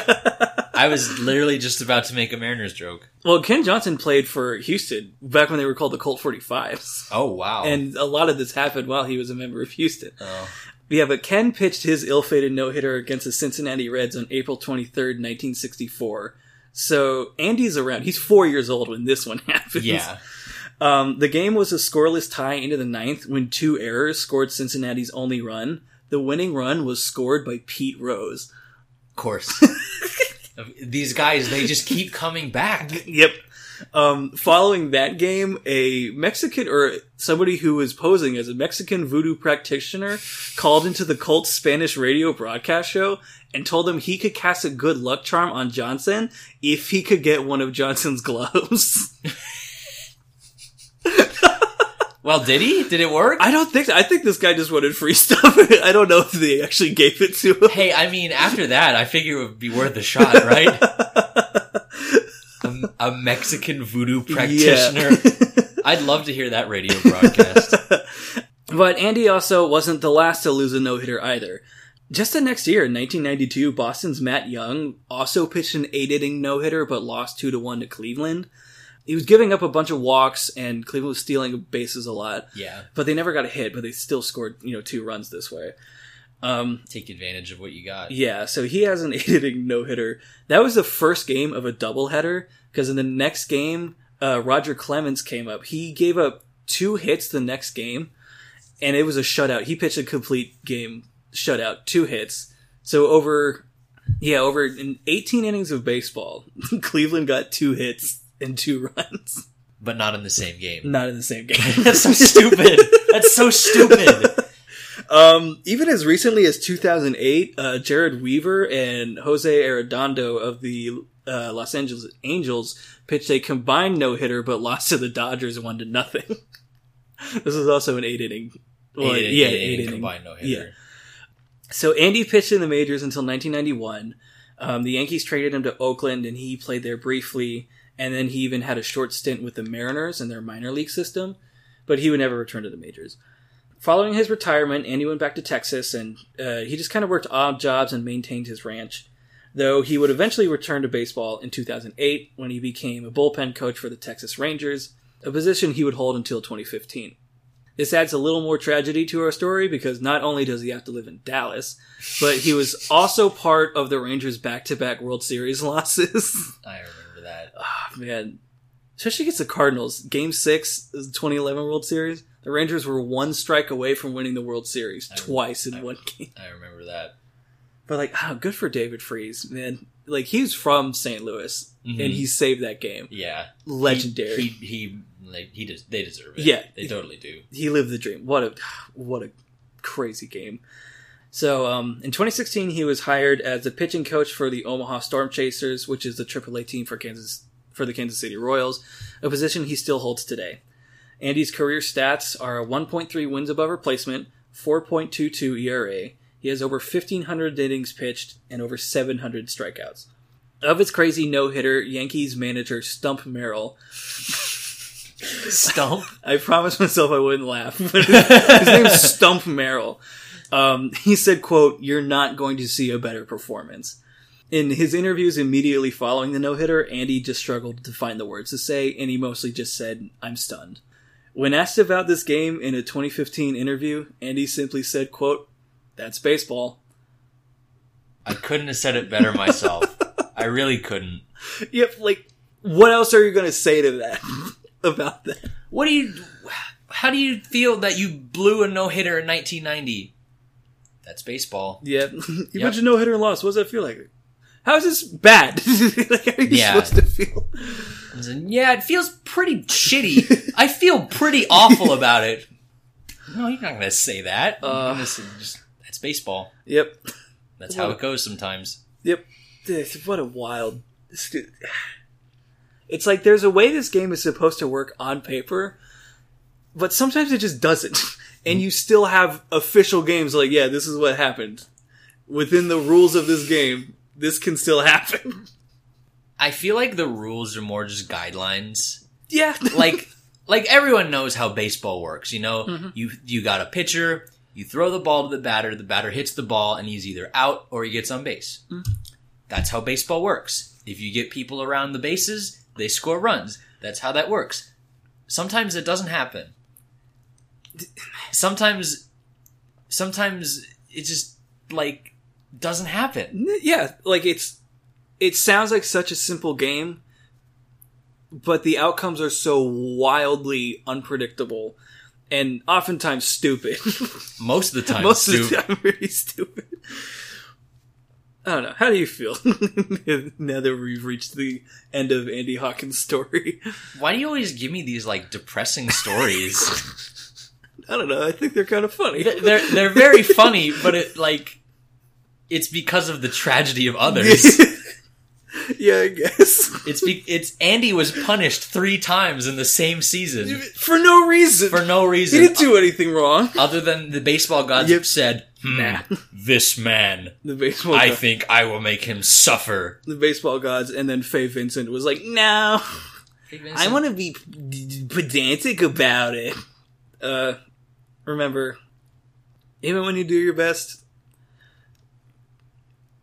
I 0.75 0.89
was 0.89 1.19
literally 1.19 1.59
just 1.59 1.81
about 1.81 2.05
to 2.07 2.15
make 2.15 2.33
a 2.33 2.37
Mariners 2.37 2.75
joke. 2.75 3.09
well, 3.25 3.41
Ken 3.43 3.63
Johnson 3.63 3.97
played 3.99 4.27
for 4.29 4.57
Houston 4.57 5.15
back 5.23 5.49
when 5.49 5.59
they 5.59 5.65
were 5.65 5.75
called 5.75 5.93
the 5.93 5.99
Colt 5.99 6.21
45s. 6.21 7.09
Oh 7.13 7.33
wow! 7.33 7.65
And 7.65 7.95
a 7.97 8.05
lot 8.05 8.29
of 8.29 8.37
this 8.39 8.53
happened 8.53 8.89
while 8.89 9.05
he 9.05 9.17
was 9.17 9.31
a 9.31 9.35
member 9.35 9.63
of 9.63 9.71
Houston. 9.73 10.11
oh. 10.21 10.49
Yeah, 10.89 11.07
but 11.07 11.23
Ken 11.23 11.53
pitched 11.53 11.85
his 11.85 12.05
ill-fated 12.05 12.53
no-hitter 12.53 12.97
against 12.97 13.25
the 13.25 13.33
Cincinnati 13.33 13.89
Reds 13.89 14.15
on 14.15 14.27
April 14.31 14.59
23rd, 14.59 15.17
1964. 15.17 16.37
So 16.73 17.33
Andy's 17.39 17.79
around. 17.79 18.03
He's 18.03 18.19
four 18.19 18.47
years 18.47 18.69
old 18.69 18.89
when 18.89 19.05
this 19.07 19.27
one 19.27 19.39
happens. 19.47 19.87
yeah, 19.87 20.19
Um, 20.83 21.21
the 21.21 21.29
game 21.29 21.55
was 21.55 21.73
a 21.73 21.77
scoreless 21.77 22.29
tie 22.29 22.55
into 22.55 22.77
the 22.77 22.85
ninth 22.85 23.27
when 23.27 23.51
two 23.51 23.79
errors 23.79 24.19
scored 24.19 24.51
Cincinnati's 24.51 25.11
only 25.11 25.41
run. 25.41 25.83
The 26.09 26.19
winning 26.19 26.55
run 26.55 26.85
was 26.85 27.05
scored 27.05 27.45
by 27.45 27.61
Pete 27.67 28.01
Rose. 28.01 28.53
of 29.11 29.17
course. 29.17 29.65
These 30.83 31.13
guys, 31.13 31.51
they 31.51 31.67
just 31.67 31.87
keep 31.87 32.13
coming 32.13 32.51
back. 32.51 33.07
Yep. 33.07 33.31
Um, 33.95 34.33
following 34.33 34.91
that 34.91 35.19
game, 35.19 35.59
a 35.67 36.11
Mexican 36.11 36.67
or 36.67 36.95
somebody 37.17 37.59
who 37.59 37.77
was 37.77 37.93
posing 37.93 38.37
as 38.37 38.49
a 38.49 38.55
Mexican 38.55 39.05
voodoo 39.05 39.37
practitioner 39.37 40.19
called 40.57 40.85
into 40.85 41.05
the 41.05 41.15
Colts 41.15 41.51
Spanish 41.51 41.97
radio 41.97 42.33
broadcast 42.33 42.91
show 42.91 43.21
and 43.55 43.65
told 43.65 43.87
them 43.87 43.99
he 43.99 44.19
could 44.19 44.35
cast 44.35 44.65
a 44.65 44.71
good 44.71 44.97
luck 44.97 45.23
charm 45.23 45.53
on 45.53 45.71
Johnson 45.71 46.31
if 46.61 46.91
he 46.91 47.03
could 47.03 47.23
get 47.23 47.45
one 47.45 47.61
of 47.61 47.71
Johnson's 47.71 48.21
gloves. 48.23 49.17
Well, 52.25 52.45
did 52.45 52.61
he? 52.61 52.85
Did 52.85 53.01
it 53.01 53.11
work? 53.11 53.39
I 53.41 53.51
don't 53.51 53.69
think 53.69 53.87
so. 53.87 53.97
I 53.97 54.05
think 54.05 54.23
this 54.23 54.39
guy 54.39 54.55
just 54.55 54.71
wanted 54.71 54.97
free 54.97 55.15
stuff. 55.15 55.59
I 55.83 55.91
don't 55.91 56.09
know 56.09 56.21
if 56.21 56.31
they 56.31 56.63
actually 56.63 56.95
gave 56.95 57.21
it 57.21 57.35
to 57.39 57.55
him. 57.55 57.71
Hey, 57.71 57.93
I 57.93 58.09
mean, 58.11 58.31
after 58.31 58.69
that, 58.69 58.95
I 58.95 59.05
figure 59.05 59.39
it 59.39 59.49
would 59.49 59.59
be 59.59 59.71
worth 59.71 59.97
a 59.97 60.03
shot, 60.03 60.33
right? 60.45 60.69
a, 60.69 61.87
um, 62.65 62.85
a 63.01 63.11
Mexican 63.11 63.83
voodoo 63.83 64.23
practitioner. 64.23 65.11
I'd 65.85 66.03
love 66.03 66.27
to 66.27 66.33
hear 66.33 66.51
that 66.51 66.69
radio 66.69 66.97
broadcast. 67.01 67.75
But 68.69 68.99
Andy 68.99 69.29
also 69.29 69.67
wasn't 69.67 70.01
the 70.01 70.11
last 70.11 70.45
to 70.45 70.53
lose 70.53 70.73
a 70.73 70.81
no 70.81 70.99
hitter 70.99 71.23
either. 71.23 71.63
Just 72.11 72.35
the 72.35 72.41
next 72.41 72.67
year, 72.67 72.85
in 72.85 72.95
1992, 72.95 73.73
Boston's 73.73 74.21
Matt 74.21 74.49
Young 74.49 74.97
also 75.11 75.47
pitched 75.47 75.75
an 75.75 75.87
eight 75.93 76.13
inning 76.13 76.41
no 76.41 76.61
hitter, 76.61 76.87
but 76.87 77.03
lost 77.03 77.39
two 77.39 77.51
to 77.51 77.59
one 77.59 77.81
to 77.81 77.87
Cleveland. 77.87 78.49
He 79.05 79.15
was 79.15 79.25
giving 79.25 79.53
up 79.53 79.63
a 79.63 79.69
bunch 79.69 79.91
of 79.91 80.01
walks, 80.01 80.49
and 80.57 80.87
Cleveland 80.87 81.09
was 81.09 81.19
stealing 81.21 81.59
bases 81.71 82.07
a 82.07 82.13
lot. 82.13 82.47
Yeah, 82.55 82.83
But 82.95 83.07
they 83.07 83.15
never 83.15 83.33
got 83.33 83.45
a 83.45 83.49
hit, 83.49 83.73
but 83.73 83.83
they 83.83 83.91
still 83.91 84.23
scored, 84.23 84.57
you 84.63 84.73
know, 84.73 84.81
two 84.81 85.05
runs 85.05 85.31
this 85.31 85.51
way. 85.51 85.73
Um, 86.43 86.83
take 86.89 87.09
advantage 87.09 87.53
of 87.53 87.61
what 87.61 87.73
you 87.73 87.85
got. 87.85 88.11
yeah, 88.11 88.47
so 88.47 88.65
he 88.65 88.83
has 88.83 89.03
an 89.03 89.13
eight 89.15 89.29
inning 89.29 89.67
no 89.67 89.85
hitter. 89.85 90.21
That 90.49 90.63
was 90.63 90.75
the 90.75 90.85
first 90.85 91.27
game 91.27 91.53
of 91.53 91.65
a 91.65 91.73
doubleheader 91.73 92.47
because 92.71 92.89
in 92.89 92.97
the 92.97 93.03
next 93.03 93.47
game, 93.47 93.97
uh, 94.21 94.41
Roger 94.43 94.75
Clemens 94.75 95.23
came 95.23 95.47
up. 95.49 95.65
He 95.67 95.93
gave 95.93 96.17
up 96.19 96.45
two 96.67 96.97
hits 96.97 97.29
the 97.29 97.41
next 97.41 97.73
game, 97.73 98.11
and 98.81 98.97
it 98.97 99.05
was 99.05 99.17
a 99.17 99.21
shutout. 99.23 99.65
He 99.65 99.77
pitched 99.77 99.99
a 99.99 100.03
complete 100.05 100.65
game 100.65 101.05
shutout, 101.33 101.87
two 101.87 102.05
hits. 102.07 102.53
So 102.83 103.07
over, 103.07 103.67
yeah, 104.21 104.39
over 104.39 104.65
in 104.67 104.99
18 105.07 105.45
innings 105.45 105.71
of 105.71 105.85
baseball, 105.85 106.45
Cleveland 106.83 107.27
got 107.29 107.53
two 107.53 107.75
hits 107.75 108.22
and 108.43 108.59
two 108.59 108.89
runs. 108.97 109.49
But 109.81 109.97
not 109.97 110.15
in 110.15 110.23
the 110.23 110.31
same 110.31 110.61
game. 110.61 110.91
Not 110.91 111.09
in 111.09 111.17
the 111.17 111.23
same 111.23 111.47
game. 111.47 111.59
That's 111.79 112.03
so 112.03 112.13
stupid. 112.13 112.79
That's 113.11 113.35
so 113.35 113.51
stupid. 113.51 114.31
Um, 115.11 115.61
even 115.67 115.89
as 115.91 116.07
recently 116.07 116.47
as 116.47 116.59
2008, 116.59 117.55
uh, 117.59 117.63
Jered 117.81 118.23
Weaver 118.23 118.67
and 118.71 119.19
Jose 119.19 119.51
Arredondo 119.63 120.41
of 120.41 120.61
the 120.63 120.91
uh, 121.27 121.53
Los 121.53 121.75
Angeles 121.75 122.07
Angels 122.25 122.79
pitched 123.07 123.31
a 123.31 123.39
combined 123.39 123.99
no 123.99 124.15
hitter, 124.15 124.43
but 124.43 124.63
lost 124.63 124.89
to 124.89 124.97
the 124.97 125.11
Dodgers 125.11 125.61
one 125.61 125.79
to 125.79 125.85
nothing. 125.85 126.23
this 127.45 127.55
is 127.55 127.69
also 127.69 127.99
an 127.99 128.05
eight 128.05 128.23
inning. 128.23 128.53
Well, 128.97 129.13
Eight- 129.15 129.35
yeah, 129.35 129.49
eight 129.49 129.55
eight 129.55 129.65
inning 129.75 129.81
inning. 129.81 129.93
combined 129.97 130.25
no 130.25 130.35
hitter. 130.37 130.47
Yeah. 130.47 130.65
So 131.71 131.93
Andy 131.95 132.25
pitched 132.25 132.53
in 132.53 132.61
the 132.63 132.69
majors 132.69 133.03
until 133.03 133.25
1991. 133.27 134.15
Um, 134.59 134.83
the 134.83 134.93
Yankees 134.93 135.25
traded 135.25 135.53
him 135.53 135.63
to 135.65 135.77
Oakland, 135.79 136.25
and 136.25 136.37
he 136.39 136.57
played 136.57 136.83
there 136.85 136.97
briefly. 136.97 137.69
And 137.99 138.15
then 138.15 138.29
he 138.29 138.39
even 138.39 138.63
had 138.63 138.79
a 138.79 138.83
short 138.83 139.13
stint 139.13 139.43
with 139.43 139.55
the 139.55 139.63
Mariners 139.63 140.21
in 140.21 140.29
their 140.29 140.41
minor 140.41 140.71
league 140.71 140.91
system, 140.91 141.37
but 141.87 141.99
he 141.99 142.11
would 142.11 142.21
never 142.21 142.37
return 142.37 142.63
to 142.63 142.71
the 142.71 142.77
majors. 142.77 143.17
Following 143.79 144.15
his 144.15 144.31
retirement, 144.31 144.87
Andy 144.87 145.05
went 145.05 145.19
back 145.19 145.35
to 145.35 145.43
Texas, 145.43 145.93
and 145.93 146.17
uh, 146.39 146.61
he 146.61 146.77
just 146.77 146.91
kind 146.91 147.03
of 147.03 147.11
worked 147.11 147.27
odd 147.31 147.59
jobs 147.59 147.93
and 147.93 148.05
maintained 148.05 148.47
his 148.47 148.65
ranch. 148.65 149.09
Though 149.55 149.83
he 149.83 149.99
would 149.99 150.09
eventually 150.09 150.49
return 150.49 150.83
to 150.83 150.89
baseball 150.89 151.39
in 151.39 151.51
2008 151.51 152.33
when 152.37 152.51
he 152.51 152.61
became 152.61 153.05
a 153.05 153.11
bullpen 153.11 153.55
coach 153.55 153.77
for 153.77 153.89
the 153.89 153.97
Texas 153.97 154.39
Rangers, 154.39 154.95
a 155.25 155.31
position 155.31 155.73
he 155.73 155.85
would 155.85 155.95
hold 155.95 156.17
until 156.17 156.41
2015. 156.41 157.17
This 157.77 157.93
adds 157.93 158.13
a 158.13 158.19
little 158.19 158.43
more 158.43 158.59
tragedy 158.59 159.07
to 159.07 159.23
our 159.23 159.33
story 159.33 159.67
because 159.67 160.01
not 160.01 160.23
only 160.23 160.45
does 160.45 160.61
he 160.61 160.69
have 160.69 160.85
to 160.85 160.91
live 160.91 161.09
in 161.09 161.21
Dallas, 161.25 161.77
but 162.21 162.37
he 162.37 162.53
was 162.53 162.87
also 162.91 163.31
part 163.31 163.77
of 163.77 163.89
the 163.89 163.99
Rangers' 163.99 164.39
back-to-back 164.39 165.01
World 165.01 165.23
Series 165.23 165.63
losses. 165.63 166.57
I 166.67 166.79
remember 166.79 167.02
that. 167.23 167.53
Ah, 167.59 167.91
man, 167.97 168.39
especially 168.97 169.25
against 169.25 169.39
the 169.39 169.45
Cardinals. 169.45 170.01
Game 170.03 170.33
six, 170.33 170.83
the 170.93 170.99
2011 171.03 171.63
World 171.65 171.85
Series, 171.85 172.25
the 172.43 172.51
Rangers 172.51 172.87
were 172.87 173.01
one 173.01 173.33
strike 173.35 173.71
away 173.71 173.95
from 173.95 174.13
winning 174.15 174.35
the 174.35 174.43
World 174.43 174.67
Series 174.67 175.11
I- 175.13 175.17
twice 175.17 175.67
in 175.67 175.75
I- 175.75 175.83
one 175.83 175.99
game. 176.19 176.33
I 176.37 176.49
remember 176.49 176.85
that. 176.85 177.15
But 177.87 177.99
like, 177.99 178.15
oh, 178.23 178.35
good 178.37 178.55
for 178.55 178.69
David 178.69 179.03
Freese, 179.03 179.51
man. 179.51 179.87
Like 180.07 180.27
he's 180.27 180.53
from 180.55 180.95
St. 180.95 181.23
Louis 181.23 181.73
Mhm. 181.87 182.05
and 182.05 182.13
he 182.15 182.27
saved 182.27 182.63
that 182.63 182.81
game. 182.81 183.07
Yeah, 183.11 183.47
Legendary. 183.67 184.37
He, 184.37 184.49
he, 184.49 184.67
he 184.67 184.99
like 185.25 185.51
he 185.53 185.65
does. 185.65 185.85
They 185.85 186.03
deserve 186.05 186.39
it. 186.39 186.45
Yeah. 186.45 186.65
they 186.77 186.87
totally 186.89 187.17
do. 187.17 187.43
he 187.53 187.71
lived 187.71 187.91
the 187.91 187.99
dream. 187.99 188.27
What 188.27 188.43
a 188.43 188.55
what 188.95 189.23
a 189.23 189.31
crazy 189.81 190.27
game. 190.27 190.61
So, 191.35 191.67
um, 191.67 191.99
in 192.05 192.11
2016, 192.11 192.69
he 192.71 192.85
was 192.85 193.01
hired 193.01 193.41
as 193.41 193.65
the 193.65 193.71
pitching 193.71 194.05
coach 194.05 194.31
for 194.31 194.51
the 194.51 194.67
Omaha 194.67 194.99
Storm 194.99 195.31
Chasers, 195.31 195.89
which 195.89 196.05
is 196.05 196.19
the 196.19 196.27
AAA 196.27 196.67
team 196.67 196.85
for 196.85 196.99
Kansas 196.99 197.47
for 197.73 197.87
the 197.87 197.95
Kansas 197.95 198.21
City 198.21 198.37
Royals, 198.37 198.85
a 199.23 199.31
position 199.31 199.65
he 199.65 199.75
still 199.75 200.01
holds 200.01 200.27
today. 200.27 200.61
Andy's 201.23 201.51
career 201.51 201.81
stats 201.81 202.37
are 202.39 202.61
a 202.61 202.67
1.3 202.67 203.31
wins 203.31 203.49
above 203.49 203.71
replacement, 203.71 204.29
4.22 204.55 205.59
ERA. 205.63 206.11
He 206.39 206.49
has 206.49 206.61
over 206.61 206.77
1,500 206.77 207.59
innings 207.59 207.95
pitched 207.95 208.37
and 208.51 208.61
over 208.61 208.77
700 208.77 209.47
strikeouts. 209.47 210.09
Of 210.63 210.81
his 210.81 210.91
crazy 210.91 211.27
no 211.27 211.49
hitter, 211.49 211.81
Yankees 211.81 212.37
manager 212.37 212.83
Stump 212.83 213.25
Merrill. 213.25 213.79
Stump. 213.91 216.05
I 216.25 216.37
promised 216.37 216.79
myself 216.79 217.11
I 217.11 217.21
wouldn't 217.21 217.49
laugh, 217.49 217.79
but 217.79 218.05
his, 218.05 218.27
his 218.27 218.67
name's 218.67 219.01
Stump 219.01 219.47
Merrill. 219.47 219.99
Um, 220.53 220.93
he 221.03 221.17
said, 221.17 221.43
quote, 221.43 221.81
you're 221.81 222.03
not 222.03 222.37
going 222.37 222.57
to 222.59 222.69
see 222.69 222.91
a 222.91 222.99
better 222.99 223.25
performance. 223.25 223.97
In 224.51 224.71
his 224.71 224.93
interviews 224.93 225.39
immediately 225.39 225.91
following 225.91 226.33
the 226.33 226.39
no-hitter, 226.39 226.87
Andy 226.91 227.21
just 227.21 227.41
struggled 227.41 227.83
to 227.85 227.93
find 227.93 228.21
the 228.21 228.27
words 228.27 228.51
to 228.51 228.59
say, 228.59 228.95
and 228.95 229.09
he 229.11 229.17
mostly 229.17 229.51
just 229.51 229.75
said, 229.75 230.11
I'm 230.21 230.37
stunned. 230.37 230.81
When 231.33 231.55
asked 231.55 231.79
about 231.79 232.07
this 232.07 232.23
game 232.23 232.61
in 232.61 232.75
a 232.75 232.83
2015 232.83 233.57
interview, 233.57 234.13
Andy 234.21 234.47
simply 234.47 234.83
said, 234.83 235.11
quote, 235.11 235.49
that's 235.97 236.19
baseball. 236.19 236.81
I 238.27 238.35
couldn't 238.35 238.67
have 238.67 238.77
said 238.77 238.95
it 238.95 239.09
better 239.09 239.33
myself. 239.33 239.99
I 240.37 240.45
really 240.45 240.79
couldn't. 240.79 241.23
Yep, 241.71 241.95
like, 242.01 242.29
what 242.61 242.93
else 242.93 243.15
are 243.15 243.25
you 243.25 243.33
going 243.33 243.47
to 243.47 243.53
say 243.53 243.81
to 243.81 243.91
that? 243.99 244.21
about 244.85 245.25
that? 245.25 245.51
What 245.71 245.87
do 245.87 245.93
you? 245.93 246.15
How 246.89 247.11
do 247.11 247.17
you 247.17 247.41
feel 247.41 247.79
that 247.79 247.99
you 247.99 248.11
blew 248.11 248.63
a 248.63 248.69
no 248.69 248.89
hitter 248.89 249.19
in 249.19 249.27
1990? 249.27 250.15
That's 251.05 251.23
baseball. 251.23 251.81
Yeah, 251.85 252.07
you 252.29 252.47
Yep. 252.53 252.63
mentioned 252.63 252.85
no-hitter 252.85 253.13
and 253.13 253.21
loss. 253.21 253.43
What 253.43 253.49
does 253.49 253.55
that 253.57 253.69
feel 253.71 253.83
like? 253.83 254.11
How 254.65 254.77
is 254.77 254.85
this 254.85 255.03
bad? 255.03 255.61
like, 256.11 256.25
how 256.25 256.33
are 256.39 256.43
you 256.45 256.57
Yeah. 256.57 256.81
supposed 256.83 256.95
to 256.97 257.03
feel? 257.03 257.49
Yeah, 258.49 258.73
it 258.75 258.85
feels 258.85 259.11
pretty 259.25 259.63
shitty. 259.65 260.53
I 260.57 260.69
feel 260.69 261.07
pretty 261.07 261.47
awful 261.51 261.93
about 261.99 262.25
it. 262.25 262.47
No, 263.35 263.49
you're 263.49 263.61
not 263.61 263.73
gonna 263.75 263.91
say 263.91 264.21
that. 264.23 264.59
Uh. 264.63 264.95
just, 264.97 265.61
that's 265.83 265.99
baseball. 265.99 266.53
Yep. 266.67 266.95
That's 267.59 267.75
how 267.75 267.91
it 267.91 267.99
goes 267.99 268.23
sometimes. 268.23 268.85
Yep. 269.03 269.25
What 270.05 270.19
a 270.19 270.25
wild. 270.25 270.83
It's 272.89 273.07
like 273.07 273.23
there's 273.23 273.45
a 273.45 273.51
way 273.51 273.73
this 273.73 273.89
game 273.89 274.13
is 274.13 274.23
supposed 274.23 274.59
to 274.59 274.69
work 274.69 274.95
on 275.01 275.21
paper, 275.23 275.79
but 276.75 276.93
sometimes 276.93 277.33
it 277.33 277.39
just 277.39 277.61
doesn't. 277.61 277.99
And 278.45 278.61
you 278.61 278.73
still 278.73 279.05
have 279.05 279.41
official 279.53 280.03
games 280.03 280.35
like, 280.35 280.51
yeah, 280.51 280.67
this 280.67 280.89
is 280.89 280.99
what 280.99 281.17
happened. 281.17 281.65
Within 282.27 282.67
the 282.67 282.77
rules 282.77 283.15
of 283.15 283.29
this 283.29 283.49
game, 283.49 283.95
this 284.17 284.41
can 284.41 284.57
still 284.57 284.81
happen. 284.85 285.47
I 286.41 286.51
feel 286.51 286.75
like 286.75 286.97
the 286.97 287.07
rules 287.07 287.57
are 287.57 287.63
more 287.63 287.85
just 287.85 288.09
guidelines. 288.11 289.05
yeah. 289.29 289.57
Like, 289.77 290.09
like 290.49 290.65
everyone 290.65 291.13
knows 291.13 291.37
how 291.37 291.51
baseball 291.51 292.03
works. 292.03 292.33
You 292.33 292.41
know, 292.41 292.65
Mm-hmm. 292.65 292.89
you 292.95 293.11
you 293.25 293.43
got 293.45 293.61
a 293.61 293.67
pitcher, 293.67 294.29
you 294.55 294.65
throw 294.65 294.91
the 294.91 294.99
ball 294.99 295.31
to 295.31 295.37
the 295.37 295.41
batter, 295.43 295.77
the 295.77 295.85
batter 295.85 296.11
hits 296.11 296.33
the 296.33 296.43
ball, 296.43 296.75
and 296.75 296.89
he's 296.89 297.07
either 297.07 297.31
out 297.35 297.69
or 297.71 297.85
he 297.85 297.93
gets 297.93 298.11
on 298.11 298.25
base. 298.25 298.65
Mm-hmm. 298.73 298.91
That's 299.49 299.71
how 299.71 299.81
baseball 299.81 300.21
works. 300.21 300.83
If 300.85 300.99
you 301.01 301.13
get 301.13 301.31
people 301.31 301.63
around 301.63 301.93
the 301.93 302.01
bases, 302.01 302.61
they 302.77 302.89
score 302.89 303.21
runs. 303.21 303.61
That's 303.81 304.01
how 304.01 304.11
that 304.11 304.29
works. 304.29 304.73
Sometimes 305.29 305.77
it 305.77 305.85
doesn't 305.85 306.09
happen. 306.09 306.55
Sometimes, 308.31 309.09
sometimes 309.89 310.67
it 310.91 311.03
just 311.03 311.39
like 311.71 312.15
doesn't 312.59 312.87
happen. 312.87 313.47
yeah, 313.63 313.93
like 314.05 314.27
it's 314.27 314.61
it 315.21 315.37
sounds 315.37 315.71
like 315.71 315.85
such 315.85 316.11
a 316.11 316.17
simple 316.17 316.55
game, 316.55 317.03
but 318.31 318.63
the 318.63 318.79
outcomes 318.79 319.21
are 319.21 319.31
so 319.31 319.63
wildly 319.63 320.83
unpredictable 320.87 321.77
and 322.31 322.63
oftentimes 322.67 323.25
stupid. 323.25 323.79
Most 324.41 324.75
of 324.75 324.85
the 324.85 324.93
time, 324.93 325.03
Most 325.05 325.23
Stu. 325.27 325.43
of 325.43 325.51
the 325.51 325.57
time, 325.57 325.79
really 325.83 326.09
stupid. 326.09 326.67
I 328.45 328.55
don't 328.55 328.63
know. 328.65 328.75
How 328.77 328.91
do 328.91 328.97
you 328.97 329.07
feel 329.07 329.37
now 330.39 330.59
that 330.61 330.77
we've 330.77 331.05
reached 331.05 331.37
the 331.37 331.63
end 331.93 332.11
of 332.11 332.29
Andy 332.29 332.57
Hawkins' 332.57 332.99
story? 332.99 333.61
Why 334.01 334.13
do 334.15 334.19
you 334.19 334.27
always 334.27 334.53
give 334.53 334.73
me 334.73 334.83
these 334.83 335.07
like 335.07 335.31
depressing 335.31 335.91
stories? 335.91 336.57
I 337.93 337.97
don't 337.99 338.09
know. 338.09 338.27
I 338.27 338.33
think 338.33 338.55
they're 338.55 338.65
kind 338.65 338.85
of 338.85 338.93
funny. 338.95 339.23
they're 339.23 339.67
they're 339.71 339.91
very 339.91 340.23
funny, 340.23 340.73
but 340.83 340.95
it 340.95 341.17
like 341.17 341.59
it's 342.49 342.69
because 342.69 343.09
of 343.09 343.21
the 343.23 343.29
tragedy 343.29 343.87
of 343.87 343.97
others. 343.97 344.59
yeah, 345.79 345.99
I 345.99 346.09
guess 346.09 346.87
it's 346.87 347.03
be, 347.05 347.23
it's 347.27 347.55
Andy 347.61 347.93
was 347.93 348.11
punished 348.13 348.63
three 348.65 348.99
times 348.99 349.47
in 349.47 349.57
the 349.57 349.65
same 349.65 350.01
season 350.03 350.49
for 350.75 350.99
no 350.99 351.27
reason. 351.27 351.69
for 351.69 351.85
no 351.85 352.05
reason. 352.07 352.41
he 352.41 352.47
didn't 352.47 352.59
do 352.59 352.77
anything 352.77 353.11
wrong. 353.13 353.51
other 353.59 353.81
than 353.81 354.11
the 354.11 354.21
baseball 354.21 354.65
gods 354.65 354.91
Yep. 354.91 355.05
said, 355.05 355.47
hmm, 355.63 355.77
Nah. 355.79 355.99
"This 356.33 356.79
man, 356.79 357.33
The 357.45 357.55
baseball, 357.55 357.95
I 357.95 358.09
god- 358.09 358.19
think 358.19 358.45
I 358.49 358.65
will 358.65 358.81
make 358.81 359.05
him 359.05 359.23
suffer." 359.23 360.01
the 360.07 360.17
baseball 360.17 360.59
gods, 360.59 360.91
and 360.91 361.09
then 361.09 361.23
Fay 361.23 361.47
Vincent 361.47 361.91
was 361.91 362.05
like, 362.05 362.23
"No, 362.25 362.81
I 363.77 363.89
want 363.89 364.07
to 364.07 364.13
be 364.13 364.35
p- 364.35 365.07
pedantic 365.09 365.83
about 365.83 366.35
it." 366.35 366.57
Uh, 367.21 367.55
remember, 368.25 368.79
even 369.83 370.03
when 370.05 370.17
you 370.17 370.25
do 370.25 370.35
your 370.35 370.55
best, 370.55 371.05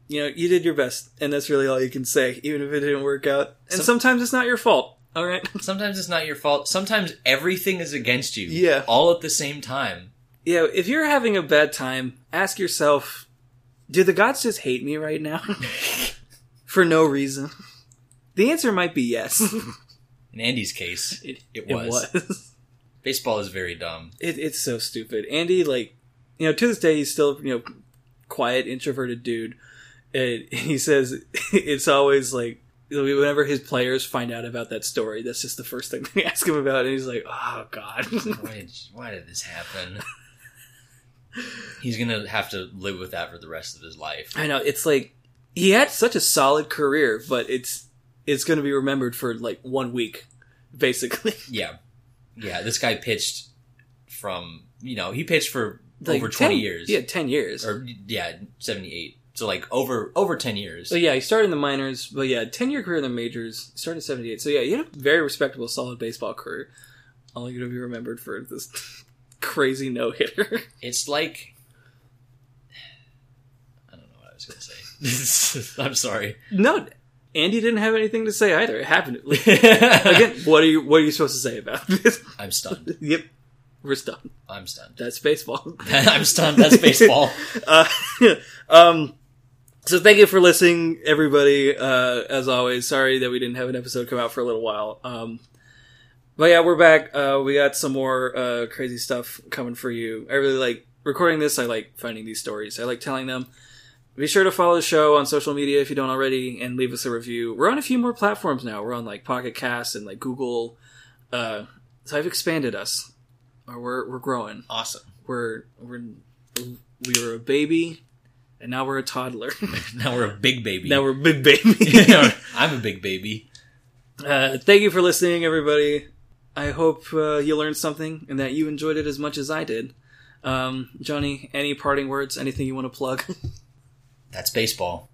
you 0.07 0.21
know 0.21 0.27
you 0.27 0.47
did 0.47 0.65
your 0.65 0.73
best, 0.73 1.09
and 1.21 1.31
that's 1.31 1.49
really 1.49 1.67
all 1.67 1.81
you 1.81 1.89
can 1.89 2.05
say, 2.05 2.39
even 2.43 2.61
if 2.61 2.71
it 2.73 2.79
didn't 2.81 3.03
work 3.03 3.27
out. 3.27 3.55
And 3.69 3.77
Some- 3.77 3.85
sometimes 3.85 4.21
it's 4.21 4.33
not 4.33 4.45
your 4.45 4.57
fault. 4.57 4.97
All 5.15 5.25
right. 5.25 5.45
Sometimes 5.61 5.97
it's 5.97 6.07
not 6.07 6.27
your 6.27 6.35
fault. 6.35 6.67
Sometimes 6.67 7.13
everything 7.25 7.79
is 7.79 7.93
against 7.93 8.37
you. 8.37 8.47
Yeah. 8.47 8.83
all 8.87 9.11
at 9.11 9.21
the 9.21 9.29
same 9.29 9.59
time. 9.59 10.11
Yeah, 10.45 10.67
if 10.71 10.87
you're 10.87 11.05
having 11.07 11.35
a 11.35 11.41
bad 11.41 11.73
time, 11.73 12.19
ask 12.31 12.59
yourself, 12.59 13.27
do 13.89 14.03
the 14.03 14.13
gods 14.13 14.43
just 14.43 14.59
hate 14.59 14.83
me 14.83 14.97
right 14.97 15.19
now? 15.21 15.39
For 16.65 16.85
no 16.85 17.03
reason. 17.05 17.49
The 18.35 18.51
answer 18.51 18.71
might 18.71 18.93
be 18.93 19.01
yes. 19.01 19.41
In 20.31 20.39
Andy's 20.39 20.71
case, 20.73 21.21
It, 21.25 21.43
It 21.55 21.65
it 21.67 21.75
was. 21.75 22.48
Baseball 23.09 23.39
is 23.39 23.47
very 23.47 23.73
dumb. 23.73 24.11
It, 24.19 24.37
it's 24.37 24.59
so 24.59 24.77
stupid. 24.77 25.25
Andy, 25.31 25.63
like, 25.63 25.95
you 26.37 26.45
know, 26.45 26.53
to 26.53 26.67
this 26.67 26.79
day, 26.79 26.97
he's 26.97 27.11
still, 27.11 27.39
you 27.41 27.55
know, 27.55 27.63
quiet, 28.27 28.67
introverted 28.67 29.23
dude. 29.23 29.55
And 30.13 30.43
he 30.51 30.77
says 30.77 31.23
it's 31.53 31.87
always 31.87 32.31
like, 32.31 32.63
whenever 32.91 33.45
his 33.45 33.59
players 33.59 34.05
find 34.05 34.31
out 34.31 34.45
about 34.45 34.69
that 34.69 34.85
story, 34.85 35.23
that's 35.23 35.41
just 35.41 35.57
the 35.57 35.63
first 35.63 35.89
thing 35.89 36.05
they 36.13 36.23
ask 36.23 36.47
him 36.47 36.55
about. 36.55 36.85
And 36.85 36.93
he's 36.93 37.07
like, 37.07 37.23
oh, 37.27 37.65
God. 37.71 38.05
Why 38.41 38.53
did, 38.53 38.71
why 38.93 39.11
did 39.11 39.27
this 39.27 39.41
happen? 39.41 40.01
He's 41.81 41.97
gonna 41.97 42.27
have 42.27 42.49
to 42.49 42.69
live 42.73 42.97
with 42.97 43.11
that 43.11 43.31
for 43.31 43.37
the 43.37 43.47
rest 43.47 43.75
of 43.75 43.83
his 43.83 43.97
life. 43.97 44.33
I 44.35 44.47
know 44.47 44.57
it's 44.57 44.83
like 44.83 45.15
he 45.53 45.69
had 45.69 45.91
such 45.91 46.15
a 46.15 46.19
solid 46.19 46.69
career, 46.69 47.21
but 47.29 47.49
it's 47.49 47.85
it's 48.25 48.43
going 48.43 48.57
to 48.57 48.63
be 48.63 48.71
remembered 48.71 49.15
for 49.15 49.35
like 49.35 49.59
one 49.61 49.93
week, 49.93 50.25
basically. 50.75 51.35
Yeah, 51.49 51.77
yeah. 52.41 52.61
This 52.61 52.77
guy 52.77 52.95
pitched 52.95 53.47
from 54.07 54.63
you 54.81 54.95
know 54.95 55.11
he 55.11 55.23
pitched 55.23 55.49
for 55.49 55.81
Like 56.01 56.17
over 56.17 56.29
twenty 56.29 56.55
10 56.55 56.61
years. 56.63 56.89
Yeah, 56.89 57.01
ten 57.01 57.27
years. 57.29 57.65
or 57.65 57.85
yeah, 58.07 58.33
seventy 58.59 58.93
eight. 58.93 59.17
So 59.35 59.47
like 59.47 59.65
over 59.71 60.11
over 60.15 60.35
ten 60.35 60.57
years. 60.57 60.89
so 60.89 60.95
yeah, 60.95 61.13
he 61.13 61.21
started 61.21 61.45
in 61.45 61.51
the 61.51 61.55
minors, 61.55 62.07
but 62.07 62.23
yeah, 62.27 62.43
ten 62.45 62.69
year 62.71 62.83
career 62.83 62.97
in 62.97 63.03
the 63.03 63.09
majors. 63.09 63.71
Started 63.75 63.99
in 63.99 64.01
seventy 64.01 64.31
eight. 64.31 64.41
So 64.41 64.49
yeah, 64.49 64.61
he 64.61 64.71
had 64.71 64.81
a 64.81 64.89
very 64.91 65.21
respectable, 65.21 65.67
solid 65.67 65.97
baseball 65.99 66.33
career. 66.33 66.69
Only 67.35 67.53
going 67.53 67.63
to 67.63 67.69
be 67.71 67.77
remembered 67.79 68.19
for 68.19 68.41
this 68.41 69.03
crazy 69.41 69.89
no 69.89 70.11
hitter. 70.11 70.61
It's 70.81 71.07
like 71.07 71.53
I 73.89 73.95
don't 73.95 74.01
know 74.09 74.17
what 74.19 74.31
I 74.31 74.35
was 74.35 74.45
gonna 74.45 74.61
say. 74.61 75.81
I'm 75.81 75.95
sorry. 75.95 76.35
no, 76.51 76.85
Andy 77.35 77.61
didn't 77.61 77.77
have 77.77 77.93
anything 77.95 78.25
to 78.25 78.31
say 78.31 78.53
either. 78.53 78.77
It 78.77 78.85
happened. 78.85 79.21
Like, 79.23 79.45
Again, 79.45 80.01
again, 80.07 80.37
what 80.45 80.63
are 80.63 80.67
you 80.67 80.81
what 80.81 80.97
are 80.97 81.03
you 81.03 81.11
supposed 81.11 81.35
to 81.35 81.49
say 81.49 81.57
about 81.59 81.87
this? 81.87 82.23
I'm 82.39 82.51
stunned. 82.51 82.97
yep, 83.01 83.23
we're 83.83 83.95
stunned. 83.95 84.31
I'm 84.47 84.65
stunned. 84.67 84.95
That's 84.97 85.19
baseball. 85.19 85.75
I'm 85.79 86.25
stunned. 86.25 86.57
That's 86.57 86.77
baseball. 86.77 87.31
uh, 87.67 87.85
um, 88.69 89.13
so 89.85 89.99
thank 89.99 90.17
you 90.17 90.25
for 90.25 90.39
listening, 90.39 90.99
everybody. 91.05 91.77
Uh, 91.77 92.23
as 92.29 92.47
always, 92.47 92.87
sorry 92.87 93.19
that 93.19 93.29
we 93.29 93.39
didn't 93.39 93.55
have 93.55 93.69
an 93.69 93.75
episode 93.75 94.09
come 94.09 94.19
out 94.19 94.31
for 94.31 94.41
a 94.41 94.45
little 94.45 94.61
while. 94.61 94.99
Um, 95.03 95.39
but 96.35 96.45
yeah, 96.45 96.61
we're 96.61 96.77
back. 96.77 97.13
Uh, 97.13 97.41
we 97.43 97.55
got 97.55 97.75
some 97.75 97.91
more 97.91 98.35
uh, 98.35 98.65
crazy 98.67 98.97
stuff 98.97 99.39
coming 99.51 99.75
for 99.75 99.91
you. 99.91 100.25
I 100.29 100.35
really 100.35 100.57
like 100.57 100.87
recording 101.03 101.39
this. 101.39 101.59
I 101.59 101.65
like 101.65 101.93
finding 101.97 102.25
these 102.25 102.39
stories. 102.39 102.79
I 102.79 102.85
like 102.85 103.01
telling 103.01 103.27
them. 103.27 103.47
Be 104.19 104.27
sure 104.27 104.43
to 104.43 104.51
follow 104.51 104.75
the 104.75 104.81
show 104.81 105.15
on 105.15 105.25
social 105.25 105.53
media 105.53 105.79
if 105.81 105.89
you 105.89 105.95
don't 105.95 106.09
already, 106.09 106.61
and 106.61 106.75
leave 106.75 106.91
us 106.91 107.05
a 107.05 107.09
review. 107.11 107.53
We're 107.55 107.71
on 107.71 107.77
a 107.77 107.81
few 107.81 107.97
more 107.97 108.13
platforms 108.13 108.65
now. 108.65 108.83
We're 108.83 108.93
on 108.93 109.05
like 109.05 109.23
Pocket 109.23 109.55
Cast 109.55 109.95
and 109.95 110.05
like 110.05 110.19
Google. 110.19 110.77
Uh, 111.31 111.63
so 112.03 112.17
I've 112.17 112.27
expanded 112.27 112.75
us. 112.75 113.13
Or 113.65 113.79
we're 113.79 114.09
we're 114.09 114.17
growing 114.19 114.63
Awesome. 114.69 115.03
we're 115.27 115.63
we're 115.79 116.01
we 116.57 117.13
were 117.23 117.35
a 117.35 117.39
baby 117.39 118.03
and 118.59 118.71
now 118.71 118.83
we're 118.83 118.97
a 118.97 119.03
toddler 119.03 119.51
Now 119.95 120.15
we're 120.15 120.25
a 120.31 120.35
big 120.35 120.63
baby. 120.63 120.89
now 120.89 121.03
we're 121.03 121.11
a 121.11 121.13
big 121.13 121.43
baby 121.43 121.75
I'm 122.55 122.73
a 122.75 122.81
big 122.81 123.03
baby. 123.03 123.47
uh, 124.25 124.57
thank 124.57 124.81
you 124.81 124.89
for 124.89 125.03
listening 125.03 125.45
everybody 125.45 126.07
i 126.55 126.71
hope 126.71 127.03
uh, 127.13 127.37
you 127.37 127.55
learned 127.55 127.77
something 127.77 128.25
and 128.27 128.39
that 128.39 128.53
you 128.53 128.67
enjoyed 128.67 128.97
it 128.97 129.05
as 129.05 129.19
much 129.19 129.37
as 129.37 129.51
i 129.51 129.63
did 129.63 129.93
um, 130.43 130.89
johnny 130.99 131.51
any 131.53 131.75
parting 131.75 132.07
words 132.07 132.39
anything 132.39 132.65
you 132.65 132.73
want 132.73 132.91
to 132.91 132.97
plug 132.97 133.23
That's 134.31 134.51
baseball. 134.51 135.08